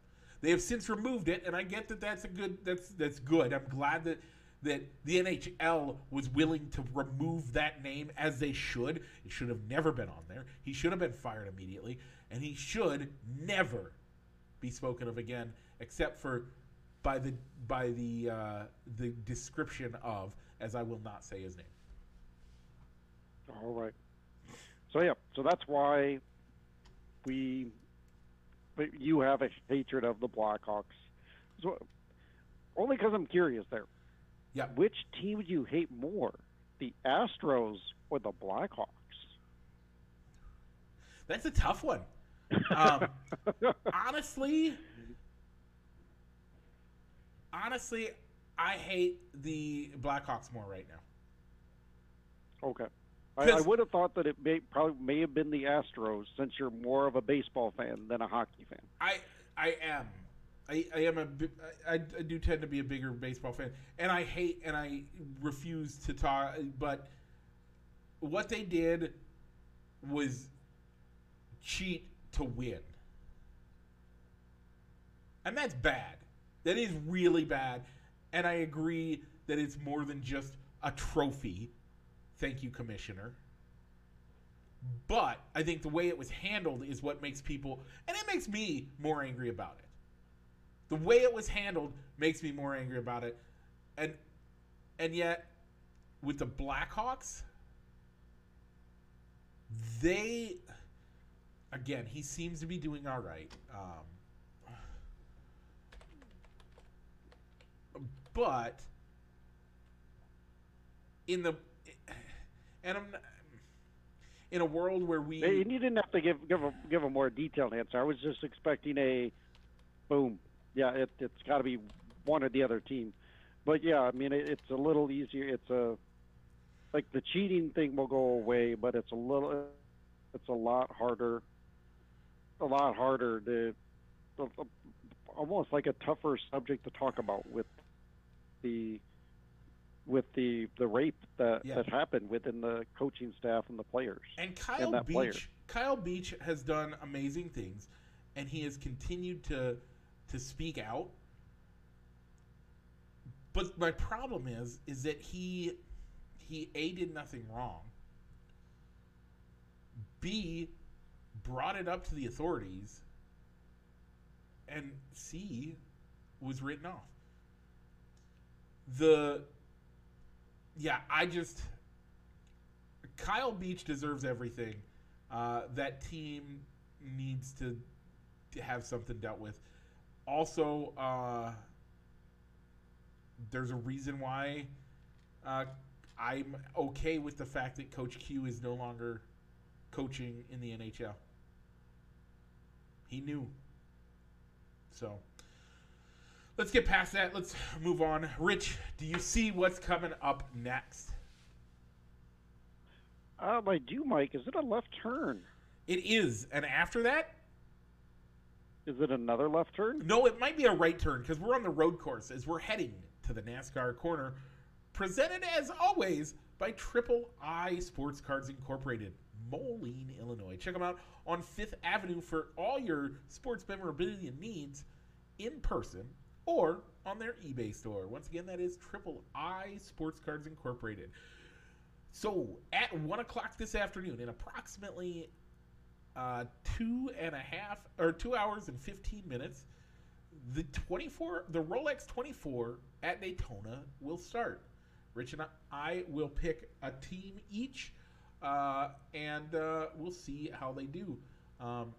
They 0.45 0.51
have 0.51 0.61
since 0.61 0.91
removed 0.91 1.31
it, 1.31 1.43
and 1.47 1.57
I 1.57 1.63
get 1.63 1.89
that 1.89 2.03
that's 2.03 2.25
a 2.25 2.29
good 2.29 2.59
that's 2.67 2.91
that's 2.91 3.19
good. 3.19 3.55
I'm 3.55 3.65
glad 3.71 4.05
that 4.05 4.21
that 4.63 4.83
the 5.07 5.23
NHL 5.23 5.97
was 6.11 6.29
willing 6.29 6.69
to 6.73 6.85
remove 6.93 7.55
that 7.55 7.83
name 7.83 8.11
as 8.19 8.39
they 8.39 8.53
should. 8.53 8.99
It 9.25 9.33
should 9.33 9.49
have 9.49 9.67
never 9.71 9.91
been 9.91 10.11
on 10.11 10.23
there. 10.29 10.45
He 10.63 10.75
should 10.75 10.93
have 10.93 10.99
been 10.99 11.15
fired 11.15 11.49
immediately, 11.49 11.99
and 12.31 12.45
he 12.45 12.55
should 12.55 13.11
never 13.41 13.93
be 14.61 14.71
spoken 14.71 15.09
of 15.09 15.17
again, 15.17 15.51
except 15.81 16.21
for 16.21 16.45
by 17.03 17.19
the 17.19 17.33
by 17.67 17.89
the 17.93 18.29
uh, 18.29 18.63
the 18.99 19.15
description 19.25 19.97
of, 20.03 20.35
as 20.61 20.75
I 20.75 20.83
will 20.83 21.01
not 21.03 21.25
say 21.25 21.41
his 21.41 21.57
name. 21.57 21.65
All 23.63 23.73
right. 23.73 23.95
So 24.93 25.01
yeah, 25.01 25.15
so 25.35 25.43
that's 25.43 25.67
why 25.67 26.19
we, 27.25 27.69
but 28.77 28.95
you 28.99 29.21
have 29.21 29.43
a 29.43 29.49
hatred 29.69 30.05
of 30.05 30.21
the 30.21 30.29
Blackhawks. 30.29 30.85
So 31.63 31.79
only 32.77 32.97
because 32.97 33.13
I'm 33.15 33.27
curious 33.27 33.65
there. 33.71 33.85
Yeah. 34.53 34.67
Which 34.75 34.95
team 35.21 35.41
do 35.41 35.53
you 35.53 35.65
hate 35.65 35.91
more, 35.91 36.35
the 36.79 36.93
Astros 37.05 37.77
or 38.11 38.19
the 38.19 38.33
Blackhawks? 38.33 38.87
That's 41.27 41.47
a 41.47 41.51
tough 41.51 41.85
one. 41.85 42.01
Um, 42.71 43.09
honestly, 43.93 44.75
honestly, 47.53 48.11
I 48.59 48.73
hate 48.73 49.19
the 49.43 49.91
Blackhawks 50.01 50.53
more 50.53 50.65
right 50.69 50.87
now. 50.89 52.69
Okay. 52.69 52.85
I, 53.37 53.51
I 53.51 53.61
would 53.61 53.79
have 53.81 53.91
thought 53.91 54.15
that 54.15 54.27
it 54.27 54.37
may 54.43 54.61
probably 54.61 54.95
may 55.01 55.21
have 55.21 55.35
been 55.35 55.51
the 55.51 55.65
Astros 55.65 56.27
since 56.37 56.53
you're 56.59 56.71
more 56.71 57.07
of 57.07 57.17
a 57.17 57.21
baseball 57.21 57.73
fan 57.77 58.07
than 58.09 58.21
a 58.21 58.29
hockey 58.29 58.65
fan. 58.69 58.81
I 59.01 59.17
I 59.57 59.77
am. 59.83 60.09
I, 60.69 60.87
I 60.95 60.99
am 61.01 61.19
a 61.19 61.27
I, 61.89 61.95
I 61.95 62.23
do 62.23 62.39
tend 62.39 62.63
to 62.63 62.67
be 62.67 62.79
a 62.79 62.85
bigger 62.85 63.11
baseball 63.11 63.53
fan, 63.53 63.71
and 63.99 64.11
I 64.11 64.23
hate 64.23 64.63
and 64.65 64.77
I 64.77 65.03
refuse 65.43 65.99
to 66.07 66.15
talk. 66.15 66.57
But 66.79 67.09
what 68.21 68.49
they 68.49 68.63
did 68.63 69.15
was 70.09 70.49
cheat 71.63 72.09
to 72.33 72.45
win, 72.45 72.81
and 75.45 75.57
that's 75.57 75.75
bad. 75.75 76.17
That 76.63 76.79
is 76.79 76.91
really 77.07 77.45
bad, 77.45 77.83
and 78.33 78.47
I 78.47 78.55
agree 78.55 79.23
that 79.47 79.59
it's 79.59 79.77
more 79.85 80.05
than 80.05 80.23
just 80.23 80.55
a 80.83 80.93
trophy. 80.93 81.71
Thank 82.39 82.63
you, 82.63 82.71
Commissioner. 82.71 83.33
But 85.09 85.39
I 85.55 85.63
think 85.63 85.83
the 85.83 85.89
way 85.89 86.09
it 86.09 86.19
was 86.19 86.31
handled 86.31 86.85
is 86.87 87.03
what 87.03 87.23
makes 87.23 87.41
people, 87.41 87.81
and 88.07 88.17
it 88.17 88.25
makes 88.27 88.49
me 88.49 88.89
more 88.99 89.23
angry 89.23 89.49
about 89.49 89.77
it. 89.79 89.85
The 90.89 90.97
way 90.97 91.17
it 91.17 91.33
was 91.33 91.49
handled 91.49 91.93
makes 92.19 92.43
me 92.43 92.53
more 92.53 92.77
angry 92.77 92.99
about 92.99 93.25
it, 93.25 93.39
and 93.97 94.15
and 94.99 95.15
yet 95.15 95.47
with 96.23 96.39
the 96.39 96.47
Blackhawks, 96.47 97.43
they 100.03 100.57
again 101.73 102.05
he 102.07 102.23
seems 102.23 102.61
to 102.61 102.67
be 102.67 102.79
doing 102.79 103.07
all 103.07 103.21
right. 103.21 103.51
Um, 103.73 104.05
but 108.35 108.81
in 111.27 111.43
the 111.43 111.55
and 112.85 112.99
I'm 112.99 113.07
in 114.51 114.61
a 114.61 114.65
world 114.65 115.03
where 115.03 115.21
we 115.21 115.43
And 115.43 115.71
you 115.71 115.79
didn't 115.79 115.97
have 115.97 116.13
to 116.13 116.21
give 116.21 116.49
give 116.49 116.63
a 116.63 116.73
give 116.91 117.03
a 117.03 117.11
more 117.11 117.31
detailed 117.31 117.75
answer. 117.75 117.99
I 117.99 118.05
was 118.05 118.17
just 118.23 118.45
expecting 118.45 118.97
a 118.99 119.33
boom. 120.09 120.39
Yeah, 120.75 120.91
it, 120.91 121.11
it's 121.19 121.43
got 121.47 121.59
to 121.59 121.65
be 121.65 121.79
one 122.25 122.45
or 122.45 122.49
the 122.49 122.63
other 122.63 122.81
team. 122.81 123.13
But 123.65 123.83
yeah, 123.83 124.01
I 124.01 124.11
mean, 124.13 124.33
it, 124.33 124.47
it's 124.47 124.71
a 124.71 124.75
little 124.75 125.11
easier. 125.11 125.49
It's 125.49 125.71
a 125.71 125.97
like 126.93 127.11
the 127.13 127.23
cheating 127.33 127.71
thing 127.71 127.97
will 127.97 128.07
go 128.07 128.17
away, 128.17 128.75
but 128.75 128.95
it's 128.95 129.11
a 129.11 129.17
little 129.17 129.65
it's 130.35 130.49
a 130.49 130.53
lot 130.53 130.91
harder. 130.97 131.43
A 132.61 132.67
lot 132.67 132.95
harder 132.95 133.41
to 133.41 133.75
almost 135.37 135.73
like 135.73 135.87
a 135.87 135.95
tougher 136.05 136.39
subject 136.53 136.85
to 136.85 136.91
talk 136.91 137.19
about 137.19 137.51
with 137.51 137.67
the 138.63 139.01
with 140.07 140.31
the 140.35 140.69
the 140.79 140.87
rape 140.87 141.19
that 141.37 141.65
Yeah. 141.65 141.77
that 141.77 141.89
happened 141.89 142.29
within 142.29 142.61
the 142.61 142.87
coaching 142.97 143.33
staff 143.39 143.65
and 143.69 143.79
the 143.79 143.85
players. 143.85 144.23
And 144.39 144.55
Kyle 144.57 144.91
that 144.93 145.07
Beach, 145.07 145.15
player. 145.15 145.33
Kyle 145.67 145.97
Beach 145.97 146.35
has 146.41 146.63
done 146.63 146.97
amazing 147.03 147.51
things, 147.51 147.89
and 148.37 148.49
he 148.49 148.63
has 148.65 148.77
continued 148.77 149.43
to 149.45 149.79
to 150.29 150.39
speak 150.39 150.79
out. 150.79 151.11
But 153.53 153.79
my 153.79 153.93
problem 153.93 154.47
is, 154.47 154.81
is 154.87 155.03
that 155.05 155.21
he 155.21 155.79
he 156.39 156.71
a 156.75 156.93
did 156.93 157.15
nothing 157.15 157.47
wrong. 157.51 157.81
B 160.21 160.71
brought 161.43 161.77
it 161.77 161.89
up 161.89 162.05
to 162.09 162.15
the 162.15 162.27
authorities, 162.27 163.01
and 164.69 164.93
C 165.13 165.79
was 166.41 166.63
written 166.63 166.87
off. 166.87 167.09
The 168.99 169.45
yeah, 170.77 170.99
I 171.11 171.27
just 171.27 171.63
Kyle 173.17 173.53
Beach 173.53 173.85
deserves 173.85 174.25
everything. 174.25 174.75
Uh, 175.31 175.63
that 175.75 176.01
team 176.01 176.61
needs 177.17 177.53
to, 177.55 177.77
to 178.53 178.63
have 178.63 178.85
something 178.85 179.17
dealt 179.19 179.39
with. 179.39 179.59
Also, 180.27 180.93
uh, 180.97 181.51
there's 183.51 183.71
a 183.71 183.77
reason 183.77 184.19
why 184.21 184.67
uh, 185.47 185.65
I'm 186.19 186.57
okay 186.77 187.19
with 187.19 187.37
the 187.37 187.45
fact 187.45 187.77
that 187.77 187.91
Coach 187.91 188.19
Q 188.19 188.47
is 188.47 188.63
no 188.63 188.75
longer 188.75 189.23
coaching 189.91 190.45
in 190.51 190.61
the 190.61 190.71
NHL. 190.71 191.15
He 193.09 193.21
knew. 193.21 193.47
So 194.93 195.19
let's 196.57 196.71
get 196.71 196.85
past 196.85 197.13
that. 197.13 197.35
Let's 197.35 197.55
move 197.83 198.03
on. 198.03 198.29
Rich, 198.39 198.77
do 198.99 199.07
you 199.07 199.19
see 199.19 199.51
what's 199.51 199.79
coming 199.79 200.13
up 200.23 200.49
next? 200.55 201.11
Um, 203.39 203.69
I 203.69 203.79
do, 203.79 204.05
Mike. 204.05 204.35
Is 204.35 204.47
it 204.47 204.55
a 204.55 204.61
left 204.61 204.89
turn? 205.03 205.41
It 205.87 206.05
is. 206.07 206.47
And 206.53 206.65
after 206.65 207.03
that, 207.03 207.35
Is 208.87 209.01
it 209.01 209.11
another 209.11 209.49
left 209.49 209.75
turn? 209.75 210.03
no, 210.07 210.27
it 210.27 210.39
might 210.39 210.57
be 210.57 210.65
a 210.65 210.73
right 210.73 210.99
turn 210.99 211.23
because 211.23 211.39
we're 211.41 211.55
on 211.55 211.63
the 211.63 211.71
road 211.71 211.99
course 211.99 212.31
as 212.31 212.47
we're 212.47 212.59
heading 212.59 212.95
to 213.27 213.33
the 213.33 213.43
NASCAR 213.43 213.97
corner. 213.97 214.35
Presented 214.93 215.43
as 215.59 215.71
always 215.81 216.35
by 216.59 216.71
Triple 216.73 217.29
I 217.43 217.81
Sports 217.81 218.21
Cards 218.21 218.49
Incorporated, 218.49 219.13
Moline, 219.51 220.13
Illinois. 220.21 220.57
Check 220.57 220.73
them 220.75 220.83
out 220.83 220.99
on 221.27 221.43
Fifth 221.43 221.75
Avenue 221.83 222.21
for 222.21 222.49
all 222.57 222.79
your 222.79 223.13
sports 223.29 223.65
memorabilia 223.69 224.31
needs 224.39 224.85
in 225.39 225.59
person 225.61 226.07
or 226.47 226.83
on 227.07 227.19
their 227.19 227.35
eBay 227.45 227.75
store. 227.75 228.07
Once 228.07 228.27
again, 228.29 228.47
that 228.47 228.61
is 228.61 228.77
Triple 228.77 229.23
I 229.35 229.77
Sports 229.79 230.21
Cards 230.25 230.47
Incorporated. 230.47 231.11
So 232.13 232.59
at 232.73 232.93
one 233.01 233.21
o'clock 233.21 233.57
this 233.59 233.75
afternoon, 233.75 234.21
in 234.21 234.29
approximately 234.29 235.31
uh, 236.17 236.45
two 236.77 237.11
and 237.19 237.35
a 237.35 237.39
half 237.39 237.79
or 237.99 238.13
two 238.13 238.37
hours 238.37 238.69
and 238.69 238.81
fifteen 238.81 239.23
minutes, 239.27 239.65
the 240.53 240.63
twenty 240.65 241.09
four, 241.09 241.45
the 241.49 241.63
Rolex 241.63 242.07
twenty 242.07 242.33
four 242.33 242.79
at 243.03 243.21
Daytona 243.21 243.81
will 244.01 244.19
start. 244.19 244.63
Rich 245.15 245.33
and 245.33 245.43
I 245.71 246.05
will 246.09 246.29
pick 246.29 246.71
a 246.83 246.91
team 246.91 247.41
each, 247.51 247.93
uh, 248.43 248.89
and 249.13 249.55
uh, 249.55 249.87
we'll 249.97 250.11
see 250.13 250.51
how 250.53 250.73
they 250.73 250.85
do. 250.85 251.17
Um, 251.61 251.95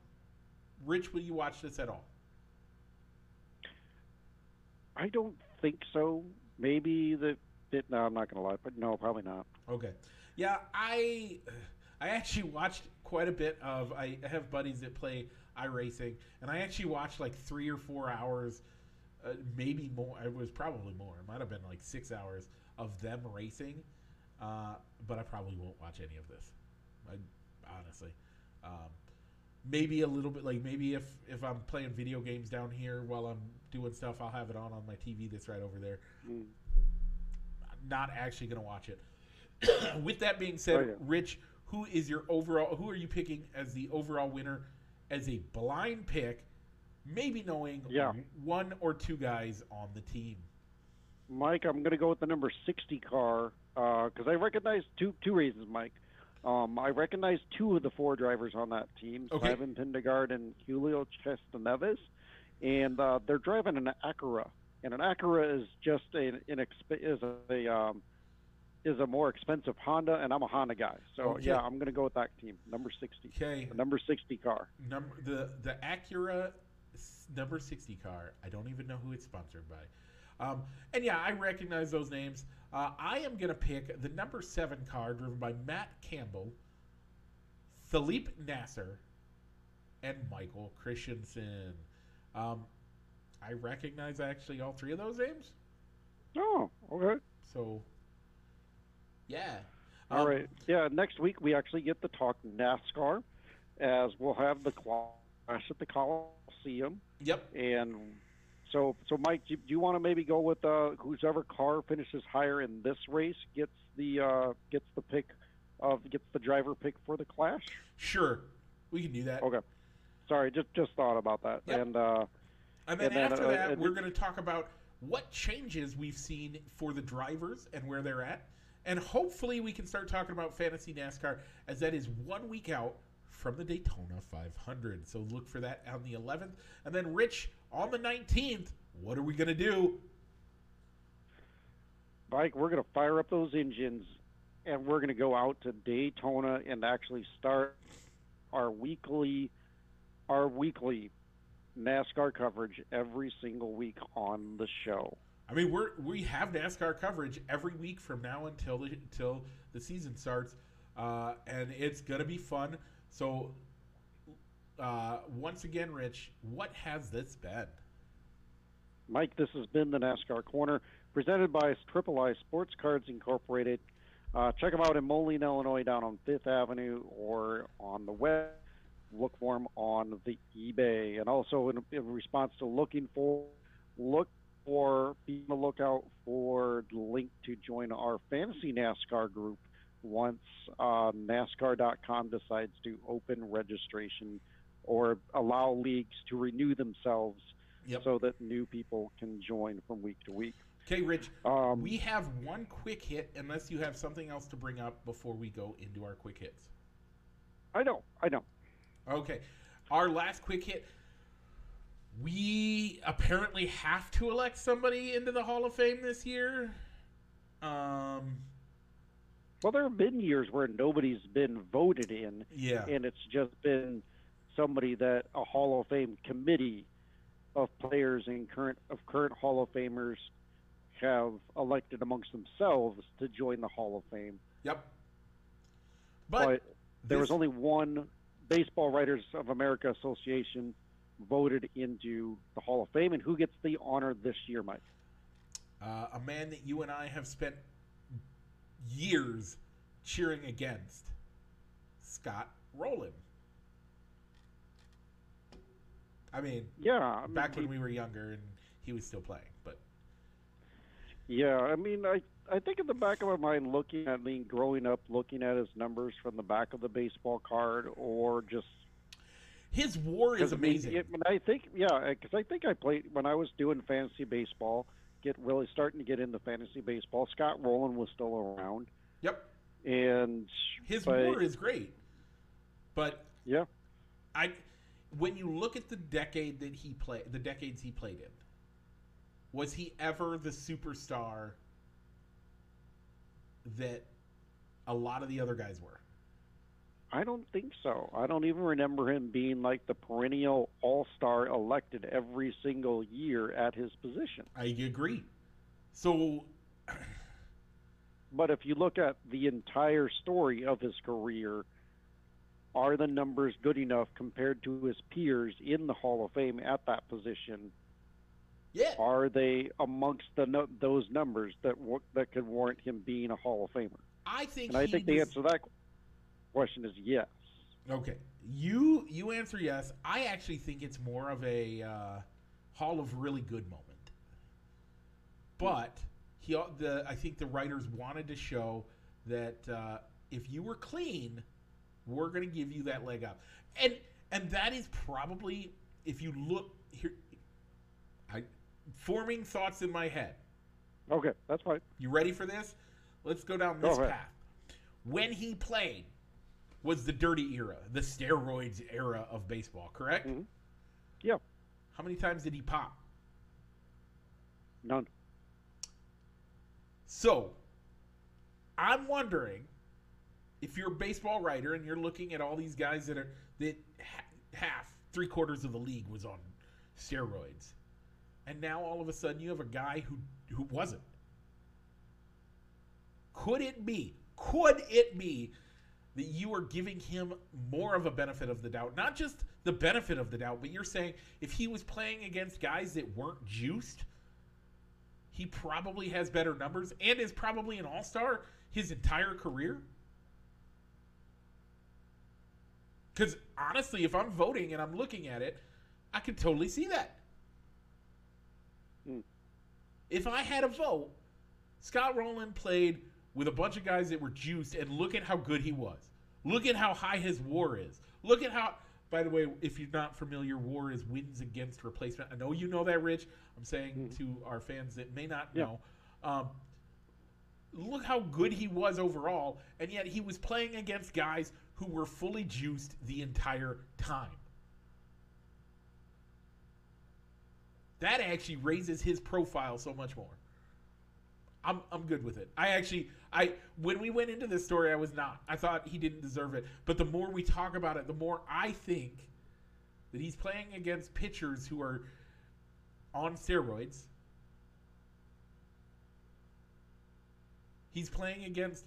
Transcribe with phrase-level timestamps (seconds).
[0.85, 2.03] Rich, will you watch this at all?
[4.95, 6.23] I don't think so.
[6.57, 7.37] Maybe the
[7.89, 9.45] no, I'm not going to lie, but no, probably not.
[9.69, 9.91] Okay.
[10.35, 11.39] Yeah, I
[11.99, 15.27] I actually watched quite a bit of I have buddies that play
[15.59, 18.61] iRacing and I actually watched like 3 or 4 hours
[19.25, 21.15] uh, maybe more it was probably more.
[21.19, 23.83] It might have been like 6 hours of them racing.
[24.41, 24.75] Uh,
[25.07, 26.51] but I probably won't watch any of this.
[27.09, 27.15] I
[27.79, 28.09] honestly
[28.63, 28.89] um,
[29.69, 33.27] maybe a little bit like maybe if if I'm playing video games down here while
[33.27, 33.41] I'm
[33.75, 35.99] doing stuff I'll have it on on my TV that's right over there.
[36.29, 36.43] Mm.
[37.63, 38.99] I'm not actually going to watch it.
[40.03, 40.93] With that being said, Oh, yeah.
[41.01, 42.75] Rich, who is your overall?
[42.75, 44.61] Who are you picking as the overall winner?
[45.11, 46.43] As a blind pick,
[47.05, 48.13] maybe knowing Yeah.
[48.43, 50.37] one or two guys on the team.
[51.29, 55.33] Mike, I'm going to go with the number 60 car because I recognize two two
[55.33, 55.91] reasons, Mike.
[56.43, 59.49] Um, I recognize two of the four drivers on that team, Okay.
[59.55, 61.97] Simon and Helio Castroneves,
[62.61, 64.49] and uh, they're driving an Acura,
[64.83, 68.01] and an Acura is just an, is a um,
[68.83, 71.47] is a more expensive Honda, and I'm a Honda guy, so Okay.
[71.47, 74.67] yeah, I'm going to go with that team, number 60, Okay, the number 60 car.
[74.89, 76.51] number the the Acura
[77.35, 78.33] number sixty car.
[78.43, 80.45] I don't even know who it's sponsored by.
[80.45, 80.61] Um,
[80.93, 82.45] and yeah, I recognize those names.
[82.71, 86.53] Uh, I am gonna pick the number seven car driven by Matt Campbell,
[87.87, 88.99] Philippe Nasr,
[90.03, 91.73] and Michael Christensen.
[92.35, 92.65] Um,
[93.41, 95.51] I recognize actually all three of those names.
[96.37, 97.19] Oh, okay.
[97.45, 97.81] So,
[99.27, 99.57] yeah.
[100.11, 100.49] All Um, right.
[100.67, 103.23] Yeah, next week we actually get to talk NASCAR
[103.79, 106.99] as we'll have the clash at the Coliseum.
[107.21, 107.55] Yep.
[107.55, 107.95] And
[108.71, 112.23] so, so Mike, do, do you want to maybe go with uh, whoever car finishes
[112.31, 115.27] higher in this race gets the uh, gets the pick
[115.79, 117.63] of gets the driver pick for the clash?
[117.95, 118.41] Sure.
[118.91, 119.41] We can do that.
[119.43, 119.59] Okay.
[120.27, 121.61] Sorry, just just thought about that.
[121.67, 121.79] Yep.
[121.79, 122.25] And uh,
[122.87, 124.69] And then And after uh, that, we're going to talk about
[125.01, 128.47] what changes we've seen for the drivers and where they're at.
[128.85, 132.95] And hopefully, we can start talking about fantasy NASCAR as that is one week out
[133.29, 135.07] from the Daytona 500.
[135.07, 136.53] So look for that on the 11th.
[136.85, 138.69] And then, Rich, on the 19th,
[139.01, 139.99] what are we going to do?
[142.31, 144.05] Mike, we're going to fire up those engines,
[144.65, 147.75] and we're going to go out to Daytona and actually start
[148.51, 149.51] our weekly,
[150.29, 151.11] our weekly
[151.79, 155.17] NASCAR coverage every single week on the show.
[155.49, 159.79] I mean, we're we have NASCAR coverage every week from now until the until the
[159.79, 160.55] season starts,
[160.97, 162.77] uh, and it's gonna be fun.
[163.09, 163.51] So,
[164.79, 167.67] uh, once again, Rich, what has this been?
[169.07, 170.81] Mike, this has been the NASCAR Corner
[171.13, 173.79] presented by Triple I Sports Cards Incorporated.
[174.33, 178.49] Uh, check them out in Moline, Illinois, down on Fifth Avenue or on the web.
[179.11, 183.45] Look for them on the eBay, and also in, in response to looking for
[183.97, 184.27] look
[184.65, 189.57] for, be on the lookout for the link to join our fantasy NASCAR group
[190.01, 190.39] once
[190.79, 194.39] uh, NASCAR.com decides to open registration
[194.83, 197.41] or allow leagues to renew themselves
[197.87, 198.01] Yep.
[198.03, 200.55] so that new people can join from week to week.
[200.87, 201.29] Okay, Rich.
[201.45, 205.33] Um, we have one quick hit, unless you have something else to bring up before
[205.33, 206.69] we go into our quick hits.
[207.75, 208.43] I know, I know.
[209.09, 209.39] Okay,
[209.91, 210.85] our last quick hit.
[212.21, 216.73] We apparently have to elect somebody into the Hall of Fame this year.
[217.61, 218.37] Um,
[219.61, 222.85] Well, there have been years where nobody's been voted in, yeah.
[222.87, 224.01] and it's just been
[224.55, 226.85] somebody that a Hall of Fame committee
[227.55, 230.17] of players and current of current Hall of Famers
[231.01, 234.39] have elected amongst themselves to join the Hall of Fame.
[234.63, 234.85] Yep.
[236.29, 236.63] But, But,
[237.03, 238.07] there was only one
[238.49, 240.73] Baseball Writers of America Association
[241.29, 244.81] voted into the Hall of Fame, and who gets the honor this year, Mike?
[245.81, 247.53] uh, a man that you and I have spent
[248.89, 249.57] years
[250.03, 251.05] cheering against,
[252.01, 253.11] Scott Rolen.
[256.33, 258.43] I mean, Yeah, I mean, back when he- we were younger and
[258.83, 259.79] he was still playing, but
[261.27, 262.21] Yeah, I mean, I
[262.51, 265.41] I think in the back of my mind, looking at I mean, growing up, looking
[265.43, 268.67] at his numbers from the back of the baseball card, or just
[269.71, 270.95] his war is because I mean, amazing.
[270.95, 274.85] it- I think, yeah, because I think I played when I was doing fantasy baseball,
[275.23, 277.27] get really starting to get into fantasy baseball.
[277.31, 278.87] Scott Rolen was still around,
[279.21, 279.49] yep.
[279.83, 280.47] and
[280.85, 281.93] His but- war is great.
[282.93, 283.65] But yeah,
[284.33, 284.53] I
[285.17, 288.31] when you look at the decade that he played the decades he played in,
[289.51, 291.51] was he ever the superstar
[293.77, 294.03] that
[294.87, 295.99] a lot of the other guys were?
[297.11, 298.11] I don't think so.
[298.15, 303.51] I don't even remember him being like the perennial All Star elected every single year
[303.51, 304.45] at his position.
[304.55, 305.23] I agree.
[305.93, 306.43] So
[308.35, 311.63] But if you look at the entire story of his career,
[312.73, 316.85] are the numbers good enough compared to his peers in the Hall of Fame at
[316.85, 317.71] that position?
[318.75, 323.31] Yeah, Are they amongst the no- those numbers that wa- that could warrant him being
[323.31, 323.91] a Hall of Famer?
[324.25, 325.61] I think And I think the answer to that
[326.53, 327.27] question is yes.
[327.89, 329.93] Okay, you you answer yes.
[330.03, 332.19] I actually think it's more of a uh,
[332.73, 334.11] Hall of really good moment.
[335.57, 335.97] But
[336.39, 338.85] he the I think the writers wanted to show
[339.27, 339.99] that uh,
[340.31, 341.41] if you were clean,
[342.05, 343.39] we're going to give you that leg up,
[343.81, 343.95] and
[344.31, 345.73] and that is probably
[346.05, 347.13] if you look here,
[348.97, 350.35] forming thoughts in my head.
[351.11, 351.81] Okay, that's fine.
[351.97, 352.75] You ready for this?
[353.23, 354.11] Let's go down this ahead.
[354.11, 354.29] path.
[355.03, 356.05] When he played
[356.83, 360.27] was the dirty era, the steroids era of baseball, correct?
[360.27, 360.45] Mhm.
[361.21, 361.37] Yeah,
[361.93, 362.97] How many times did he pop?
[364.83, 365.07] none.
[367.07, 367.55] So,
[368.77, 369.67] I'm wondering
[370.61, 373.77] if you're a baseball writer and you're looking at all these guys that are that
[373.99, 376.39] ha- half, three quarters of the league was on
[376.97, 377.73] steroids,
[378.47, 380.17] and now all of a sudden you have a guy who
[380.53, 381.01] who wasn't.
[383.33, 384.15] Could it be?
[384.37, 385.51] Could it be
[386.15, 387.33] that you are giving him
[387.69, 388.95] more of a benefit of the doubt?
[388.95, 392.61] Not just the benefit of the doubt, but you're saying if he was playing against
[392.61, 394.05] guys that weren't juiced,
[395.31, 399.81] he probably has better numbers and is probably an all-star his entire career
[403.13, 405.57] because honestly if i'm voting and i'm looking at it
[406.13, 407.17] i could totally see that.
[410.09, 411.09] If i had a vote
[411.79, 412.99] scott rolen played
[413.33, 416.07] with a bunch of guys that were juiced and look at how good he was.
[416.45, 417.99] Look at how high his war is.
[418.23, 418.75] Look at how
[419.09, 422.29] by the way if you're not familiar war is wins against replacement.
[422.31, 423.27] I know you know that rich.
[423.57, 425.63] I'm saying to our fans that may not Yeah.
[425.65, 425.79] know
[426.23, 426.47] um,
[427.73, 432.05] look how good he was overall, and yet he was playing against guys who were
[432.05, 434.29] fully juiced the entire time.
[438.05, 440.37] That actually raises his profile so much more.
[441.63, 442.51] I'm, I'm good with it.
[442.55, 445.41] I actually I when we went into this story I was not.
[445.49, 446.67] I thought he didn't deserve it.
[446.85, 449.13] But the more we talk about it, the more I think
[450.11, 452.03] that he's playing against pitchers who are
[453.15, 454.03] on steroids.
[457.89, 458.85] He's playing against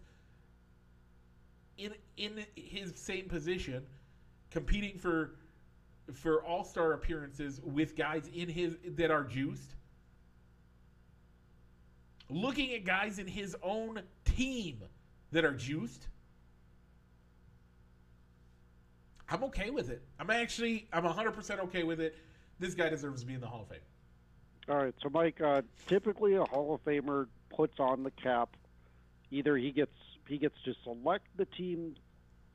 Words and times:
in 1.77 1.93
in 2.17 2.47
his 2.55 2.93
same 2.95 3.29
position, 3.29 3.85
competing 4.53 4.97
for 4.97 5.33
for 6.15 6.45
all 6.45 6.65
star 6.65 6.93
appearances 6.93 7.61
with 7.63 7.97
guys 7.97 8.29
in 8.35 8.49
his 8.49 8.77
that 8.97 9.11
are 9.11 9.25
juiced. 9.25 9.75
Looking 12.31 12.73
at 12.75 12.85
guys 12.85 13.19
in 13.19 13.27
his 13.27 13.57
own 13.63 14.03
team 14.25 14.83
that 15.33 15.45
are 15.45 15.55
juiced. 15.55 16.09
I'm 19.31 19.45
okay 19.45 19.71
with 19.71 19.91
it. 19.91 20.03
I'm 20.19 20.31
actually 20.31 20.89
I'm 20.93 21.05
100% 21.05 21.61
okay 21.65 21.83
with 21.85 22.01
it. 22.01 22.17
This 22.59 22.75
guy 22.75 22.89
deserves 22.89 23.21
to 23.21 23.27
be 23.27 23.35
in 23.35 23.41
the 23.41 23.47
Hall 23.47 23.63
of 23.63 23.69
Fame. 23.69 23.79
All 24.69 24.77
right, 24.77 24.95
so 25.03 25.09
Mike, 25.09 25.41
uh, 25.41 25.63
typically 25.87 26.35
a 26.35 26.45
Hall 26.45 26.75
of 26.75 26.85
Famer 26.85 27.27
puts 27.55 27.79
on 27.79 28.03
the 28.03 28.11
cap. 28.11 28.51
Either 29.31 29.57
he 29.57 29.71
gets 29.71 29.93
he 30.27 30.37
gets 30.37 30.57
to 30.65 30.75
select 30.85 31.27
the 31.37 31.47
team 31.47 31.95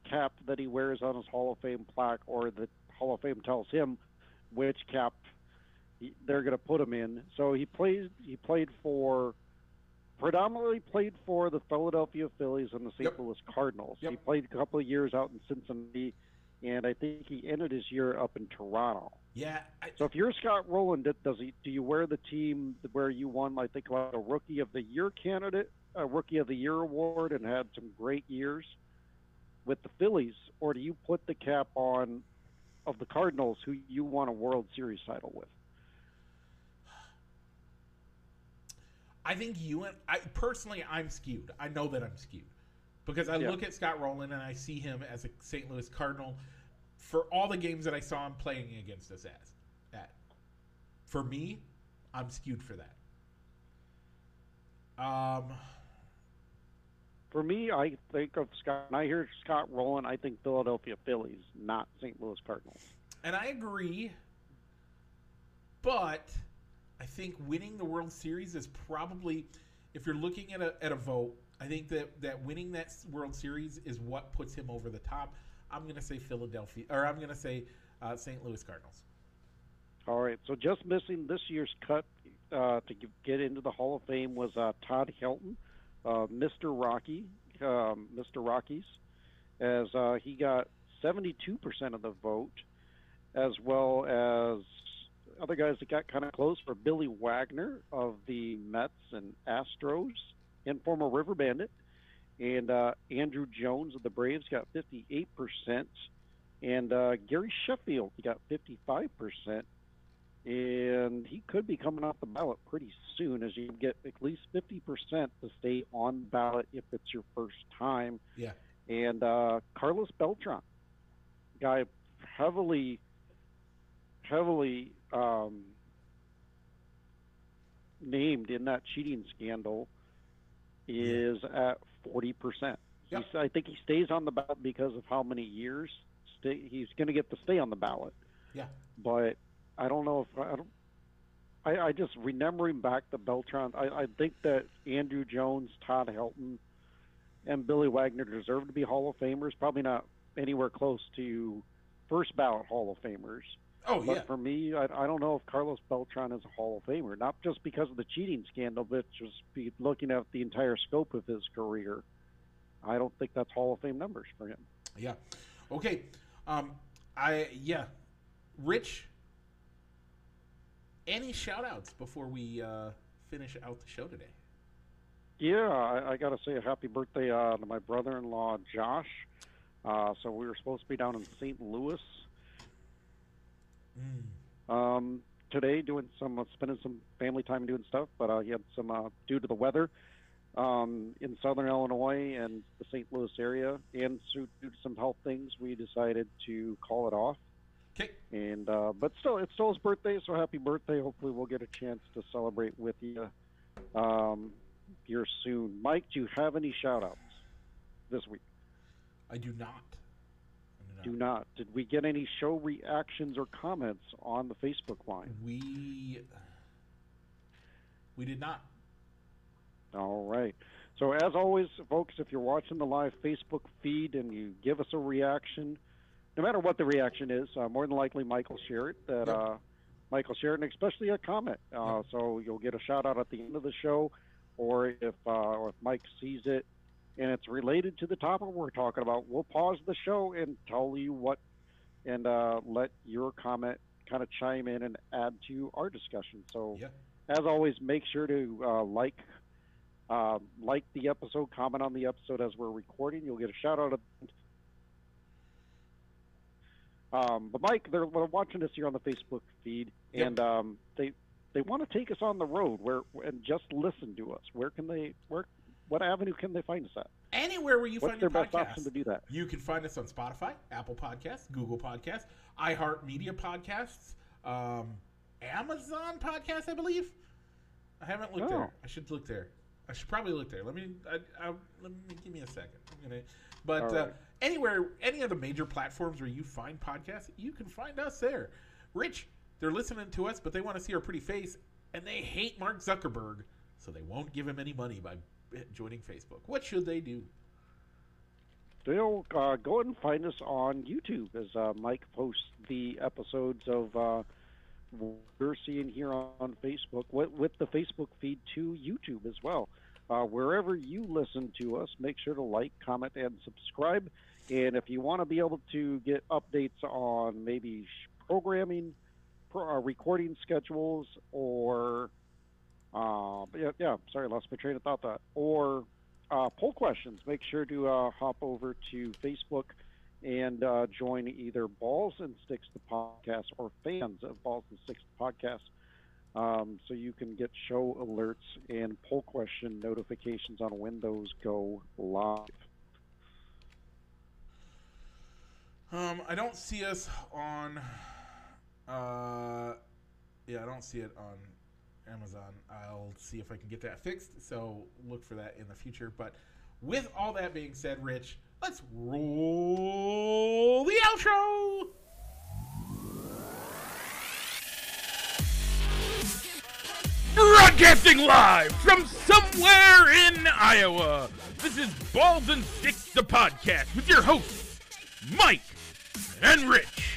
cap 0.08 0.34
that 0.46 0.60
he 0.60 0.68
wears 0.68 1.02
on 1.02 1.16
his 1.16 1.26
Hall 1.28 1.52
of 1.52 1.58
Fame 1.60 1.86
plaque, 1.96 2.20
or 2.28 2.52
the 2.52 2.68
Hall 2.98 3.14
of 3.14 3.22
Fame 3.22 3.42
tells 3.44 3.68
him 3.70 3.98
which 4.54 4.78
cap 4.92 5.14
he, 6.00 6.14
they're 6.26 6.42
going 6.42 6.52
to 6.52 6.58
put 6.58 6.82
him 6.82 6.94
in. 6.94 7.22
So 7.38 7.54
he 7.54 7.66
plays. 7.66 8.10
He 8.22 8.36
played 8.38 8.70
for 8.82 9.34
predominantly 10.20 10.80
played 10.80 11.14
for 11.26 11.50
the 11.50 11.60
Philadelphia 11.68 12.30
Phillies 12.38 12.70
and 12.72 12.86
the 12.86 12.92
St. 12.92 13.04
Yep. 13.04 13.20
Louis 13.20 13.38
Cardinals. 13.54 13.98
Yep. 14.02 14.12
He 14.12 14.18
played 14.18 14.48
a 14.50 14.56
couple 14.56 14.80
of 14.80 14.86
years 14.86 15.14
out 15.14 15.32
in 15.32 15.40
Cincinnati, 15.48 16.14
and 16.64 16.86
I 16.86 16.94
think 16.94 17.26
he 17.28 17.44
ended 17.50 17.72
his 17.72 17.84
year 17.92 18.18
up 18.18 18.32
in 18.38 18.48
Toronto. 18.48 19.12
Yeah, 19.34 19.60
I, 19.82 19.90
So 19.98 20.06
if 20.06 20.14
you're 20.14 20.32
Scott 20.32 20.70
Rolen, 20.70 21.02
does 21.02 21.38
he 21.40 21.54
do 21.64 21.72
you 21.72 21.82
wear 21.84 22.06
the 22.06 22.20
team 22.30 22.76
where 22.92 23.10
you 23.10 23.28
won? 23.28 23.58
I 23.58 23.68
think 23.68 23.90
like 23.90 24.14
a 24.14 24.20
Rookie 24.20 24.60
of 24.60 24.72
the 24.72 24.82
Year 24.84 25.12
candidate, 25.12 25.72
a 25.96 26.06
Rookie 26.06 26.38
of 26.38 26.48
the 26.48 26.56
Year 26.56 26.76
award, 26.76 27.32
and 27.32 27.46
had 27.46 27.68
some 27.76 27.90
great 27.98 28.24
years 28.28 28.66
with 29.66 29.82
the 29.84 29.90
Phillies, 29.98 30.36
or 30.60 30.74
do 30.74 30.80
you 30.80 30.96
put 31.06 31.26
the 31.26 31.34
cap 31.34 31.68
on 31.76 32.22
of 32.86 33.00
the 33.00 33.06
Cardinals, 33.06 33.58
who 33.66 33.76
you 33.88 34.04
won 34.04 34.28
a 34.28 34.32
World 34.32 34.66
Series 34.76 35.00
title 35.06 35.32
with? 35.34 35.48
I 39.26 39.36
think 39.36 39.56
you 39.62 39.84
and 39.84 39.96
I 40.08 40.18
personally, 40.34 40.84
I'm 40.90 41.10
skewed. 41.10 41.50
I 41.60 41.70
know 41.70 41.88
that 41.88 42.04
I'm 42.04 42.18
skewed 42.18 42.44
because 43.06 43.30
I 43.30 43.38
Yeah. 43.38 43.52
look 43.52 43.64
at 43.64 43.74
Scott 43.74 44.00
Rolen 44.02 44.32
and 44.34 44.42
I 44.42 44.54
see 44.54 44.80
him 44.80 45.02
as 45.04 45.24
a 45.26 45.30
St. 45.40 45.70
Louis 45.72 45.88
Cardinal 45.88 46.38
for 46.98 47.22
all 47.32 47.48
the 47.48 47.58
games 47.58 47.86
that 47.86 47.94
I 47.94 48.00
saw 48.02 48.26
him 48.28 48.34
playing 48.36 48.76
against 48.78 49.12
us 49.12 49.26
as. 49.26 49.54
that. 49.92 50.10
for 51.06 51.24
me, 51.24 51.60
I'm 52.16 52.30
skewed 52.32 52.64
for 52.64 52.74
that. 52.76 52.96
Um, 54.98 55.54
For 57.34 57.42
me, 57.44 57.72
I 57.72 57.98
think 58.12 58.38
of 58.38 58.48
Scott. 58.62 58.86
When 58.90 59.02
I 59.02 59.06
hear 59.06 59.28
Scott 59.44 59.68
Rolen, 59.72 60.06
I 60.06 60.16
think 60.16 60.42
Philadelphia 60.44 60.96
Phillies, 61.04 61.44
not 61.60 61.88
St. 62.00 62.22
Louis 62.22 62.38
Cardinals. 62.46 62.82
and 63.24 63.36
I 63.36 63.46
agree, 63.48 64.12
but 65.82 66.30
I 67.02 67.06
think 67.06 67.36
winning 67.48 67.78
the 67.78 67.86
World 67.86 68.12
Series 68.12 68.54
is 68.54 68.68
probably, 68.88 69.46
if 69.96 70.06
you're 70.06 70.16
looking 70.16 70.54
at 70.54 70.62
a, 70.62 70.76
at 70.82 70.92
a 70.92 70.96
vote, 70.96 71.34
I 71.60 71.66
think 71.66 71.88
that, 71.90 72.22
that 72.22 72.44
winning 72.44 72.72
that 72.74 72.94
World 73.12 73.36
Series 73.36 73.80
is 73.84 74.00
what 74.00 74.32
puts 74.32 74.54
him 74.54 74.70
over 74.70 74.90
the 74.90 75.00
top. 75.00 75.34
I'm 75.72 75.84
going 75.84 75.96
to 75.96 76.02
say 76.02 76.20
Philadelphia, 76.20 76.86
or 76.92 77.06
I'm 77.08 77.16
going 77.16 77.30
to 77.30 77.36
say 77.36 77.64
uh, 78.02 78.16
St. 78.16 78.46
Louis 78.46 78.62
Cardinals. 78.62 79.02
All 80.08 80.20
right. 80.20 80.38
So 80.46 80.56
just 80.56 80.86
missing 80.86 81.26
this 81.28 81.42
year's 81.48 81.74
cut 81.86 82.06
uh, 82.52 82.82
to 82.88 82.94
get 83.24 83.42
into 83.42 83.62
the 83.62 83.72
Hall 83.72 83.96
of 83.96 84.04
Fame 84.04 84.36
was 84.36 84.56
uh, 84.56 84.74
Todd 84.88 85.12
Helton, 85.22 85.56
Mr. 86.06 86.66
Rocky, 86.66 87.26
um, 87.62 88.08
Mr. 88.16 88.46
Rockies, 88.46 88.84
as 89.60 89.88
uh, 89.96 90.16
he 90.22 90.36
got 90.36 90.68
72% 91.04 91.34
of 91.94 92.02
the 92.02 92.14
vote, 92.22 92.52
as 93.36 93.52
well 93.64 94.06
as 94.06 94.64
other 95.42 95.56
guys 95.56 95.76
that 95.80 95.90
got 95.90 96.08
kind 96.08 96.24
of 96.24 96.32
close 96.32 96.58
for 96.66 96.76
Billy 96.76 97.08
Wagner 97.08 97.80
of 97.92 98.16
the 98.28 98.58
Mets 98.58 98.94
and 99.12 99.34
Astros, 99.48 100.14
and 100.66 100.82
former 100.84 101.10
River 101.10 101.36
Bandit, 101.36 101.72
and 102.40 102.70
uh, 102.70 102.94
Andruw 103.12 103.50
Jones 103.50 103.96
of 103.96 104.04
the 104.04 104.10
Braves 104.10 104.46
got 104.50 104.68
58%. 104.74 105.28
And 106.62 106.94
uh, 106.94 107.18
Gary 107.30 107.52
Sheffield 107.66 108.12
got 108.24 108.40
55% 108.50 109.10
and 110.46 111.26
he 111.26 111.42
could 111.48 111.66
be 111.66 111.78
coming 111.78 112.04
off 112.04 112.18
the 112.20 112.26
ballot 112.26 112.58
pretty 112.70 112.92
soon 113.18 113.44
as 113.44 113.56
you 113.56 113.72
get 113.80 113.96
at 114.06 114.14
least 114.22 114.42
50% 114.54 114.82
to 115.12 115.30
stay 115.60 115.86
on 115.94 116.20
the 116.22 116.26
ballot 116.26 116.68
if 116.74 116.84
it's 116.92 117.14
your 117.14 117.24
first 117.36 117.56
time. 117.80 118.20
Yeah. 118.36 118.52
And 118.90 119.24
uh, 119.24 119.62
Carlos 119.76 120.10
Beltran, 120.20 120.62
guy 121.62 121.86
heavily, 122.38 123.00
heavily 124.24 124.92
um, 125.14 125.62
named 128.02 128.50
in 128.50 128.66
that 128.66 128.82
cheating 128.94 129.24
scandal, 129.36 129.88
is 130.90 131.38
at 131.56 131.78
40%. 132.14 132.34
Yep. 132.62 132.78
He's, 133.10 133.22
I 133.36 133.48
think 133.48 133.68
he 133.68 133.78
stays 133.84 134.08
on 134.10 134.26
the 134.26 134.32
ballot 134.32 134.62
because 134.62 134.96
of 134.96 135.04
how 135.10 135.24
many 135.24 135.44
years 135.44 135.90
stay, 136.40 136.60
he's 136.70 136.88
going 136.98 137.08
to 137.08 137.14
get 137.14 137.30
to 137.30 137.38
stay 137.44 137.60
on 137.60 137.70
the 137.70 137.76
ballot 137.78 138.14
Yeah. 138.54 138.66
but 138.98 139.38
I 139.78 139.88
don't 139.88 140.06
know 140.06 140.28
if 140.32 140.40
I 140.40 140.56
don't. 140.56 140.68
I, 141.66 141.88
I 141.88 141.92
just 141.94 142.16
remembering 142.18 142.82
back 142.82 143.04
the 143.12 143.18
Beltran. 143.18 143.72
I, 143.76 143.88
I 143.88 144.06
think 144.18 144.34
that 144.44 144.66
Andruw 144.86 145.28
Jones, 145.28 145.70
Todd 145.86 146.08
Helton, 146.08 146.58
and 147.48 147.66
Billy 147.66 147.88
Wagner 147.88 148.26
deserve 148.26 148.68
to 148.68 148.74
be 148.74 148.82
Hall 148.82 149.10
of 149.10 149.18
Famers. 149.20 149.52
Probably 149.58 149.82
not 149.82 150.06
anywhere 150.38 150.70
close 150.70 151.00
to 151.16 151.64
first 152.10 152.36
ballot 152.36 152.66
Hall 152.68 152.92
of 152.92 153.02
Famers. 153.10 153.44
Oh, 153.88 154.02
But 154.02 154.16
yeah. 154.16 154.22
for 154.24 154.38
me, 154.38 154.74
I, 154.74 154.84
I 154.84 155.08
don't 155.08 155.20
know 155.20 155.36
if 155.36 155.46
Carlos 155.46 155.80
Beltran 155.90 156.32
is 156.32 156.42
a 156.46 156.48
Hall 156.50 156.78
of 156.78 156.94
Famer. 156.94 157.18
Not 157.18 157.36
just 157.44 157.62
because 157.64 157.90
of 157.90 157.98
the 157.98 158.06
cheating 158.06 158.46
scandal, 158.52 158.84
but 158.86 159.06
just 159.18 159.42
be 159.54 159.72
looking 159.80 160.12
at 160.12 160.24
the 160.32 160.42
entire 160.42 160.78
scope 160.78 161.14
of 161.14 161.26
his 161.26 161.44
career. 161.56 162.04
I 162.86 162.98
don't 162.98 163.14
think 163.20 163.32
that's 163.34 163.52
Hall 163.52 163.74
of 163.74 163.80
Fame 163.80 163.98
numbers 163.98 164.28
for 164.38 164.48
him. 164.48 164.58
Yeah. 164.98 165.14
Okay. 165.72 166.02
Um, 166.48 166.72
I, 167.16 167.50
yeah. 167.54 167.86
Rich, 168.64 169.06
any 171.08 171.32
shout 171.34 171.66
outs 171.66 171.94
before 171.94 172.28
we 172.28 172.62
uh, 172.62 172.90
finish 173.30 173.58
out 173.64 173.80
the 173.82 173.88
show 173.88 174.06
today? 174.08 174.30
Yeah, 175.40 175.68
I, 175.68 176.12
I 176.12 176.18
got 176.18 176.30
to 176.30 176.38
say 176.46 176.56
a 176.56 176.62
happy 176.62 176.88
birthday 176.88 177.32
uh, 177.32 177.58
to 177.58 177.66
my 177.66 177.80
brother-in-law 177.80 178.58
Josh. 178.74 179.08
Uh, 179.84 180.14
so 180.22 180.32
we 180.32 180.48
were 180.48 180.56
supposed 180.56 180.84
to 180.84 180.88
be 180.88 180.96
down 180.96 181.16
in 181.16 181.26
St. 181.40 181.60
Louis 181.62 182.00
Mm. 184.00 184.74
um, 184.74 185.20
today, 185.52 185.84
doing 185.84 186.10
some 186.18 186.40
uh, 186.40 186.46
spending 186.56 186.80
some 186.82 186.96
family 187.20 187.44
time 187.44 187.68
doing 187.68 187.84
stuff. 187.88 188.10
But 188.18 188.32
uh, 188.32 188.40
he 188.40 188.50
had 188.50 188.62
some 188.76 188.90
uh, 188.90 189.10
due 189.28 189.40
to 189.40 189.46
the 189.46 189.54
weather 189.54 189.92
um, 190.58 191.12
in 191.22 191.38
Southern 191.44 191.68
Illinois 191.68 192.36
and 192.36 192.64
the 192.80 192.86
St. 192.92 193.06
Louis 193.12 193.30
area, 193.40 193.78
and 193.94 194.20
due 194.34 194.48
to 194.64 194.72
some 194.82 194.96
health 194.96 195.18
things, 195.24 195.52
we 195.60 195.76
decided 195.76 196.28
to 196.48 196.76
call 196.88 197.08
it 197.08 197.14
off. 197.14 197.38
Okay. 197.96 198.12
And 198.32 198.68
uh, 198.68 198.94
but 199.00 199.12
still, 199.20 199.38
it's 199.38 199.54
still 199.54 199.70
his 199.70 199.78
birthday, 199.78 200.20
so 200.26 200.34
happy 200.34 200.58
birthday! 200.58 201.00
Hopefully, 201.00 201.32
we'll 201.32 201.46
get 201.46 201.62
a 201.62 201.68
chance 201.68 202.00
to 202.16 202.24
celebrate 202.32 202.78
with 202.80 202.96
you 203.02 203.30
um, 203.96 204.52
here 205.04 205.26
soon. 205.44 205.80
Mike, 205.82 206.06
do 206.14 206.22
you 206.22 206.28
have 206.36 206.56
any 206.56 206.74
shout-outs 206.82 207.18
this 208.10 208.28
week? 208.28 208.42
I 209.30 209.38
do 209.38 209.54
not. 209.58 209.84
I 211.00 211.04
Do 211.04 211.12
not. 211.12 211.48
Did 211.56 211.74
we 211.74 211.84
get 211.84 212.06
any 212.06 212.28
show 212.40 212.56
reactions 212.58 213.38
or 213.38 213.46
comments 213.46 214.04
on 214.22 214.48
the 214.48 214.56
Facebook 214.56 215.08
line? 215.08 215.36
We 215.46 216.20
we 218.18 218.26
did 218.26 218.40
not. 218.40 218.62
All 219.94 220.26
right. 220.28 220.56
So 220.98 221.12
as 221.12 221.36
always, 221.36 221.68
folks, 221.90 222.16
if 222.18 222.28
you're 222.32 222.42
watching 222.42 222.78
the 222.78 222.86
live 222.86 223.14
Facebook 223.24 223.62
feed 223.82 224.16
and 224.16 224.32
you 224.32 224.54
give 224.64 224.80
us 224.80 224.88
a 224.94 224.98
reaction, 224.98 225.78
no 226.38 226.44
matter 226.44 226.60
what 226.60 226.78
the 226.78 226.86
reaction 226.86 227.30
is, 227.32 227.48
uh, 227.58 227.70
more 227.70 227.86
than 227.88 227.96
likely 227.96 228.24
Michael 228.24 228.58
it. 228.90 228.96
That 229.08 229.28
Yep. 229.28 229.36
uh, 229.38 229.58
will 230.12 230.54
it, 230.54 230.62
and 230.62 230.72
especially 230.72 231.10
a 231.10 231.18
comment. 231.18 231.60
Uh, 231.72 232.04
So 232.12 232.40
you'll 232.40 232.60
get 232.60 232.74
a 232.76 232.80
shout 232.80 233.06
out 233.06 233.18
at 233.18 233.30
the 233.30 233.42
end 233.42 233.56
of 233.56 233.64
the 233.64 233.72
show, 233.82 234.12
or 234.58 234.88
if 234.88 235.16
uh, 235.26 235.30
or 235.32 235.70
if 235.70 235.76
Mike 235.82 236.02
sees 236.22 236.42
it 236.46 236.66
and 237.18 237.30
it's 237.32 237.48
related 237.48 237.98
to 238.00 238.08
the 238.08 238.16
topic 238.16 238.48
we're 238.48 238.70
talking 238.72 239.04
about, 239.04 239.28
we'll 239.28 239.44
pause 239.44 239.78
the 239.86 239.96
show 240.06 240.34
and 240.34 240.58
tell 240.68 240.96
you 240.98 241.14
what, 241.14 241.40
and 242.06 242.26
uh, 242.26 242.60
let 242.66 242.92
your 243.06 243.32
comment 243.32 243.80
kind 244.10 244.22
of 244.24 244.30
chime 244.40 244.68
in 244.68 244.82
and 244.84 244.98
add 245.14 245.34
to 245.48 245.70
our 245.76 245.90
discussion. 245.90 246.44
So 246.52 246.78
Yeah. 246.80 246.88
as 247.30 247.46
always, 247.46 247.80
make 247.82 248.04
sure 248.12 248.28
to 248.28 248.62
uh, 248.64 248.84
like 248.84 249.16
uh, 250.10 250.40
like 250.62 250.84
the 250.94 251.08
episode, 251.08 251.50
comment 251.52 251.82
on 251.82 251.94
the 251.94 252.06
episode 252.08 252.42
as 252.42 252.56
we're 252.58 252.70
recording. 252.72 253.24
You'll 253.24 253.38
get 253.38 253.50
a 253.50 253.54
shout 253.62 253.80
out. 253.80 254.00
Um, 257.14 257.50
but 257.52 257.62
Mike, 257.62 257.88
they're, 257.92 258.06
they're 258.12 258.26
watching 258.26 258.64
us 258.64 258.72
here 258.74 258.88
on 258.88 258.94
the 258.94 259.00
Facebook 259.00 259.42
feed, 259.64 259.92
Yep. 260.14 260.28
and 260.28 260.40
um, 260.40 260.78
they 260.98 261.12
they 261.54 261.62
want 261.62 261.88
to 261.88 261.98
take 261.98 262.10
us 262.10 262.18
on 262.22 262.40
the 262.40 262.46
road 262.46 262.80
where 262.82 263.02
and 263.24 263.44
just 263.44 263.66
listen 263.72 264.16
to 264.18 264.34
us. 264.34 264.42
Where 264.54 264.72
can 264.72 264.88
they? 264.88 265.14
Where? 265.28 265.46
What 265.90 266.02
avenue 266.02 266.34
can 266.34 266.54
they 266.54 266.64
find 266.64 266.86
us 266.86 266.92
at? 266.98 267.08
Anywhere 267.34 267.78
where 267.78 267.88
you 267.88 268.00
What's 268.00 268.14
find 268.14 268.22
their 268.22 268.30
your 268.32 268.44
best 268.44 268.56
option 268.56 268.84
to 268.86 268.90
do 268.90 269.04
that? 269.04 269.24
You 269.30 269.46
can 269.46 269.60
find 269.60 269.86
us 269.86 269.98
on 269.98 270.06
Spotify, 270.06 270.54
Apple 270.72 270.96
Podcasts, 270.96 271.52
Google 271.52 271.78
Podcasts, 271.78 272.26
iHeartMedia 272.60 273.34
Podcasts, 273.34 274.14
um, 274.50 274.94
Amazon 275.42 276.18
Podcasts, 276.20 276.68
I 276.70 276.74
believe. 276.74 277.12
I 278.02 278.06
haven't 278.06 278.34
looked 278.36 278.52
Oh. 278.52 278.58
there. 278.58 278.74
I 278.84 278.88
should 278.88 279.12
look 279.12 279.28
there. 279.28 279.50
I 279.90 279.94
should 279.94 280.08
probably 280.08 280.32
look 280.34 280.50
there. 280.50 280.64
Let 280.64 280.74
me. 280.74 280.88
I, 281.12 281.16
I, 281.40 281.48
let 281.82 281.92
me 281.92 282.16
give 282.24 282.34
me 282.34 282.40
a 282.42 282.48
second. 282.48 282.80
Gonna. 283.04 283.22
But 283.66 283.94
uh. 283.94 284.08
Anywhere, 284.44 284.90
any 285.02 285.22
of 285.22 285.30
the 285.30 285.36
major 285.36 285.66
platforms 285.66 286.20
where 286.22 286.30
you 286.30 286.44
find 286.44 286.80
podcasts, 286.80 287.30
you 287.38 287.52
can 287.52 287.66
find 287.66 288.00
us 288.00 288.20
there. 288.20 288.52
Rich, 288.94 289.28
they're 289.60 289.72
listening 289.72 290.12
to 290.12 290.28
us, 290.28 290.40
but 290.40 290.54
they 290.54 290.62
want 290.62 290.78
to 290.78 290.84
see 290.84 290.94
our 290.94 291.00
pretty 291.00 291.22
face. 291.22 291.58
and 291.96 292.06
they 292.06 292.22
hate 292.22 292.60
Mark 292.60 292.80
Zuckerberg, 292.80 293.44
so 293.78 293.92
they 293.92 294.02
won't 294.02 294.34
give 294.34 294.48
him 294.48 294.60
any 294.60 294.74
money 294.74 295.00
by 295.00 295.16
joining 295.74 296.00
Facebook. 296.00 296.42
What 296.48 296.64
should 296.64 296.86
they 296.86 297.00
do? 297.00 297.24
They'll 298.86 299.26
uh, 299.34 299.56
go 299.58 299.80
and 299.80 299.98
find 300.00 300.26
us 300.26 300.34
on 300.42 300.84
YouTube 300.84 301.36
as 301.36 301.56
uh, 301.56 301.74
Mike 301.76 302.02
posts 302.14 302.42
the 302.68 303.00
episodes 303.02 303.62
of 303.68 303.96
uh, 303.96 304.24
we're 305.40 305.56
seeing 305.66 305.88
here 305.88 306.14
on 306.14 306.56
Facebook 306.64 307.06
with, 307.12 307.32
with, 307.32 307.52
the 307.60 307.68
Facebook 307.68 308.08
feed 308.20 308.40
to 308.56 308.78
YouTube 308.84 309.26
as 309.26 309.36
well. 309.42 309.70
Uh, 310.10 310.24
wherever 310.24 310.76
you 310.76 311.06
listen 311.08 311.52
to 311.62 311.78
us, 311.78 311.90
make 312.00 312.18
sure 312.20 312.36
to 312.36 312.42
like, 312.42 312.72
comment, 312.86 313.14
and 313.16 313.36
subscribe. 313.46 314.10
And 314.50 314.76
if 314.76 314.90
you 314.90 315.02
want 315.02 315.22
to 315.22 315.26
be 315.26 315.40
able 315.40 315.62
to 315.72 316.00
get 316.02 316.24
updates 316.30 316.84
on 316.84 317.46
maybe 317.46 317.88
programming, 318.28 318.94
pro, 319.50 319.78
uh, 319.78 319.80
recording 319.80 320.36
schedules, 320.42 321.08
or 321.32 322.10
uh, 322.94 323.46
yeah, 323.58 323.72
yeah, 323.80 323.96
sorry, 324.12 324.28
lost 324.28 324.48
my 324.52 324.58
train 324.58 324.76
of 324.76 324.84
thought. 324.84 325.02
That 325.02 325.22
or 325.36 325.86
uh, 326.30 326.50
poll 326.58 326.74
questions, 326.74 327.22
make 327.26 327.42
sure 327.50 327.66
to 327.66 327.88
uh, 327.88 328.12
hop 328.20 328.38
over 328.42 328.76
to 328.92 329.14
Facebook 329.24 329.66
and 330.24 330.64
uh, 330.64 330.88
join 330.98 331.28
either 331.28 331.68
Balls 331.68 332.16
and 332.20 332.36
Sticks 332.46 332.68
the 332.74 332.80
podcast 332.90 333.46
or 333.58 333.72
fans 333.84 334.24
of 334.24 334.42
Balls 334.44 334.64
and 334.70 334.80
Sticks 334.84 335.02
the 335.18 335.24
podcast. 335.24 335.60
Um, 336.36 336.80
so 336.88 336.94
you 336.96 337.14
can 337.14 337.36
get 337.36 337.52
show 337.68 337.96
alerts 338.00 338.36
and 338.68 338.98
poll 339.04 339.22
question 339.22 339.80
notifications 339.80 340.62
on 340.62 340.80
when 340.80 341.00
those 341.00 341.32
go 341.44 341.82
live. 341.98 342.48
Um, 345.94 346.24
I 346.28 346.34
don't 346.34 346.56
see 346.56 346.84
us 346.84 347.08
on. 347.32 347.80
Uh, 348.88 349.76
yeah, 350.48 350.64
I 350.64 350.66
don't 350.66 350.84
see 350.84 350.98
it 351.02 351.12
on 351.16 351.36
Amazon. 352.12 352.52
I'll 352.68 353.14
see 353.16 353.38
if 353.38 353.52
I 353.52 353.58
can 353.58 353.70
get 353.70 353.80
that 353.82 354.02
fixed. 354.02 354.32
So 354.42 354.86
look 355.08 355.24
for 355.24 355.36
that 355.36 355.56
in 355.60 355.68
the 355.68 355.76
future. 355.76 356.12
But 356.18 356.34
with 356.82 357.08
all 357.16 357.32
that 357.34 357.54
being 357.54 357.76
said, 357.76 358.04
Rich, 358.04 358.40
let's 358.60 358.82
roll 358.92 360.84
the 360.84 360.96
outro. 361.04 361.90
Broadcasting 367.36 368.18
live 368.18 368.72
from 368.78 369.06
somewhere 369.06 370.12
in 370.28 370.48
Iowa. 370.60 371.30
This 371.60 371.78
is 371.78 371.90
Balls 372.12 372.50
and 372.50 372.64
Sticks, 372.64 373.12
the 373.12 373.22
podcast 373.24 373.96
with 373.96 374.10
your 374.10 374.24
host, 374.24 374.82
Mike 375.38 375.62
and 376.42 376.70
Rich. 376.70 377.13